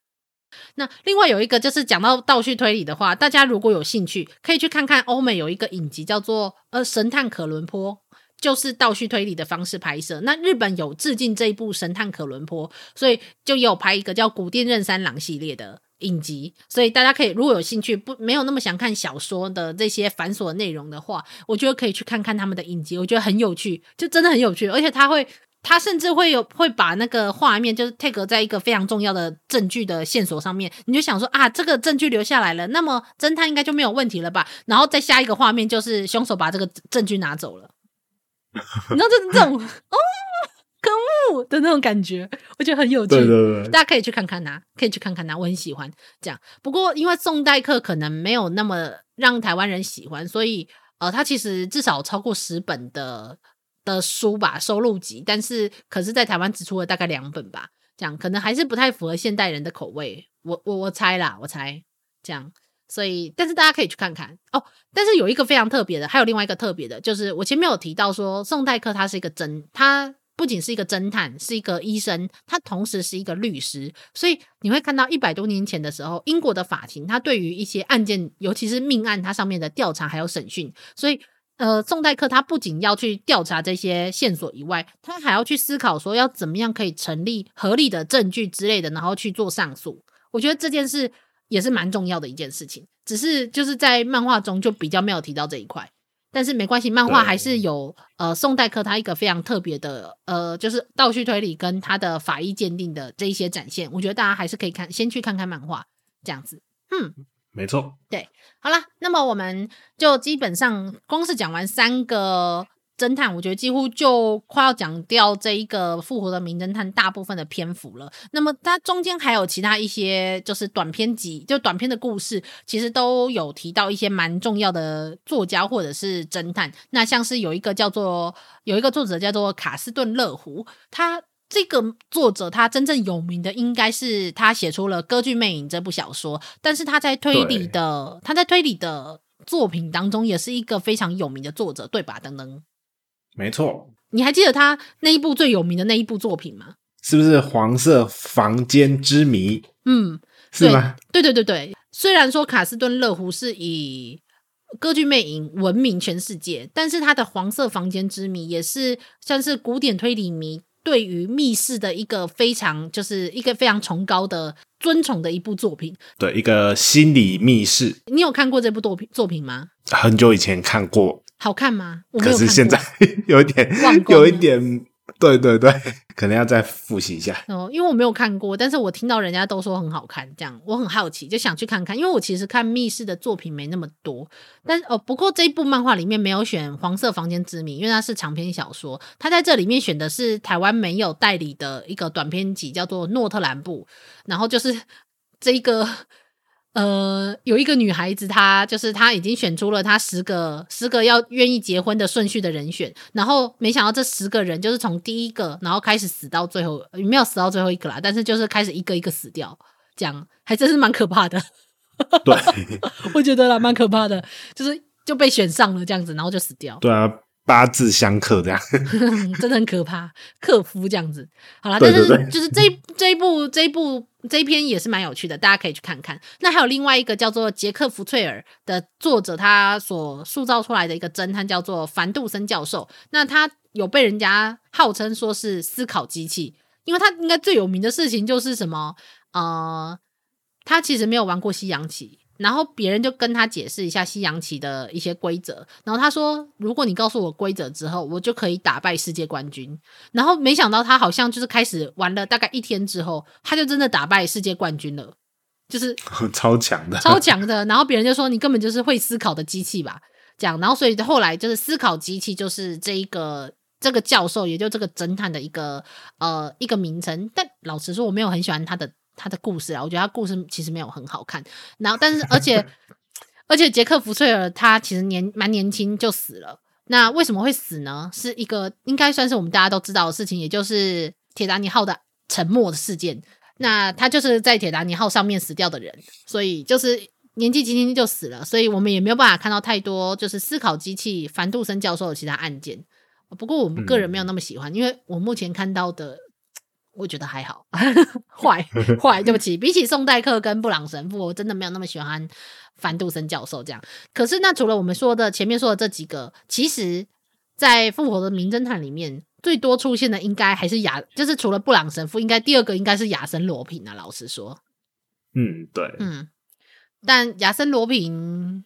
[0.75, 7.91] 那另外有一个就是讲到倒叙推理的话，大家如果有兴趣，可以去看看欧美有一个影集叫做呃《神探可伦坡》，
[8.39, 10.21] 就是倒叙推理的方式拍摄。
[10.21, 15.81] 那日本有致敬这一部《神探可伦坡》，所以就有拍一个叫《古殿任三郎》系列的。
[16.03, 25.27] 影集，所以大家可以如果有兴趣，不没有那么想看小说的这些繁琐内容的话，我觉得可以去看看他们的影集，我觉得很有趣，就真的很有趣，而且他会，
[25.61, 34.47] 他甚至会有会把那个画面就是 take 在一个非常重要的证据的线索上面，你就想说啊，这个证据留下来了，那么侦探应该就没有问题了吧？
[34.65, 37.69] 然后再下一个画面就是凶手把这个证据拿走了，
[38.91, 39.97] 你知道这这种哦。
[40.83, 42.29] 可恶的那种感觉，
[42.59, 43.15] 我觉得很有趣。
[43.15, 45.89] 对对对，大家可以去看看呐、啊，可以去看看呐、啊，我很喜欢
[46.19, 46.37] 这样。
[46.61, 50.67] 不过因为宋代课可能没有那么让台湾人喜欢，所以
[50.99, 53.37] 呃，它其实至少超过十本的
[53.85, 55.23] 的书吧，收录集。
[55.25, 60.27] 但是可是在台湾只出了大概两本吧，这样可能还是不太符合现代人的口味。
[60.43, 61.81] 我我我猜啦，我猜
[62.21, 62.51] 这样。
[62.89, 64.61] 所以，但是大家可以去看看哦。
[64.93, 70.13] 但是有一个非常特别的，还有另外一个特别的，就是我前面有提到说宋代课他是一个真他。
[70.35, 81.19] 不仅是一个侦探，是一个医生，他同时是一个律师，所以你会看到一百多年前的时候，英国的法庭，他对于一些案件，尤其是命案，它上面的调查还有审讯，所以
[81.57, 90.03] 呃，宋代克他不仅要去调查这些线索以外，他还要去思考说要怎么样可以成立合理的证据之类的，然后去做上诉。
[90.31, 91.11] 我觉得这件事
[91.49, 95.87] 也是蛮重要的一件事情，只是就是在漫画中就比较没有提到这一块。
[96.33, 105.85] 但是没关系，漫画还是有呃宋代科他一个非常特别的呃，就是倒叙推理跟他的法医鉴定的这一些展现，我觉得大家还是可以看，先去看看漫画
[106.23, 106.61] 这样子。
[106.89, 107.13] 嗯，
[107.51, 108.27] 没错，对，
[108.59, 112.67] 好啦，那么我们就基本上光是讲完三个。
[112.95, 118.11] 侦探，我觉得几乎就快要讲掉这一个复活的名侦探大部分的篇幅了。
[118.31, 126.71] 那么它中间还有其他一些，就是短篇集，就短篇的故事，其实都有提到一些蛮重要的作家或者是侦探。
[126.91, 128.33] 那像是有一个叫做
[128.63, 142.19] 有一个作者叫做卡斯顿·勒胡，他这个作者他真正有名的应该是他写出了《歌剧魅影》这部小说，但是他在推理的他在推理的作品当中也是一个非常有名的作者，对吧？
[142.19, 142.63] 等等。
[143.35, 146.75] 没错，你还记得他那一部最有名的那一部作品吗？
[147.01, 149.59] 是不是《黄色房间之谜》？
[149.85, 150.19] 嗯，
[150.51, 150.95] 是吗？
[151.11, 154.21] 对对对对，虽然说卡斯顿·乐胡是以
[154.79, 165.95] 歌剧魅影闻名全世界，但是他的《黄色房间之谜》也是算是古典推理迷对于密室的一个非常就是一个非常崇高的尊崇的一部作品。
[166.17, 167.95] 对，一个心理密室。
[168.05, 169.67] 你有看过这部作品作品吗？
[169.91, 171.22] 很久以前看过。
[171.43, 172.03] 好看吗？
[172.11, 172.79] 我可是现在
[173.27, 173.69] 有一点，
[174.07, 174.85] 有一点，
[175.19, 175.69] 对对对，
[176.15, 177.69] 可能要再复习一下哦。
[177.69, 181.97] 因为我没有看过，但是我听到人家都说很好看，这样我很好奇，就想去看看。
[181.97, 184.25] 因为我其实看密室的作品没那么多，
[184.65, 193.85] 但哦，不过这一部漫画里面没有选《黄色房间之谜》，因为它是长篇小说，它在这里面选的是台湾没有代理的一个短篇集，叫做《诺特兰布》，
[194.25, 194.73] 然后就是
[195.41, 195.85] 这一个。
[196.73, 209.57] 呃，有一个女孩子，她就是她已经选出了她十个十个要愿意结婚的顺序的人选，然后没想到这十个人就是从第一个，然后开始死到最后，没有死到最后一个啦，但是就是开始一个一个死掉，
[209.95, 211.39] 这样还真是蛮可怕的。
[212.25, 212.35] 对，
[213.13, 214.23] 我觉得啦，蛮可怕的，
[214.55, 216.77] 就是就被选上了这样子，然后就死掉。
[216.81, 217.11] 对啊。
[217.45, 218.57] 八字相克这样，
[219.37, 220.09] 真的很可怕。
[220.39, 221.27] 克夫这样子，
[221.61, 226.19] 好啦，但是就是这一这一部这一部这一篇也是蛮有趣的，大家可以去看看。
[226.39, 232.87] 那还有另外一个叫做杰克·福翠尔的作者，他所塑造出来的一个侦探叫做凡杜森教授。
[233.09, 236.55] 那他有被人家号称说是思考机器，
[236.85, 238.95] 因为他应该最有名的事情就是什么？
[239.33, 239.99] 呃，
[240.63, 242.19] 他其实没有玩过西洋棋。
[242.37, 249.79] 然后别人就跟他解释一下西洋棋的一些规则，然后他说：“如果你告诉我规则之后，我就可以打败世界冠军。”
[250.11, 255.13] 然后没想到他好像就是开始玩了大概一天之后，他就真的打败世界冠军了，
[255.69, 255.95] 就是
[256.33, 257.63] 超强的，超强的。
[257.65, 260.01] 然后别人就说：“你根本就是会思考的机器吧？”
[260.35, 265.83] 这样，然后所以后来就是思考机器就是这一个这个教授，也就这个侦探的一个
[266.17, 267.29] 呃一个名称。
[267.35, 268.91] 但老实说，我没有很喜欢他的。
[269.15, 271.43] 他的故事啊，我觉得他故事其实没有很好看。
[271.77, 272.65] 然后，但是而且
[273.47, 276.59] 而且杰克·福翠尔他其实年蛮年轻就死了。
[276.87, 278.09] 那为什么会死呢？
[278.13, 283.21] 是一个应该算是我们大家都知道的事情，也就是铁达尼号的沉没的事件。
[283.57, 285.93] 那他就是在铁达尼号上面死掉的人，
[286.25, 286.99] 所以就是
[287.35, 288.43] 年纪轻轻就死了。
[288.43, 292.83] 所以我们也没有办法看到太多就是思考机器凡杜森教授的其他案件。
[293.37, 296.17] 不过我们个人没有那么喜欢，嗯、因为我目前看到的。
[296.93, 297.65] 我觉得还好，
[298.29, 298.61] 坏
[299.01, 299.57] 坏，对不起。
[299.57, 302.27] 比起宋代克跟布朗神父，我真的没有那么喜欢
[302.75, 303.81] 凡杜森教授这样。
[304.13, 307.07] 可是，那除了我们说的前面说的这几个，其实，
[307.55, 313.93] 在复活的名侦探里面，最多出现的应该还是亚，就是除了布朗神父，应该第二个应该是亚森罗平啊。
[313.93, 314.59] 老实说，
[315.33, 316.29] 嗯，对，嗯，
[317.05, 318.63] 但亚森罗平，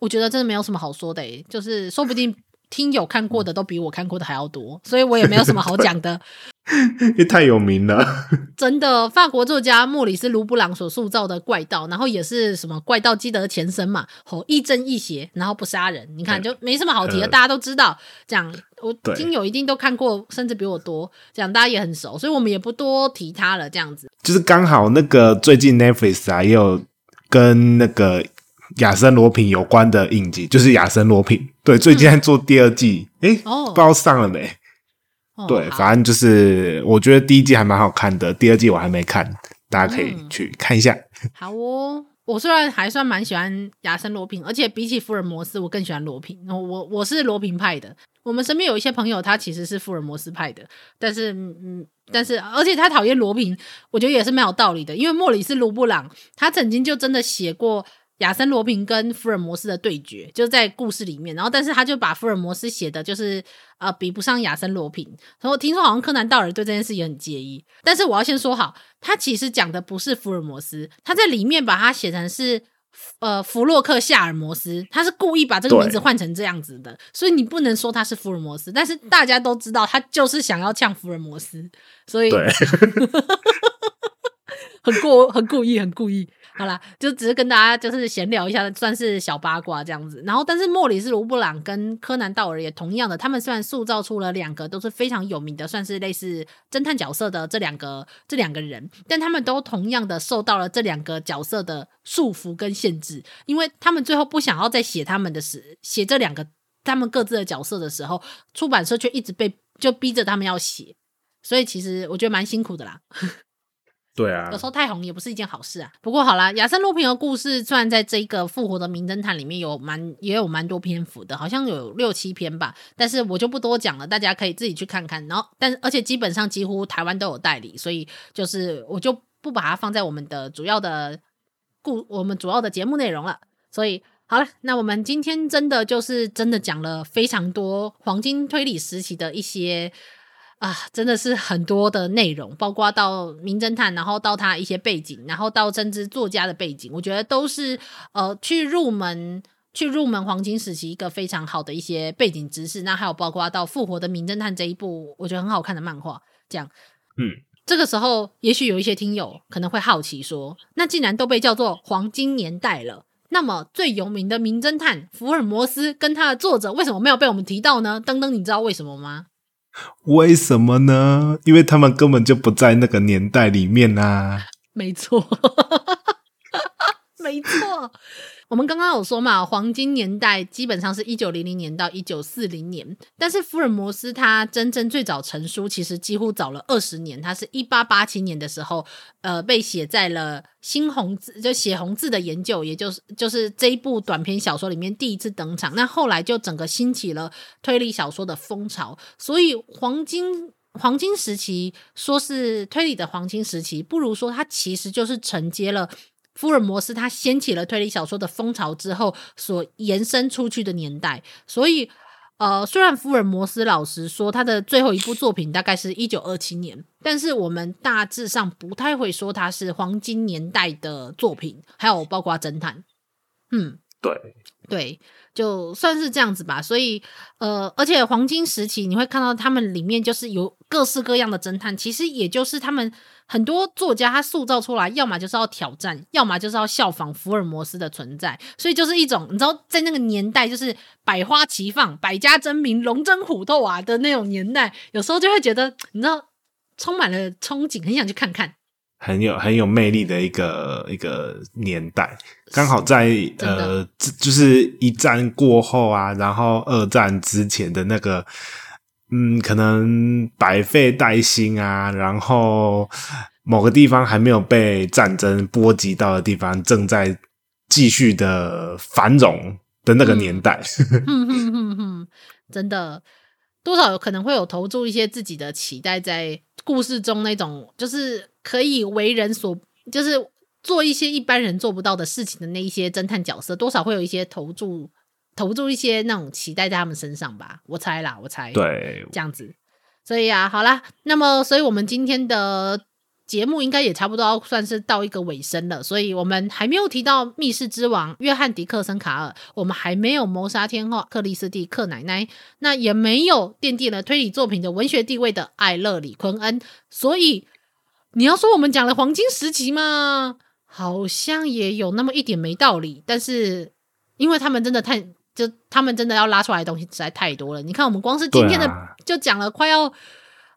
[0.00, 2.36] 我觉得真的没有什么好说的诶，就是说不定
[2.70, 6.20] 听友看过的都比我看过的还要多，所以我也没有什么好讲的。
[7.16, 8.04] 也太有名了，
[8.58, 9.08] 真的。
[9.08, 17.96] 法国作家莫里斯·卢布朗所塑造的怪盗，然后也是什么怪盗基德的前身嘛，吼，亦正亦邪，然后不杀人，你看就没什么好提的，呃、大家都知道。
[18.26, 18.52] 这样，
[18.82, 23.70] 我听友一定都看过，甚至比我多，这样大家也很熟，所以我们也不多提他了。
[23.70, 26.82] 这样子，就是刚好那个最近 Netflix 啊，也有
[27.28, 28.24] 跟那个
[28.78, 31.48] 亚森罗平有关的影集，就是亚森罗平。
[31.62, 34.50] 对，最近在做第二季，哎、嗯欸哦、不知道上了没？
[35.46, 39.30] 对，反正就是我觉得第一季还蛮好看的，第二季我还没看，
[39.68, 40.94] 大家可以去看一下。
[40.94, 46.38] 嗯、好哦，我虽然还算蛮喜欢亚森罗平，而且比起福尔摩斯，我更喜欢罗平。
[46.48, 47.94] 我我是罗平派的。
[48.22, 50.66] 我们身边有一些朋友，他其实是福尔摩斯派的，
[50.98, 53.56] 但是嗯，但是而且他讨厌罗平，
[53.90, 57.84] 我觉得也是蛮有道理的，因为莫里斯卢布朗他曾经就真的写过。
[58.18, 63.44] 亚森罗平跟福尔摩斯的对决，就在故事里面，然后但是他就把福尔摩斯写的就是
[63.78, 65.06] 呃比不上亚森罗平，
[65.40, 72.62] 然后听说好像柯南道尔对这件事也很介意，但是我要先说好，他其实讲的不是福尔摩斯，他在里面把它写成是
[73.20, 81.70] 呃弗洛克夏尔摩斯，他是故意把这个名字换成这样子的，所以你不能说他是福尔摩斯，但是大家都知道他就是想要呛福尔摩斯，
[82.06, 82.48] 所以对。
[84.82, 86.28] 很过很故意很故意。
[86.58, 90.22] 好啦，就只是跟大家就是闲聊一下，算是小八卦这样子。
[90.24, 106.46] 然后，但是莫里斯·卢布朗跟柯南·道尔也同样的，他们虽然塑造出了两个都是非常有名的，算是类似侦探角色的这两个这两个人，但他们都同样的受到了这两个角色的束缚跟限制，因为他们最后不想要再写他们的时，写这两个
[106.82, 108.22] 他们各自的角色的时候，
[108.54, 110.96] 出版社却一直被就逼着他们要写，
[111.42, 113.00] 所以其实我觉得蛮辛苦的啦。
[114.16, 115.92] 对啊，有时候太红也不是一件好事啊。
[116.00, 122.74] 不过好啦，亚森罗平的故事虽然在这一个复活的名侦探里面有蛮也有蛮多篇幅的，好像有六七篇吧。
[122.96, 125.24] 但是我就不多讲了，大家可以自己去看看。
[125.28, 131.20] 然后，但而且基本上几乎台湾都有代理，所以就是我就不把它放在我们的主要的
[131.82, 133.38] 故我们主要的节目内容了。
[133.70, 139.92] 所以好了，那我们今天真的就是真的讲了非常多黄金推理时期的一些。
[140.58, 147.78] 啊，真的是很多的内容，包括到名侦探，然后到他一些背景，然后到甚至作家的背景，我觉得都是
[148.12, 149.42] 呃去入门
[149.74, 152.80] 去入门黄金时期一个非常好的一些背景知识。
[152.82, 156.22] 那还有包括到复活的名侦探这一部，我觉得很好看的漫画。
[156.48, 156.70] 这样，
[157.18, 168.00] 嗯，这个时候也许有一些听友可能会好奇说，那既然都被叫做黄金年代了，那么最有名的名侦探福尔摩斯跟他的作者为什么没有被我们提到呢？
[168.00, 169.26] 登登，你知道为什么吗？
[170.04, 171.38] 为什么呢？
[171.44, 174.46] 因为他们根本就不在那个年代里面啊！
[174.72, 175.26] 没错，
[177.26, 177.90] 没错。
[178.48, 187.20] 我们刚刚有说嘛，黄金年代基本上是一九零零年到一九四零年，但是福尔摩斯他真正最早成书，其实几乎早了二十年。
[187.20, 188.86] 他是一八八七年的时候，
[189.22, 195.74] 呃，被写在了猩红字，就血红字的研究，也就是就是这一部短篇小说里面第一次登场。
[195.74, 197.32] 那后来就整个兴起了
[197.62, 205.90] 推理小说的风潮，所以黄金黄金时期说是推理的黄金时期，不如说它其实就是承接了。
[206.36, 211.90] 福尔摩斯他掀起了推理小说的风潮之后，所延伸出去的年代，所以
[212.36, 222.84] 呃，虽然福尔摩斯老实说他的最后一部作品大概是一九二七年，但是我们大致上不太会说他是黄金年代的作品，还有包括侦探，
[223.50, 224.36] 嗯，对。
[224.68, 225.00] 对。
[225.34, 227.02] 就算是这样子吧，所以
[227.36, 232.90] 呃，而且黄金时期你会看到他们里面就是有各式各样的侦探，其实也就是他们
[233.26, 240.74] 很多作家他塑造出来，要么就是要挑战，要么就是要效仿福尔摩斯的存在，所以就是一种你知道，在那个年代就是
[241.04, 246.30] 百花齐放、百家争鸣、龙争虎斗啊的那种年代，有时候就会觉得你知道
[246.78, 248.54] 充满了憧憬，很想去看看。
[249.06, 252.18] 很有很有魅力的一个一个年代，
[252.50, 253.08] 刚好在
[253.38, 253.88] 呃，
[254.18, 258.26] 就是一战过后啊，然后二战之前的那个，
[259.12, 262.90] 嗯，可能百废待兴啊，然后
[263.44, 267.16] 某个地方还没有被战争波及到的地方，正在
[267.68, 270.60] 继续的繁荣的那个年代。
[271.06, 272.08] 嗯
[272.52, 273.00] 真的，
[273.62, 278.30] 多少有可能会有投注一些自己的期待在故事中，那种就是。
[278.46, 279.58] 可以为人所，
[279.90, 280.24] 就是
[280.62, 284.88] 做一些一般人做不到的事情的那一些侦探角色，多少会有一些投注，
[285.34, 287.58] 投注一些那种期待在他们身上吧。
[287.66, 289.52] 我猜啦，我猜，对，这样子。
[290.04, 292.86] 所以啊，好啦，那么，所以我们今天的
[293.26, 295.82] 节目应该也差不多要算是到一个尾声了。
[295.82, 302.28] 所以我们还没有提到密室之王约翰迪克森卡尔，我们还没有谋杀天后克里斯蒂克奶奶，
[302.60, 307.48] 那也没有奠定了推理作品的文学地位的艾勒里昆恩，所以。
[308.16, 310.36] 你要说我们讲了黄金时期吗？
[310.64, 313.72] 好像也有那么一点没道理，但是
[314.16, 315.00] 因为他们真的太，
[315.34, 317.60] 就他们真的要拉出来的东西实在太多了。
[317.60, 318.66] 你看，我们光是今天的
[319.04, 319.92] 就讲了快要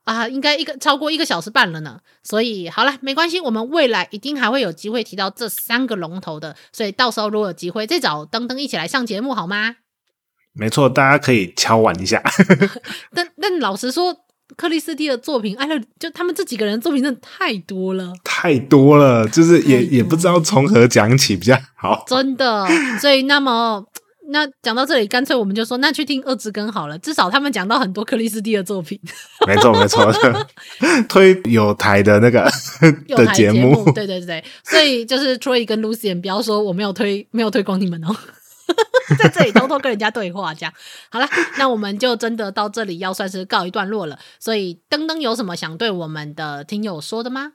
[0.06, 2.00] 啊，应该一个超过一个小时半了呢。
[2.24, 6.56] 所以好了，没关系，我们未来一定还会有机会提到这三个龙头的。
[6.72, 9.76] 所以到时候如果有机会再找登登一起来上节目，好吗？
[10.54, 12.24] 没错，大家可以敲碗一下。
[13.14, 14.26] 但但老实说。
[14.58, 15.68] 克里斯蒂的作品，哎，
[16.00, 22.04] 就他们这几个人的作品真的太多了，太多了，就是也也不知道从何讲起比较好。
[22.08, 22.68] 真的，
[23.00, 23.86] 所以那么
[24.32, 29.00] 那讲到这里，干脆我们就说，那去听二之根好了，至少他们讲到很多克里斯蒂的作品。
[29.48, 30.12] 没错没错，
[31.08, 32.52] 推有台的那个
[33.08, 38.16] 的节目，对对对，所以就是 Troy 跟 Lucien，不要说我没有推，没有推广你们哦。
[39.18, 40.74] 在这里偷偷跟人家对话，这样
[41.10, 41.28] 好了，
[41.58, 44.20] 那我们就真的到这里要算是告一段落了。
[44.40, 47.54] 所以，登登有什么想对我们的听友说的吗？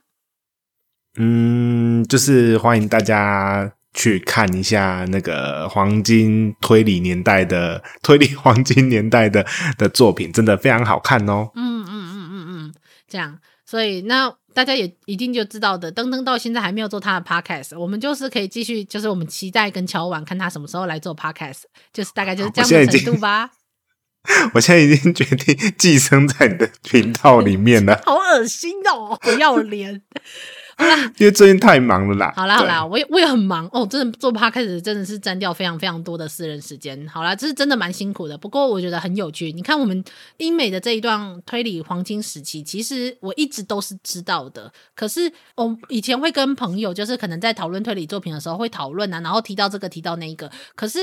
[1.17, 9.47] 嗯，就是欢迎大家去看一下那个黄金推理年代的推理黄金年代的
[9.79, 11.51] 的作品，真的非常好看哦。
[11.55, 12.75] 嗯嗯嗯嗯嗯，
[13.07, 13.39] 这样，
[13.75, 14.33] 所以那。
[14.55, 23.51] 大家也一定就知道的，登登到现在还没有做他的 podcast，我们就是可以继续，就是我们期待跟乔婉，看他什么时候来做 podcast，就是大概就是这样的程度吧。
[24.55, 30.03] 我现在已经决定寄生在你的频道里面了， 好恶心哦，不要脸。
[31.19, 32.33] 因为最近太忙了啦。
[32.37, 37.07] 好啦好啦，我也我也很忙哦，真的做 podcast 真的是占掉非常非常多的私人时间。
[37.09, 39.53] 好啦，这是真的蛮辛苦的，不过我觉得很有趣。
[39.53, 40.05] 你看我们
[40.39, 44.73] 英美的这一段推理黄金时期，其实我一直都是知道的。
[44.95, 50.99] 可是我以前会跟朋友，就是可能在讨论推理作品的时候会讨论啊，然后提到这个提到那一个，可是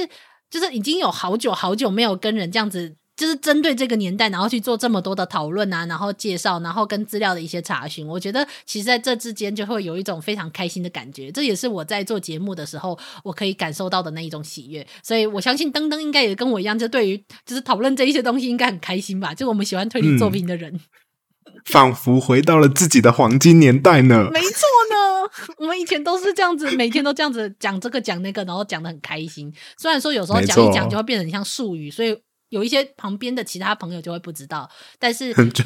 [0.50, 2.96] 就是已经有好久好久没有跟人这样子。
[3.22, 11.32] 就是针对这个年代，然后去做这么多的讨论啊，然后介绍，然后跟资料的一些查询，我觉得其实在这之间就会有一种非常开心的感觉。
[11.32, 14.84] 这也是我在做节目的时候，我可以感受到的那一种喜悦。
[15.04, 19.36] 所以我相信登登应该也跟我一样，就对于就是讨论这一些东西应该很开心吧？
[19.36, 20.82] 就我们喜欢推理作品的人，嗯、
[21.66, 24.32] 仿佛回到了自己的黄金年代呢。
[24.34, 25.30] 没错呢，
[25.60, 29.54] 我们以前都是这样子，每天都这样子讲这个讲那个，然后讲的很开心。
[29.78, 32.18] 虽然说有时候讲一讲就会变成像术语，所以。
[32.52, 34.70] 有一些旁边的其他朋友就会不知道，
[35.00, 35.64] 但是 就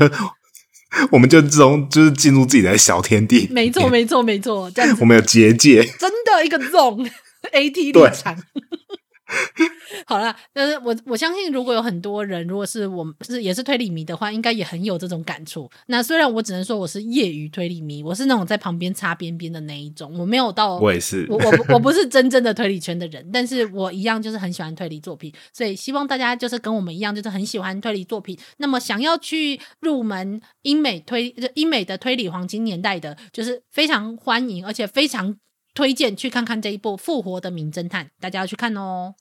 [1.12, 3.48] 我们就这种就是进入自己的小天地。
[3.52, 7.10] 没错，没错，没错，这样子我们有结界，真的一个 zone
[7.52, 8.36] AT 立场。
[10.06, 15.70] 好了，但是我我相信，如果有很多人，如果是我们是也是推理迷的话，应该也很有这种感触。
[15.88, 28.38] 那虽然我只能说我是业余推理迷，我是那种在旁边擦边边的那一种，我没有到，我也是，我我我不是真正的推理圈的人，但是我一样就是很喜欢推理作品，所以希望大家就是跟我们一样，就是很喜欢推理作品。
[28.58, 35.36] 那么想要去入门英美推英美的推理黄金年代的，就是非常欢迎，而且非常。
[35.76, 39.14] 推荐去看看这一部《复活的名侦探》，大家要去看哦。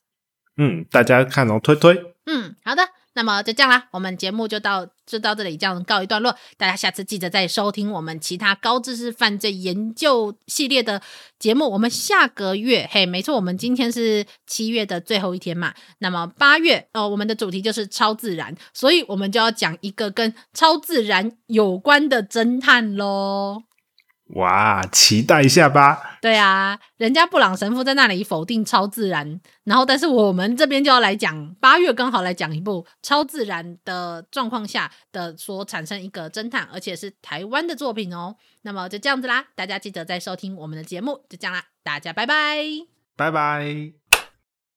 [0.57, 2.01] 嗯，大家看哦，推推。
[2.25, 2.81] 嗯，好的。
[3.17, 6.35] 那么就这样啦，我们节目就到就到这里，这样告一段落。
[6.57, 11.01] 大家下次记得再收听我们其他高知识犯罪研究系列的
[11.39, 11.71] 节目。
[11.71, 15.73] 我们下个月，嘿，没错，我们今天是七月的最后一天嘛。
[15.99, 23.63] 那么八月，呃，我们的主题就是超自然，所以我们就要讲一个跟超自然有关的侦探喽。
[24.33, 26.17] 哇，期待一下吧！
[26.19, 38.35] 对啊，人家布朗神父在那里否定超自然，然后但是我们这边就要来讲，八月刚好来讲一部超自然的状况下的所产生一个侦探，而且是台湾的作品哦。
[38.63, 42.57] 那么就这样子啦，大家记得再收听我们的节目，就这样啦，大家拜拜，
[43.15, 43.91] 拜拜。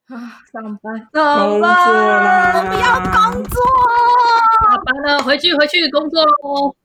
[0.09, 2.53] 啊，上班，工作啦！
[2.55, 3.63] 我不要工作，
[4.69, 6.77] 下班了，回去回去工作喽。